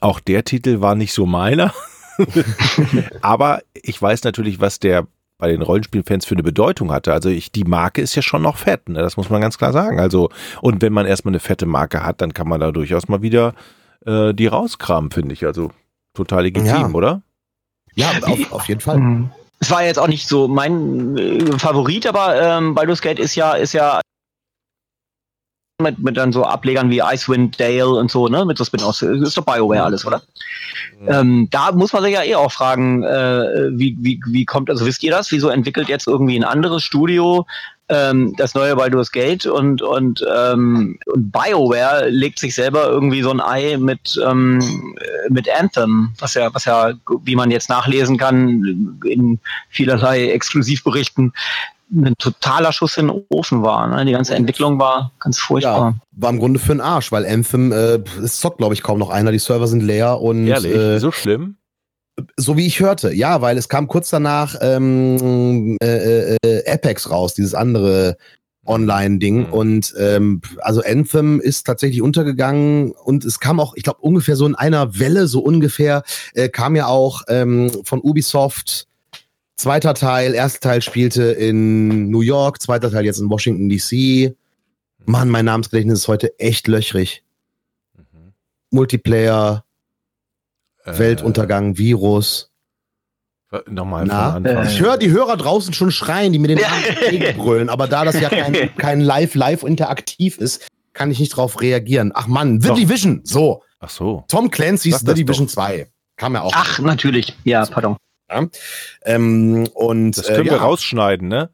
auch 0.00 0.20
der 0.20 0.44
Titel 0.44 0.80
war 0.80 0.94
nicht 0.94 1.12
so 1.12 1.26
meiner. 1.26 1.74
Aber 3.22 3.62
ich 3.74 4.00
weiß 4.00 4.22
natürlich, 4.24 4.60
was 4.60 4.78
der 4.78 5.06
bei 5.42 5.48
den 5.48 5.62
Rollenspielfans 5.62 6.24
für 6.24 6.36
eine 6.36 6.44
Bedeutung 6.44 6.92
hatte. 6.92 7.12
Also 7.12 7.28
ich, 7.28 7.50
die 7.50 7.64
Marke 7.64 8.00
ist 8.00 8.14
ja 8.14 8.22
schon 8.22 8.42
noch 8.42 8.58
fett, 8.58 8.88
ne? 8.88 9.00
das 9.00 9.16
muss 9.16 9.28
man 9.28 9.40
ganz 9.40 9.58
klar 9.58 9.72
sagen. 9.72 9.98
Also, 9.98 10.28
und 10.60 10.82
wenn 10.82 10.92
man 10.92 11.04
erstmal 11.04 11.32
eine 11.32 11.40
fette 11.40 11.66
Marke 11.66 12.06
hat, 12.06 12.20
dann 12.20 12.32
kann 12.32 12.46
man 12.46 12.60
da 12.60 12.70
durchaus 12.70 13.08
mal 13.08 13.22
wieder 13.22 13.54
äh, 14.06 14.32
die 14.34 14.46
rauskramen, 14.46 15.10
finde 15.10 15.32
ich. 15.32 15.44
Also 15.44 15.72
total 16.14 16.44
legitim, 16.44 16.68
ja. 16.68 16.88
oder? 16.90 17.22
Ja, 17.96 18.12
auf, 18.22 18.52
auf 18.52 18.68
jeden 18.68 18.80
Fall. 18.80 18.98
Mhm. 18.98 19.30
Es 19.58 19.68
war 19.72 19.84
jetzt 19.84 19.98
auch 19.98 20.06
nicht 20.06 20.28
so 20.28 20.46
mein 20.46 21.16
äh, 21.18 21.58
Favorit, 21.58 22.06
aber 22.06 22.40
ähm, 22.40 22.76
Baldur's 22.76 23.02
Gate 23.02 23.18
ist 23.18 23.34
ja, 23.34 23.54
ist 23.54 23.72
ja 23.72 24.00
mit, 25.82 25.98
mit 25.98 26.16
dann 26.16 26.32
so 26.32 26.44
Ablegern 26.44 26.90
wie 26.90 27.00
Icewind 27.00 27.58
Dale 27.60 27.90
und 27.90 28.10
so, 28.10 28.28
ne? 28.28 28.44
Mit 28.44 28.58
so 28.58 28.64
Spin-offs. 28.64 29.02
Ist 29.02 29.36
doch 29.36 29.44
BioWare 29.44 29.84
alles, 29.84 30.06
oder? 30.06 30.22
Ja. 31.06 31.20
Ähm, 31.20 31.48
da 31.50 31.72
muss 31.72 31.92
man 31.92 32.02
sich 32.02 32.14
ja 32.14 32.22
eh 32.22 32.34
auch 32.34 32.52
fragen, 32.52 33.02
äh, 33.02 33.70
wie, 33.72 33.96
wie, 34.00 34.20
wie 34.26 34.44
kommt, 34.44 34.70
also 34.70 34.86
wisst 34.86 35.02
ihr 35.02 35.10
das? 35.10 35.30
Wieso 35.32 35.48
entwickelt 35.48 35.88
jetzt 35.88 36.06
irgendwie 36.06 36.36
ein 36.36 36.44
anderes 36.44 36.82
Studio 36.82 37.46
ähm, 37.92 38.34
das 38.38 38.54
neue 38.54 38.74
Baldur's 38.76 39.12
Gate 39.12 39.44
und, 39.44 39.82
und, 39.82 40.24
ähm, 40.34 40.98
und 41.06 41.30
BioWare 41.30 42.08
legt 42.08 42.38
sich 42.38 42.54
selber 42.54 42.86
irgendwie 42.86 43.22
so 43.22 43.30
ein 43.30 43.40
Ei 43.40 43.76
mit, 43.76 44.18
ähm, 44.24 44.96
mit 45.28 45.48
Anthem, 45.54 46.14
was 46.18 46.34
ja, 46.34 46.52
was 46.54 46.64
ja, 46.64 46.92
wie 47.24 47.36
man 47.36 47.50
jetzt 47.50 47.68
nachlesen 47.68 48.16
kann, 48.16 48.98
in 49.04 49.38
vielerlei 49.68 50.30
Exklusivberichten, 50.30 51.32
ein 51.94 52.14
totaler 52.18 52.72
Schuss 52.72 52.96
in 52.96 53.08
den 53.08 53.22
Ofen 53.28 53.62
war. 53.62 53.86
Ne? 53.86 54.04
Die 54.04 54.12
ganze 54.12 54.34
Entwicklung 54.34 54.78
war 54.78 55.12
ganz 55.20 55.38
furchtbar. 55.38 55.94
Ja, 55.94 55.94
war 56.12 56.30
im 56.30 56.38
Grunde 56.38 56.58
für 56.58 56.72
den 56.72 56.80
Arsch, 56.80 57.12
weil 57.12 57.26
Anthem, 57.26 57.72
äh, 57.72 57.98
es 58.22 58.40
zockt, 58.40 58.58
glaube 58.58 58.74
ich, 58.74 58.82
kaum 58.82 58.98
noch 58.98 59.10
einer. 59.10 59.32
Die 59.32 59.38
Server 59.38 59.66
sind 59.66 59.82
leer 59.82 60.20
und. 60.20 60.46
Ehrlich? 60.46 60.74
Äh, 60.74 60.98
so 60.98 61.12
schlimm? 61.12 61.56
So 62.36 62.56
wie 62.56 62.66
ich 62.66 62.80
hörte, 62.80 63.12
ja, 63.12 63.40
weil 63.40 63.56
es 63.56 63.68
kam 63.68 63.88
kurz 63.88 64.10
danach 64.10 64.56
ähm, 64.60 65.78
äh, 65.82 66.36
äh, 66.36 66.70
Apex 66.70 67.10
raus, 67.10 67.34
dieses 67.34 67.54
andere 67.54 68.16
Online-Ding. 68.66 69.46
Mhm. 69.46 69.52
Und 69.52 69.94
ähm, 69.98 70.40
also 70.60 70.82
Anthem 70.82 71.40
ist 71.40 71.66
tatsächlich 71.66 72.02
untergegangen 72.02 72.92
und 72.92 73.24
es 73.24 73.40
kam 73.40 73.60
auch, 73.60 73.74
ich 73.76 73.82
glaube, 73.82 74.00
ungefähr 74.00 74.36
so 74.36 74.46
in 74.46 74.54
einer 74.54 74.98
Welle, 74.98 75.26
so 75.26 75.40
ungefähr, 75.40 76.02
äh, 76.34 76.48
kam 76.48 76.76
ja 76.76 76.86
auch 76.86 77.22
ähm, 77.28 77.70
von 77.84 78.00
Ubisoft 78.00 78.86
Zweiter 79.62 79.94
Teil, 79.94 80.34
erster 80.34 80.58
Teil 80.58 80.82
spielte 80.82 81.22
in 81.22 82.10
New 82.10 82.22
York, 82.22 82.60
zweiter 82.60 82.90
Teil 82.90 83.04
jetzt 83.04 83.20
in 83.20 83.30
Washington 83.30 83.68
DC. 83.68 84.34
Mann, 85.04 85.28
mein 85.30 85.44
Namensgedächtnis 85.44 86.00
ist 86.00 86.08
heute 86.08 86.36
echt 86.40 86.66
löchrig. 86.66 87.22
Mhm. 87.96 88.32
Multiplayer, 88.72 89.64
äh, 90.84 90.98
Weltuntergang, 90.98 91.78
Virus. 91.78 92.50
Nochmal 93.68 94.04
Na, 94.04 94.32
von 94.32 94.46
Anfang. 94.48 94.66
ich 94.66 94.80
höre 94.80 94.96
die 94.96 95.12
Hörer 95.12 95.36
draußen 95.36 95.72
schon 95.72 95.92
schreien, 95.92 96.32
die 96.32 96.40
mir 96.40 96.48
den. 96.48 96.58
Namen 96.58 96.84
entgegenbrüllen, 96.84 97.68
aber 97.68 97.86
da 97.86 98.04
das 98.04 98.18
ja 98.18 98.30
kein, 98.30 98.74
kein 98.76 99.00
Live, 99.00 99.36
Live 99.36 99.62
interaktiv 99.62 100.38
ist, 100.38 100.66
kann 100.92 101.12
ich 101.12 101.20
nicht 101.20 101.36
drauf 101.36 101.60
reagieren. 101.60 102.10
Ach 102.16 102.26
Mann, 102.26 102.60
The 102.60 102.66
Doch. 102.66 102.76
Division, 102.76 103.20
so. 103.22 103.62
Ach 103.78 103.90
so. 103.90 104.24
Tom 104.26 104.50
Clancy's 104.50 105.04
The 105.06 105.14
Division 105.14 105.46
2. 105.46 105.86
Kam 106.16 106.34
ja 106.34 106.42
auch. 106.42 106.52
Ach, 106.52 106.80
natürlich. 106.80 107.36
Ja, 107.44 107.64
pardon. 107.64 107.96
Ähm, 109.04 109.66
und 109.74 110.16
Das 110.18 110.26
können 110.26 110.40
äh, 110.46 110.50
wir 110.50 110.56
ja. 110.58 110.62
rausschneiden, 110.62 111.28
ne? 111.28 111.50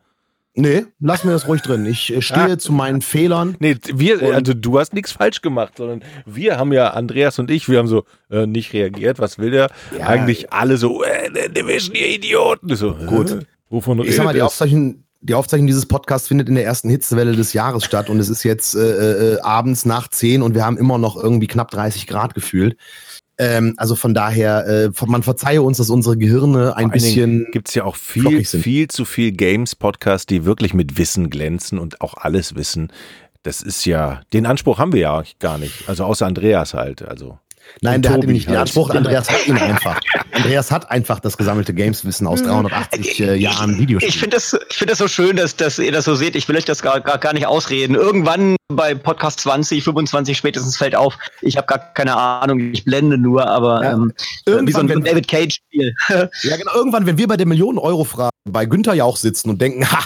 Nee, 0.54 0.86
lass 0.98 1.22
mir 1.22 1.30
das 1.30 1.46
ruhig 1.46 1.62
drin. 1.62 1.86
Ich 1.86 2.12
äh, 2.12 2.20
stehe 2.20 2.54
Ah. 2.54 2.58
zu 2.58 2.72
meinen 2.72 3.00
Fehlern. 3.00 3.54
Nee, 3.60 3.76
wir, 3.94 4.34
also 4.34 4.54
du 4.54 4.80
hast 4.80 4.92
nichts 4.92 5.12
falsch 5.12 5.40
gemacht, 5.40 5.74
sondern 5.76 6.02
wir 6.26 6.58
haben 6.58 6.72
ja, 6.72 6.90
Andreas 6.90 7.38
und 7.38 7.48
ich, 7.50 7.68
wir 7.68 7.78
haben 7.78 7.86
so 7.86 8.04
äh, 8.28 8.44
nicht 8.46 8.72
reagiert. 8.72 9.20
Was 9.20 9.38
will 9.38 9.52
der? 9.52 9.70
Ja. 9.96 10.06
Eigentlich 10.08 10.52
alle 10.52 10.76
so, 10.76 11.04
äh, 11.04 11.30
The 11.32 11.52
Division, 11.52 11.94
ihr 11.94 12.08
Idioten. 12.08 12.68
Ich 12.70 12.78
So, 12.78 12.92
Gut. 12.94 13.30
Äh, 13.30 13.38
wovon 13.70 14.00
Ich 14.00 14.16
sag 14.16 14.24
mal, 14.24 14.34
die? 14.34 14.42
Aufzeichnung, 14.42 15.04
die 15.20 15.34
Aufzeichnung 15.34 15.68
dieses 15.68 15.86
Podcasts 15.86 16.26
findet 16.26 16.48
in 16.48 16.56
der 16.56 16.64
ersten 16.64 16.90
Hitzewelle 16.90 17.36
des 17.36 17.52
Jahres 17.52 17.84
statt 17.84 18.10
und 18.10 18.18
es 18.18 18.28
ist 18.28 18.42
jetzt 18.42 18.74
äh, 18.74 19.34
äh, 19.34 19.40
abends 19.42 19.84
nach 19.84 20.08
10 20.08 20.42
und 20.42 20.56
wir 20.56 20.64
haben 20.66 20.76
immer 20.76 20.98
noch 20.98 21.16
irgendwie 21.16 21.46
knapp 21.46 21.70
30 21.70 22.08
Grad 22.08 22.34
gefühlt. 22.34 22.76
Ähm, 23.38 23.74
also 23.76 23.94
von 23.94 24.14
daher, 24.14 24.66
äh, 24.66 24.90
man 25.06 25.22
verzeihe 25.22 25.62
uns, 25.62 25.78
dass 25.78 25.90
unsere 25.90 26.16
Gehirne 26.16 26.76
ein 26.76 26.86
Vor 26.86 26.92
bisschen. 26.92 27.46
Gibt 27.52 27.68
es 27.68 27.74
ja 27.74 27.84
auch 27.84 27.96
viel, 27.96 28.44
viel 28.44 28.88
zu 28.88 29.04
viel 29.04 29.32
Games-Podcasts, 29.32 30.26
die 30.26 30.44
wirklich 30.44 30.74
mit 30.74 30.98
Wissen 30.98 31.30
glänzen 31.30 31.78
und 31.78 32.00
auch 32.00 32.14
alles 32.14 32.56
wissen. 32.56 32.92
Das 33.44 33.62
ist 33.62 33.84
ja, 33.84 34.20
den 34.32 34.44
Anspruch 34.44 34.78
haben 34.78 34.92
wir 34.92 35.00
ja 35.00 35.22
gar 35.38 35.58
nicht. 35.58 35.88
Also 35.88 36.04
außer 36.04 36.26
Andreas 36.26 36.74
halt. 36.74 37.02
Also 37.02 37.38
Nein, 37.80 38.02
der 38.02 38.12
hat 38.12 38.16
Tobi 38.20 38.28
ihn 38.28 38.32
nicht. 38.34 38.46
Den 38.46 38.52
halt. 38.54 38.62
Anspruch, 38.62 38.90
Andreas 38.90 39.30
hat 39.30 39.46
ihn 39.46 39.56
einfach. 39.56 40.00
Andreas 40.32 40.70
hat 40.70 40.90
einfach 40.90 41.20
das 41.20 41.36
gesammelte 41.36 41.72
Gameswissen 41.74 42.26
aus 42.26 42.42
380 42.42 43.20
äh, 43.20 43.34
Jahren 43.36 43.78
Videospielen. 43.78 44.12
Ich 44.14 44.18
finde 44.20 44.36
das, 44.36 44.56
ich 44.70 44.76
finde 44.76 44.92
das 44.92 44.98
so 44.98 45.08
schön, 45.08 45.36
dass, 45.36 45.56
dass 45.56 45.78
ihr 45.78 45.92
das 45.92 46.04
so 46.04 46.14
seht. 46.14 46.34
Ich 46.36 46.48
will 46.48 46.56
euch 46.56 46.64
das 46.64 46.82
gar, 46.82 47.00
gar, 47.00 47.18
gar 47.18 47.32
nicht 47.32 47.46
ausreden. 47.46 47.94
Irgendwann 47.94 48.56
bei 48.68 48.94
Podcast 48.94 49.40
20, 49.40 49.82
25 49.84 50.36
spätestens 50.36 50.76
fällt 50.76 50.94
auf, 50.94 51.16
ich 51.40 51.56
habe 51.56 51.66
gar 51.66 51.78
keine 51.78 52.16
Ahnung, 52.16 52.72
ich 52.72 52.84
blende 52.84 53.16
nur, 53.16 53.46
aber 53.46 53.82
Ja. 53.82 53.92
ähm, 53.92 54.12
Irgendwann, 54.44 54.66
wie 54.68 54.72
so 54.72 54.78
ein 54.80 54.88
wenn- 54.88 55.04
David 55.04 55.28
Cage-Spiel. 55.28 55.94
Ja, 56.42 56.56
genau. 56.56 56.74
Irgendwann, 56.74 57.06
wenn 57.06 57.16
wir 57.18 57.26
bei 57.28 57.36
der 57.36 57.46
Millionen-Euro-Frage 57.46 58.30
bei 58.48 58.64
Günther 58.66 58.94
Jauch 58.94 59.16
sitzen 59.16 59.50
und 59.50 59.60
denken, 59.60 59.84
ha, 59.90 59.98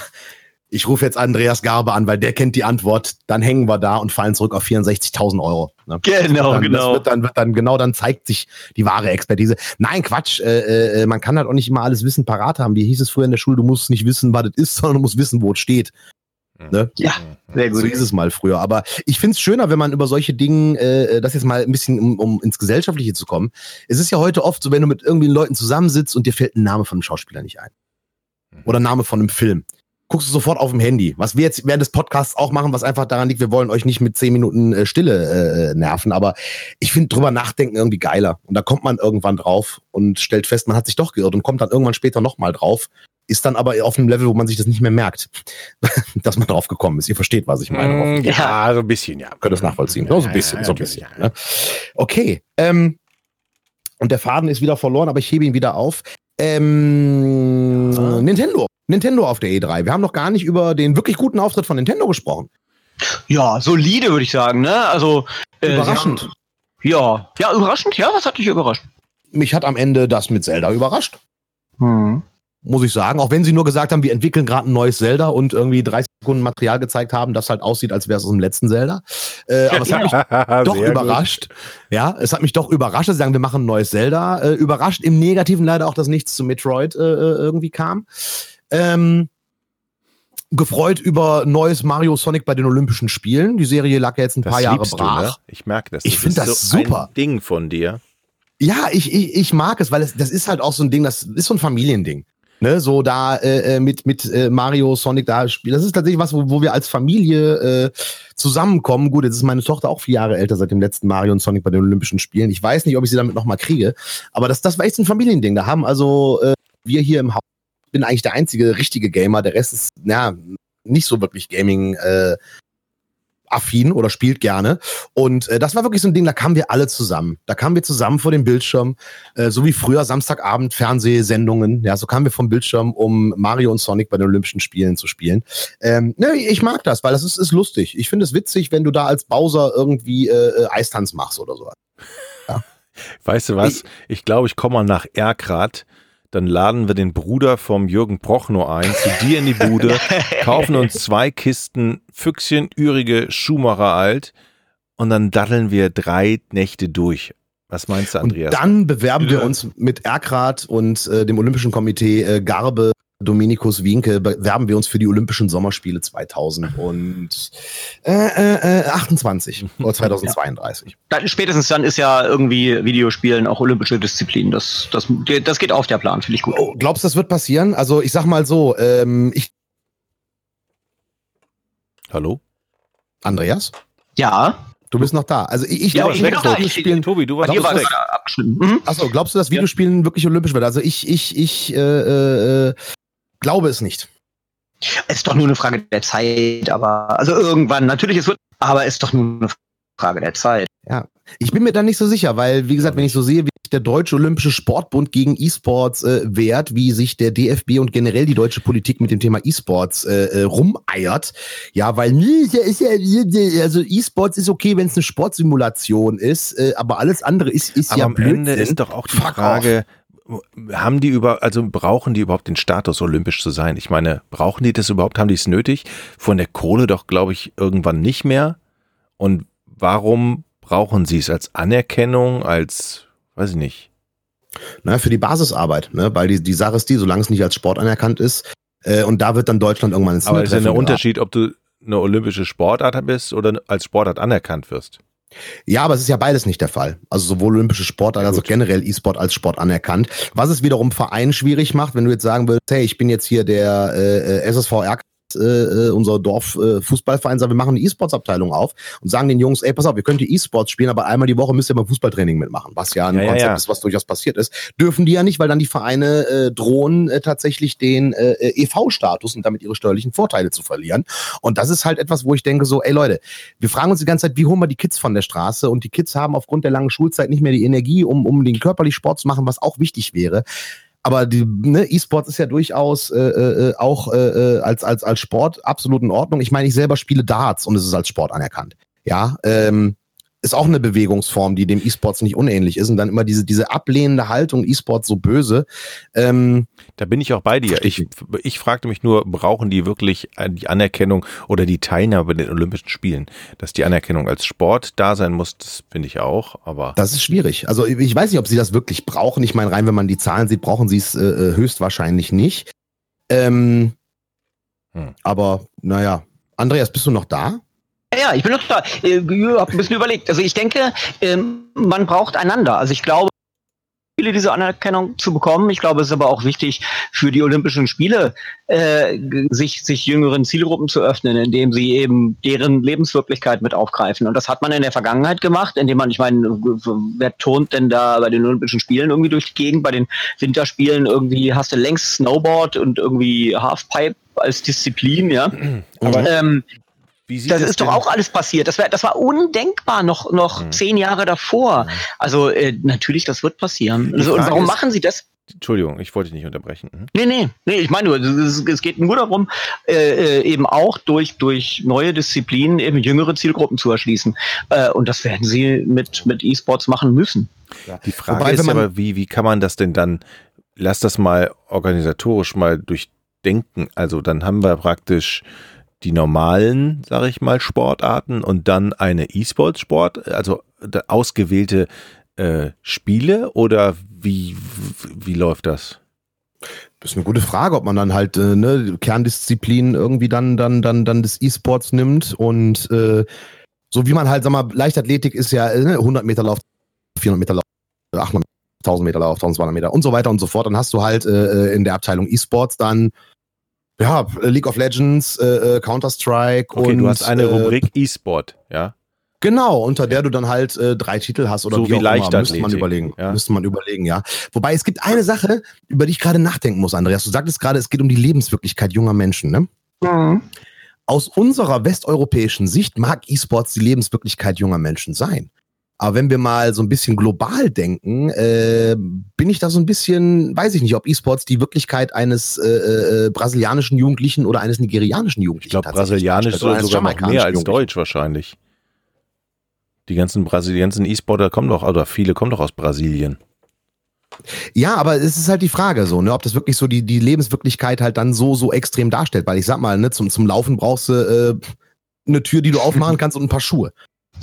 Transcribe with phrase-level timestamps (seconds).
[0.72, 3.98] ich rufe jetzt Andreas Garbe an, weil der kennt die Antwort, dann hängen wir da
[3.98, 5.70] und fallen zurück auf 64.000 Euro.
[5.86, 5.98] Ne?
[6.02, 6.92] Genau, dann, Das genau.
[6.94, 8.48] wird dann, wird dann, genau, dann zeigt sich
[8.78, 9.56] die wahre Expertise.
[9.76, 12.74] Nein, Quatsch, äh, äh, man kann halt auch nicht immer alles Wissen parat haben.
[12.74, 14.94] Wie hieß es früher in der Schule, du musst nicht wissen, was es ist, sondern
[14.94, 15.92] du musst wissen, wo es steht.
[16.70, 16.90] Ne?
[16.96, 17.12] Ja,
[17.52, 17.90] sehr So gut.
[17.90, 18.58] ist es mal früher.
[18.58, 21.98] Aber ich find's schöner, wenn man über solche Dinge, äh, das jetzt mal ein bisschen,
[21.98, 23.50] um, um ins Gesellschaftliche zu kommen.
[23.88, 26.56] Es ist ja heute oft so, wenn du mit irgendwie Leuten zusammensitzt und dir fällt
[26.56, 27.70] ein Name von einem Schauspieler nicht ein.
[28.64, 29.64] Oder Name von einem Film.
[30.12, 31.14] Guckst du sofort auf dem Handy.
[31.16, 33.86] Was wir jetzt während des Podcasts auch machen, was einfach daran liegt, wir wollen euch
[33.86, 36.12] nicht mit zehn Minuten äh, Stille äh, nerven.
[36.12, 36.34] Aber
[36.80, 38.38] ich finde drüber nachdenken irgendwie geiler.
[38.44, 41.42] Und da kommt man irgendwann drauf und stellt fest, man hat sich doch geirrt und
[41.42, 42.90] kommt dann irgendwann später nochmal drauf.
[43.26, 45.30] Ist dann aber auf einem Level, wo man sich das nicht mehr merkt,
[46.22, 47.08] dass man drauf gekommen ist.
[47.08, 47.98] Ihr versteht, was ich meine.
[47.98, 48.36] hoffentlich.
[48.36, 49.30] Ja, so ein bisschen, ja.
[49.30, 50.08] Könnt ihr das nachvollziehen?
[50.08, 51.06] Ja, so ein bisschen, Ja, so ein bisschen.
[51.16, 51.24] ja.
[51.28, 51.32] Ne?
[51.94, 52.42] Okay.
[52.58, 52.98] Ähm,
[53.98, 56.02] und der Faden ist wieder verloren, aber ich hebe ihn wieder auf.
[56.38, 57.88] Ähm.
[58.22, 58.66] Nintendo.
[58.92, 59.84] Nintendo auf der E3.
[59.84, 62.48] Wir haben noch gar nicht über den wirklich guten Auftritt von Nintendo gesprochen.
[63.26, 64.60] Ja, solide, würde ich sagen.
[64.60, 64.86] Ne?
[64.88, 65.24] Also
[65.60, 66.22] äh, Überraschend.
[66.22, 66.32] haben-
[66.82, 67.96] Ja, ja, überraschend.
[67.96, 68.82] Ja, was hat dich überrascht?
[69.32, 71.18] Mich hat am Ende das mit Zelda überrascht,
[71.78, 72.22] Hm.
[72.62, 73.18] muss ich sagen.
[73.18, 76.06] Auch wenn sie nur gesagt haben, wir entwickeln gerade ein neues Zelda und irgendwie 30
[76.20, 79.00] Sekunden Material gezeigt haben, das halt aussieht, als wäre es aus dem letzten Zelda.
[79.48, 80.12] Äh, aber es hat mich
[80.66, 81.02] doch Sehr gut.
[81.02, 81.48] überrascht.
[81.90, 83.06] Ja, es hat mich doch überrascht.
[83.10, 84.38] Sie sagen, wir machen ein neues Zelda.
[84.40, 87.04] Äh, überrascht im Negativen leider auch, dass nichts zu Metroid äh, äh,
[87.38, 88.06] irgendwie kam.
[88.72, 89.28] Ähm,
[90.50, 93.56] gefreut über neues Mario Sonic bei den Olympischen Spielen.
[93.56, 95.20] Die Serie lag ja jetzt ein Das paar Jahre brach.
[95.20, 95.34] du, ne?
[95.46, 96.04] Ich merke das.
[96.04, 97.08] Ich find ist das so super.
[97.08, 98.00] Ein Ding von dir.
[98.60, 101.02] Ja, ich, ich, ich mag es, weil es, das ist halt auch so ein Ding,
[101.02, 102.24] das ist so ein Familiending.
[102.60, 105.74] Ne, so da äh, äh, mit, mit äh, Mario, Sonic da spielen.
[105.74, 107.56] Das ist tatsächlich was, wo, wo wir als Familie
[107.86, 107.90] äh,
[108.36, 109.10] zusammenkommen.
[109.10, 111.64] Gut, jetzt ist meine Tochter auch vier Jahre älter seit dem letzten Mario und Sonic
[111.64, 112.52] bei den Olympischen Spielen.
[112.52, 113.94] Ich weiß nicht, ob ich sie damit nochmal kriege.
[114.30, 115.56] Aber das, das war echt so ein Familiending.
[115.56, 116.54] Da haben also äh,
[116.84, 117.42] wir hier im Haus,
[117.92, 119.42] bin eigentlich der einzige richtige Gamer.
[119.42, 120.34] Der Rest ist, ja,
[120.84, 122.36] nicht so wirklich Gaming äh,
[123.52, 124.78] affin oder spielt gerne.
[125.14, 127.38] Und äh, das war wirklich so ein Ding, da kamen wir alle zusammen.
[127.46, 128.96] Da kamen wir zusammen vor dem Bildschirm,
[129.34, 131.82] äh, so wie früher Samstagabend Fernsehsendungen.
[131.82, 135.06] Ja, so kamen wir vom Bildschirm, um Mario und Sonic bei den Olympischen Spielen zu
[135.06, 135.44] spielen.
[135.80, 137.98] Ähm, ne, ich mag das, weil das ist, ist lustig.
[137.98, 141.56] Ich finde es witzig, wenn du da als Bowser irgendwie äh, äh, Eistanz machst oder
[141.56, 141.70] so.
[143.24, 143.84] Weißt du was?
[144.08, 145.86] Ich glaube, ich komme mal nach Erkrath.
[146.32, 149.98] Dann laden wir den Bruder vom Jürgen Prochnow ein, zu dir in die Bude,
[150.42, 154.32] kaufen uns zwei Kisten Füchschen, Ürige, Schumacher alt
[154.96, 157.34] und dann daddeln wir drei Nächte durch.
[157.68, 158.54] Was meinst du, Andreas?
[158.54, 162.92] Und dann bewerben wir uns mit Erkrath und äh, dem Olympischen Komitee äh, Garbe,
[163.22, 167.52] Dominikus Wienke, bewerben wir uns für die Olympischen Sommerspiele 2028
[168.04, 170.96] äh, äh, 28 oder 2032.
[171.08, 174.50] Dann, spätestens dann ist ja irgendwie Videospielen auch olympische Disziplin.
[174.50, 175.06] Das, das,
[175.44, 176.54] das geht auf der Plan, finde ich gut.
[176.58, 177.74] Oh, glaubst du, das wird passieren?
[177.74, 179.50] Also ich sag mal so, ähm, ich,
[182.12, 182.40] Hallo?
[183.24, 183.72] Andreas,
[184.18, 185.44] Ja, du bist noch da.
[185.44, 186.52] Also ich, ich Ja, glaube, ich bin noch da.
[186.52, 187.02] Ich- Videospielen.
[187.02, 188.58] Tobi, du warst dir war gerade abgeschnitten.
[188.58, 188.82] Mhm.
[188.84, 190.64] Achso, glaubst du, dass Videospielen wirklich olympisch wird?
[190.64, 191.78] Also ich, ich, ich äh,
[192.68, 192.74] äh,
[193.42, 194.08] glaube es nicht.
[195.06, 198.84] Es ist doch nur eine Frage der Zeit, aber also irgendwann, natürlich, es wird, aber
[198.84, 199.48] es ist doch nur eine
[199.98, 200.66] Frage der Zeit.
[201.38, 203.50] Ich bin mir da nicht so sicher, weil, wie gesagt, wenn ich so sehe, wie
[203.62, 208.26] sich der Deutsche Olympische Sportbund gegen E-Sports äh, wehrt, wie sich der DFB und generell
[208.26, 211.32] die deutsche Politik mit dem Thema E-Sports äh, äh, rumeiert,
[211.72, 216.18] ja, weil nee, ist ja, ist ja, also E-Sports ist okay, wenn es eine Sportsimulation
[216.18, 218.46] ist, äh, aber alles andere ist, ist Aber ja am Blödsinn.
[218.46, 219.86] Ende ist doch auch die Fuck Frage,
[220.72, 223.76] haben die über, also brauchen die überhaupt den Status, olympisch zu sein?
[223.76, 225.18] Ich meine, brauchen die das überhaupt?
[225.18, 225.84] Haben die es nötig?
[226.18, 228.56] Von der Kohle doch, glaube ich, irgendwann nicht mehr.
[229.16, 233.90] Und warum brauchen sie es als Anerkennung, als, weiß ich nicht.
[234.84, 236.14] Na, für die Basisarbeit, ne?
[236.14, 238.54] Weil die, die Sache ist die, solange es nicht als Sport anerkannt ist,
[238.84, 241.30] äh, und da wird dann Deutschland irgendwann ins Aber es ist ja ein Unterschied, ob
[241.30, 241.52] du
[241.84, 244.98] eine olympische Sportart bist oder als Sportart anerkannt wirst.
[245.66, 246.98] Ja, aber es ist ja beides nicht der Fall.
[247.10, 250.08] Also sowohl olympische Sportart als auch generell E-Sport als Sport anerkannt.
[250.34, 253.26] Was es wiederum Verein schwierig macht, wenn du jetzt sagen würdest, hey, ich bin jetzt
[253.26, 254.72] hier der äh, äh SSV
[255.34, 259.62] Äh, äh, unser Dorf äh, sagt, wir machen eine E-Sports-Abteilung auf und sagen den Jungs,
[259.62, 261.86] ey, pass auf, ihr könnt die E-Sports spielen, aber einmal die Woche müsst ihr beim
[261.86, 263.54] Fußballtraining mitmachen, was ja ein ja, Konzept ja, ja.
[263.54, 264.52] ist, was durchaus passiert ist.
[264.80, 269.36] Dürfen die ja nicht, weil dann die Vereine äh, drohen, äh, tatsächlich den äh, EV-Status
[269.36, 271.04] und damit ihre steuerlichen Vorteile zu verlieren.
[271.40, 273.20] Und das ist halt etwas, wo ich denke so, ey Leute,
[273.58, 275.68] wir fragen uns die ganze Zeit, wie holen wir die Kids von der Straße?
[275.70, 278.60] Und die Kids haben aufgrund der langen Schulzeit nicht mehr die Energie, um, um den
[278.60, 280.44] körperlich Sport zu machen, was auch wichtig wäre
[281.02, 285.18] aber die ne, E-Sports ist ja durchaus äh, äh, auch äh, äh, als, als, als
[285.20, 286.40] Sport absolut in Ordnung.
[286.40, 288.76] Ich meine, ich selber spiele Darts und es ist als Sport anerkannt.
[289.04, 289.96] Ja, ähm,
[290.42, 292.90] ist auch eine Bewegungsform, die dem E-Sports nicht unähnlich ist.
[292.90, 295.66] Und dann immer diese, diese ablehnende Haltung, E-Sports so böse.
[296.14, 296.66] Ähm,
[296.96, 297.84] da bin ich auch bei dir.
[297.84, 298.04] Ich,
[298.42, 302.88] ich fragte mich nur, brauchen die wirklich die Anerkennung oder die Teilnahme bei den Olympischen
[302.88, 303.26] Spielen?
[303.58, 306.56] Dass die Anerkennung als Sport da sein muss, das finde ich auch.
[306.64, 307.68] Aber das ist schwierig.
[307.68, 309.44] Also ich weiß nicht, ob sie das wirklich brauchen.
[309.44, 312.72] Ich meine, rein, wenn man die Zahlen sieht, brauchen sie es äh, äh höchstwahrscheinlich nicht.
[313.30, 313.92] Ähm,
[314.92, 315.14] hm.
[315.22, 316.24] Aber naja,
[316.56, 317.60] Andreas, bist du noch da?
[318.22, 318.84] Ja, ich bin noch da.
[319.02, 320.30] Ich habe ein bisschen überlegt.
[320.30, 322.78] Also ich denke, ähm, man braucht einander.
[322.78, 323.30] Also ich glaube,
[324.16, 325.70] viele diese Anerkennung zu bekommen.
[325.70, 328.34] Ich glaube, es ist aber auch wichtig für die Olympischen Spiele,
[328.68, 329.18] äh,
[329.50, 334.28] sich, sich jüngeren Zielgruppen zu öffnen, indem sie eben deren Lebenswirklichkeit mit aufgreifen.
[334.28, 336.46] Und das hat man in der Vergangenheit gemacht, indem man, ich meine,
[337.18, 339.82] wer turnt denn da bei den Olympischen Spielen irgendwie durch die Gegend?
[339.82, 340.06] Bei den
[340.38, 345.50] Winterspielen irgendwie hast du längst Snowboard und irgendwie Halfpipe als Disziplin, ja.
[346.00, 346.62] Aber ähm,
[347.38, 348.68] das, das, ist doch auch alles passiert.
[348.68, 350.72] Das, wär, das war undenkbar noch, noch mhm.
[350.72, 351.84] zehn Jahre davor.
[351.84, 351.90] Mhm.
[352.18, 354.14] Also äh, natürlich, das wird passieren.
[354.14, 355.26] Also, und warum ist, machen Sie das?
[355.52, 356.90] Entschuldigung, ich wollte dich nicht unterbrechen.
[356.92, 357.06] Mhm.
[357.14, 359.50] Nee, nee, nee, ich meine nur, es, es geht nur darum,
[359.86, 364.36] äh, äh, eben auch durch, durch neue Disziplinen eben jüngere Zielgruppen zu erschließen.
[364.70, 367.48] Äh, und das werden Sie mit, mit E-Sports machen müssen.
[367.86, 367.98] Ja.
[368.04, 370.20] Die Frage Wobei, ist aber, wie, wie kann man das denn dann,
[370.76, 373.88] lass das mal organisatorisch mal durchdenken.
[373.94, 375.42] Also dann haben wir praktisch
[376.04, 380.62] die normalen, sage ich mal, Sportarten und dann eine E-Sports-Sport, also
[381.08, 381.86] ausgewählte
[382.36, 384.56] äh, Spiele oder wie,
[385.14, 386.00] wie läuft das?
[387.00, 390.82] Das ist eine gute Frage, ob man dann halt äh, ne, Kerndisziplinen irgendwie dann, dann,
[390.82, 393.24] dann, dann des E-Sports nimmt und äh,
[393.92, 396.58] so wie man halt, sag mal, Leichtathletik ist ja äh, 100 Meter Lauf,
[397.18, 397.64] 400 Meter Lauf,
[398.16, 398.44] 800,
[398.84, 400.66] 1000 Meter Lauf, 1200 Meter und so weiter und so fort.
[400.66, 403.10] Dann hast du halt äh, äh in der Abteilung E-Sports dann
[404.02, 406.98] ja, League of Legends, äh, äh Counter-Strike okay, und.
[406.98, 408.94] du hast eine äh, Rubrik E-Sport, ja?
[409.40, 412.32] Genau, unter der du dann halt äh, drei Titel hast oder so wie, wie auch
[412.32, 413.12] Müsste man überlegen.
[413.18, 413.32] Ja.
[413.32, 414.22] Müsste man überlegen, ja.
[414.52, 417.24] Wobei es gibt eine Sache, über die ich gerade nachdenken muss, Andreas.
[417.24, 419.66] Du sagtest gerade, es geht um die Lebenswirklichkeit junger Menschen, ne?
[420.00, 420.42] Mhm.
[421.06, 425.50] Aus unserer westeuropäischen Sicht mag E-Sports die Lebenswirklichkeit junger Menschen sein.
[426.02, 428.96] Aber wenn wir mal so ein bisschen global denken, äh,
[429.36, 433.26] bin ich da so ein bisschen, weiß ich nicht, ob E-Sports die Wirklichkeit eines äh,
[433.26, 437.94] äh, brasilianischen Jugendlichen oder eines nigerianischen Jugendlichen Ich glaube, brasilianisch sogar noch mehr als Deutsch
[437.94, 438.56] wahrscheinlich.
[440.08, 443.38] Die ganzen ganzen E-Sportler kommen doch, oder viele kommen doch aus Brasilien.
[444.74, 447.20] Ja, aber es ist halt die Frage so, ne, ob das wirklich so die, die
[447.20, 449.46] Lebenswirklichkeit halt dann so, so extrem darstellt.
[449.46, 451.54] Weil ich sag mal, ne, zum, zum Laufen brauchst du äh,
[452.26, 453.92] eine Tür, die du aufmachen kannst und ein paar Schuhe.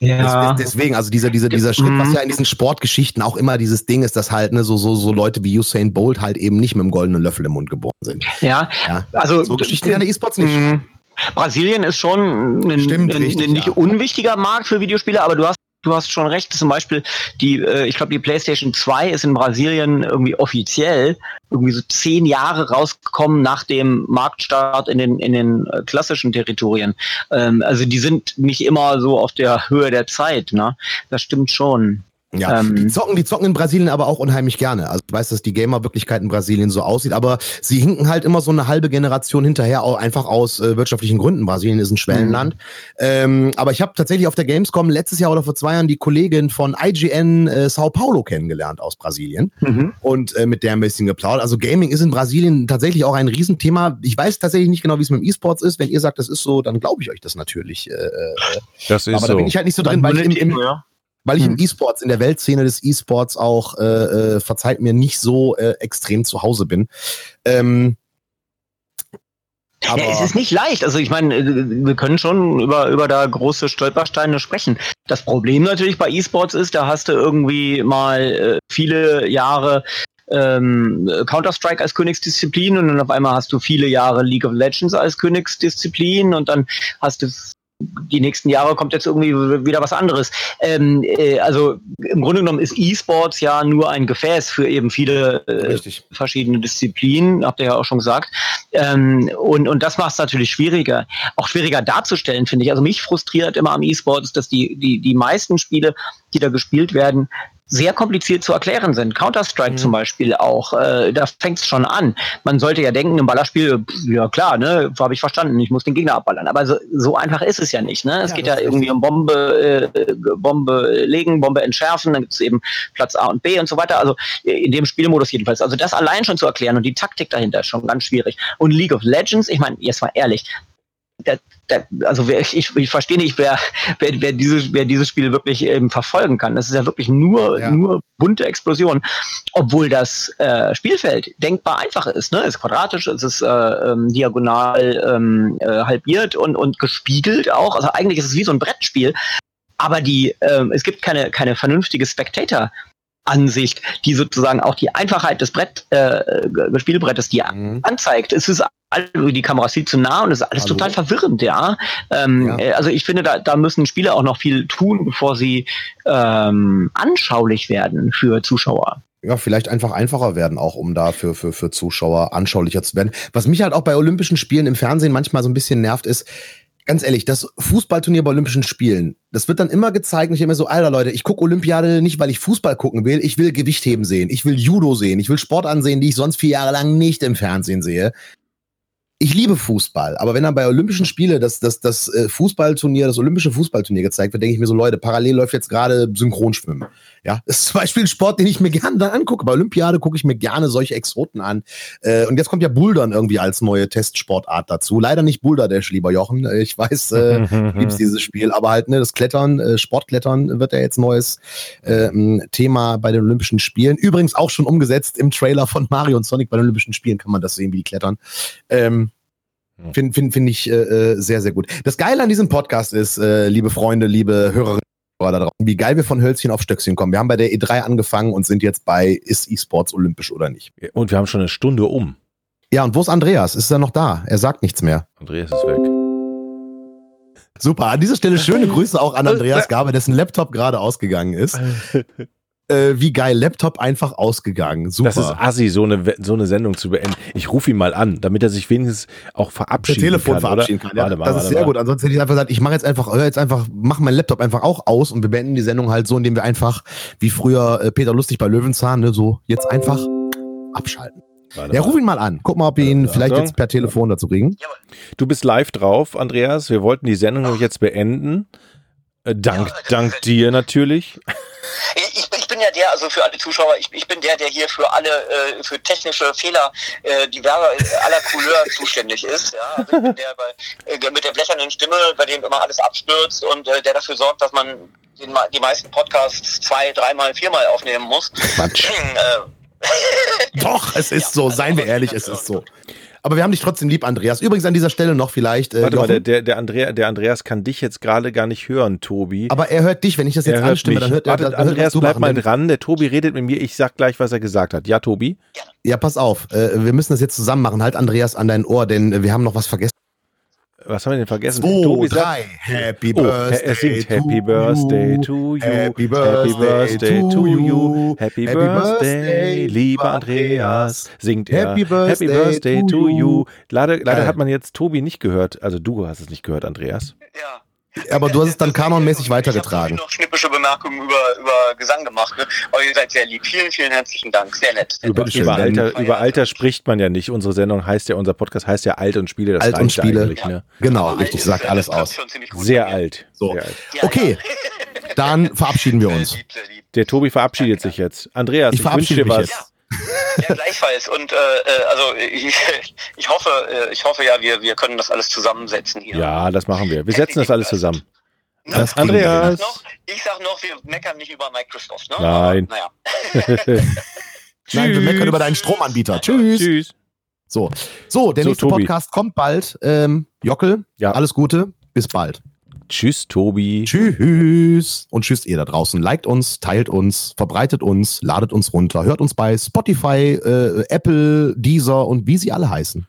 [0.00, 0.52] Ja.
[0.54, 2.14] Deswegen, also dieser, dieser, dieser Schritt, was mhm.
[2.14, 5.12] ja in diesen Sportgeschichten auch immer dieses Ding ist, dass halt ne, so, so, so
[5.12, 8.24] Leute wie Usain Bolt halt eben nicht mit dem goldenen Löffel im Mund geboren sind.
[8.40, 9.06] Ja, ja.
[9.12, 10.54] also so Geschichten der E-Sports nicht.
[10.54, 10.82] Mhm.
[11.34, 13.72] Brasilien ist schon ein, Stimmt, ein, richtig, ein nicht ja.
[13.72, 17.02] unwichtiger Markt für Videospiele, aber du hast du hast schon recht, zum Beispiel
[17.40, 21.16] die, äh, ich glaube, die PlayStation 2 ist in Brasilien irgendwie offiziell
[21.50, 26.94] irgendwie so zehn Jahre rausgekommen nach dem Marktstart in den, in den äh, klassischen Territorien.
[27.30, 30.76] Ähm, also die sind nicht immer so auf der Höhe der Zeit, ne?
[31.10, 32.02] Das stimmt schon.
[32.38, 34.90] Ja, ähm, die zocken, die zocken in Brasilien aber auch unheimlich gerne.
[34.90, 38.40] Also ich weiß, dass die Gamer-Wirklichkeit in Brasilien so aussieht, aber sie hinken halt immer
[38.40, 41.46] so eine halbe Generation hinterher, auch einfach aus äh, wirtschaftlichen Gründen.
[41.46, 42.54] Brasilien ist ein Schwellenland.
[42.54, 42.60] Mhm.
[42.98, 45.96] Ähm, aber ich habe tatsächlich auf der Gamescom letztes Jahr oder vor zwei Jahren die
[45.96, 49.92] Kollegin von IGN äh, Sao Paulo kennengelernt aus Brasilien mhm.
[50.00, 51.42] und äh, mit der ein bisschen geplaudert.
[51.42, 53.98] Also Gaming ist in Brasilien tatsächlich auch ein Riesenthema.
[54.02, 55.78] Ich weiß tatsächlich nicht genau, wie es mit dem E-Sports ist.
[55.78, 57.90] Wenn ihr sagt, das ist so, dann glaube ich euch das natürlich.
[57.90, 57.94] Äh,
[58.88, 59.28] das ist aber so.
[59.28, 60.84] da bin ich halt nicht so drin, weil ich im, im, ja
[61.24, 61.52] weil ich hm.
[61.52, 65.74] im E-Sports, in der Weltszene des E-Sports auch, äh, äh, verzeiht mir, nicht so äh,
[65.80, 66.88] extrem zu Hause bin.
[67.44, 67.96] Ähm,
[69.86, 70.84] aber ja, es ist nicht leicht.
[70.84, 74.78] Also ich meine, äh, wir können schon über, über da große Stolpersteine sprechen.
[75.06, 79.84] Das Problem natürlich bei E-Sports ist, da hast du irgendwie mal äh, viele Jahre
[80.30, 84.94] ähm, Counter-Strike als Königsdisziplin und dann auf einmal hast du viele Jahre League of Legends
[84.94, 86.66] als Königsdisziplin und dann
[87.00, 87.28] hast du
[88.10, 90.30] die nächsten Jahre kommt jetzt irgendwie wieder was anderes.
[90.60, 95.46] Ähm, äh, also im Grunde genommen ist E-Sports ja nur ein Gefäß für eben viele
[95.46, 95.78] äh,
[96.12, 98.30] verschiedene Disziplinen, habt ihr ja auch schon gesagt.
[98.72, 101.06] Ähm, und, und das macht es natürlich schwieriger.
[101.36, 102.70] Auch schwieriger darzustellen, finde ich.
[102.70, 105.94] Also mich frustriert immer am E-Sports, dass die, die, die meisten Spiele,
[106.32, 107.28] die da gespielt werden,
[107.66, 109.14] sehr kompliziert zu erklären sind.
[109.14, 109.78] Counter-Strike mhm.
[109.78, 112.14] zum Beispiel auch, äh, da fängt es schon an.
[112.44, 115.94] Man sollte ja denken, im Ballerspiel, ja klar, ne, habe ich verstanden, ich muss den
[115.94, 116.46] Gegner abballern.
[116.46, 118.04] Aber so, so einfach ist es ja nicht.
[118.04, 118.22] Ne?
[118.22, 122.40] Es ja, geht ja irgendwie um Bombe, äh, Bombe legen, Bombe entschärfen, dann gibt es
[122.40, 122.60] eben
[122.92, 123.98] Platz A und B und so weiter.
[123.98, 125.62] Also in dem Spielmodus jedenfalls.
[125.62, 128.36] Also das allein schon zu erklären und die Taktik dahinter ist schon ganz schwierig.
[128.58, 130.44] Und League of Legends, ich meine, jetzt mal ehrlich,
[131.18, 131.38] da, da,
[132.04, 133.58] also wer, ich, ich verstehe nicht, wer,
[133.98, 136.54] wer, wer, dieses, wer dieses Spiel wirklich ähm, verfolgen kann.
[136.54, 137.70] Das ist ja wirklich nur, ja.
[137.70, 139.02] nur bunte Explosion,
[139.52, 142.32] obwohl das äh, Spielfeld denkbar einfach ist.
[142.32, 142.40] Ne?
[142.40, 147.76] Es ist quadratisch, es ist äh, ähm, diagonal ähm, äh, halbiert und, und gespiegelt auch.
[147.76, 149.14] Also eigentlich ist es wie so ein Brettspiel.
[149.76, 152.70] Aber die, ähm, es gibt keine, keine vernünftige Spectator
[153.24, 156.22] Ansicht, die sozusagen auch die Einfachheit des Brett, äh,
[156.76, 157.80] Spielbrettes, die mhm.
[157.82, 158.32] anzeigt.
[158.32, 158.62] Es ist
[159.16, 160.74] die Kamera sieht zu nah und es ist alles Hallo.
[160.74, 161.76] total verwirrend, ja.
[162.10, 162.58] Ähm, ja.
[162.58, 165.66] Äh, also ich finde, da, da müssen Spieler auch noch viel tun, bevor sie
[166.06, 171.52] ähm, anschaulich werden für Zuschauer ja, vielleicht einfach einfacher werden, auch um da für, für,
[171.52, 173.10] für Zuschauer anschaulicher zu werden.
[173.32, 176.28] Was mich halt auch bei Olympischen Spielen im Fernsehen manchmal so ein bisschen nervt, ist,
[176.86, 180.54] ganz ehrlich, das Fußballturnier bei Olympischen Spielen, das wird dann immer gezeigt und ich immer
[180.54, 184.04] so, alter Leute, ich gucke Olympiade nicht, weil ich Fußball gucken will, ich will Gewichtheben
[184.04, 186.98] sehen, ich will Judo sehen, ich will Sport ansehen, die ich sonst vier Jahre lang
[186.98, 188.12] nicht im Fernsehen sehe.
[189.18, 193.16] Ich liebe Fußball, aber wenn dann bei Olympischen Spiele das, das, das äh, Fußballturnier, das
[193.16, 196.84] olympische Fußballturnier gezeigt wird, denke ich mir so, Leute, parallel läuft jetzt gerade Synchronschwimmen.
[197.24, 199.46] Ja, das ist zum Beispiel ein Sport, den ich mir gerne dann angucke.
[199.46, 201.62] Bei Olympiade gucke ich mir gerne solche Exoten an.
[202.02, 205.00] Äh, und jetzt kommt ja Bouldern irgendwie als neue Testsportart dazu.
[205.00, 206.44] Leider nicht Boulder Dash, lieber Jochen.
[206.44, 210.60] Äh, ich weiß, äh, du liebst dieses Spiel, aber halt, ne, das Klettern, äh, Sportklettern
[210.60, 211.38] wird ja jetzt neues
[211.80, 212.10] äh,
[212.52, 213.96] Thema bei den Olympischen Spielen.
[213.96, 217.32] Übrigens auch schon umgesetzt im Trailer von Mario und Sonic bei den Olympischen Spielen kann
[217.32, 218.18] man das sehen, wie die klettern.
[218.68, 219.10] Ähm,
[219.92, 221.66] Finde find, find ich äh, äh, sehr, sehr gut.
[221.82, 224.84] Das Geile an diesem Podcast ist, äh, liebe Freunde, liebe Hörerinnen
[225.32, 227.12] da draußen, wie geil wir von Hölzchen auf Stöckchen kommen.
[227.12, 230.72] Wir haben bei der E3 angefangen und sind jetzt bei, ist E-Sports olympisch oder nicht?
[230.92, 232.16] Und wir haben schon eine Stunde um.
[232.72, 233.54] Ja, und wo ist Andreas?
[233.54, 234.24] Ist er noch da?
[234.26, 235.06] Er sagt nichts mehr.
[235.16, 236.04] Andreas ist weg.
[237.58, 237.86] Super.
[237.86, 241.58] An dieser Stelle schöne Grüße auch an Andreas Gabe, dessen Laptop gerade ausgegangen ist.
[242.68, 244.90] äh, wie geil, Laptop einfach ausgegangen.
[244.90, 245.10] Super.
[245.10, 247.14] Das ist assi, so eine, so eine Sendung zu beenden.
[247.34, 250.06] Ich rufe ihn mal an, damit er sich wenigstens auch verabschieden kann.
[250.06, 250.88] Telefon verabschieden oder?
[250.88, 250.96] kann.
[250.96, 251.66] Ja, warte mal, das warte ist sehr mal.
[251.66, 251.76] gut.
[251.76, 254.40] Ansonsten hätte ich einfach gesagt, ich mache jetzt einfach, hör jetzt einfach, mach meinen Laptop
[254.40, 256.84] einfach auch aus und wir beenden die Sendung halt so, indem wir einfach,
[257.18, 260.04] wie früher äh, Peter Lustig bei Löwenzahn, ne, so jetzt einfach
[260.72, 261.22] abschalten.
[261.54, 262.40] Warte ja, ruf ihn mal an.
[262.42, 264.56] Guck mal, ob wir ihn vielleicht jetzt per Telefon dazu kriegen.
[265.16, 266.68] Du bist live drauf, Andreas.
[266.70, 267.60] Wir wollten die Sendung Ach.
[267.60, 268.48] jetzt beenden.
[269.24, 271.18] Äh, dank, ja, dank dir natürlich.
[271.94, 274.68] Ich, ich, bin ja der, also für alle Zuschauer, ich, ich bin der, der hier
[274.68, 276.70] für alle, äh, für technische Fehler
[277.02, 279.54] äh, diverser äh, aller Couleur zuständig ist.
[279.54, 279.60] Ja?
[279.76, 283.44] Also ich bin der bei, äh, mit der blechernen Stimme, bei dem immer alles abstürzt
[283.44, 284.68] und äh, der dafür sorgt, dass man
[285.18, 288.30] den, die meisten Podcasts zwei, dreimal, viermal aufnehmen muss.
[288.32, 288.90] Quatsch.
[290.54, 292.64] Doch, es ist ja, so, seien wir ehrlich, es ist so.
[293.26, 294.42] Aber wir haben dich trotzdem lieb, Andreas.
[294.42, 295.72] Übrigens an dieser Stelle noch vielleicht.
[295.72, 299.00] Äh, Warte mal, der, der, Andrea, der Andreas kann dich jetzt gerade gar nicht hören,
[299.00, 299.48] Tobi.
[299.50, 301.50] Aber er hört dich, wenn ich das jetzt anstimme, dann hört Warte, er.
[301.52, 302.68] Dann Andreas, bleib mal dran.
[302.68, 303.62] Der Tobi redet mit mir.
[303.62, 304.86] Ich sag gleich, was er gesagt hat.
[304.86, 305.38] Ja, Tobi?
[305.82, 306.48] Ja, pass auf.
[306.52, 307.82] Äh, wir müssen das jetzt zusammen machen.
[307.82, 309.94] Halt, Andreas, an dein Ohr, denn wir haben noch was vergessen.
[310.86, 311.62] Was haben wir denn vergessen?
[311.62, 312.44] Zwei, Tobi drei.
[312.58, 313.64] Happy oh, Birthday.
[313.64, 315.62] Er singt Happy Birthday to you.
[315.62, 318.16] Happy Birthday to you.
[318.18, 321.10] Happy Birthday, lieber Andreas.
[321.18, 321.70] Singt er.
[321.70, 323.44] Happy Birthday, Happy Birthday to you.
[323.70, 325.62] Leider, leider hat man jetzt Tobi nicht gehört.
[325.62, 327.14] Also du hast es nicht gehört, Andreas.
[327.34, 327.63] Ja.
[328.10, 329.94] Aber du hast es dann kanonmäßig weitergetragen.
[329.94, 332.36] Ich habe noch schnippische Bemerkungen über, über Gesang gemacht.
[332.36, 332.46] Ne?
[332.72, 333.46] Aber ihr seid sehr lieb.
[333.46, 334.54] Vielen, vielen herzlichen Dank.
[334.56, 334.92] Sehr nett.
[335.00, 337.30] Sehr über, über, Alter, über Alter spricht man ja nicht.
[337.30, 339.54] Unsere Sendung heißt ja, unser Podcast heißt ja Alt und Spiele.
[339.54, 340.26] Das alt und Spiele.
[340.26, 340.64] Ne?
[340.80, 341.42] Genau, Aber richtig.
[341.42, 342.16] Sagt alles aus.
[342.54, 343.26] Sehr alt.
[343.32, 343.52] So.
[343.52, 343.76] Sehr alt.
[344.02, 344.38] Okay.
[345.16, 346.36] Dann verabschieden wir uns.
[346.94, 348.28] Der Tobi verabschiedet sich jetzt.
[348.34, 349.50] Andreas, ich, ich wünsche dir was.
[349.50, 349.56] Ja.
[350.48, 351.08] Ja, gleichfalls.
[351.08, 352.54] Und äh, äh, also ich,
[353.16, 356.16] ich hoffe, äh, ich hoffe ja, wir, wir können das alles zusammensetzen hier.
[356.16, 357.06] Ja, das machen wir.
[357.06, 358.02] Wir setzen das alles zusammen.
[358.66, 359.54] Das Andreas.
[359.54, 362.16] Ich sag, noch, ich sag noch, wir meckern nicht über Microsoft, ne?
[362.18, 362.68] Nein.
[362.70, 363.84] Aber, naja.
[364.72, 366.20] Nein, wir meckern über deinen Stromanbieter.
[366.20, 366.60] Tschüss.
[366.60, 366.90] Tschüss.
[367.46, 367.70] So,
[368.08, 368.82] so der So, nächste Tobi.
[368.84, 369.78] Podcast kommt bald.
[369.82, 371.12] Ähm, Jockel, Ja.
[371.12, 371.72] alles Gute.
[371.92, 372.40] Bis bald.
[372.88, 373.84] Tschüss, Tobi.
[373.84, 375.06] Tschüss.
[375.10, 376.00] Und tschüss ihr da draußen.
[376.00, 379.04] Liked uns, teilt uns, verbreitet uns, ladet uns runter.
[379.04, 383.06] Hört uns bei Spotify, äh, Apple, Deezer und wie sie alle heißen.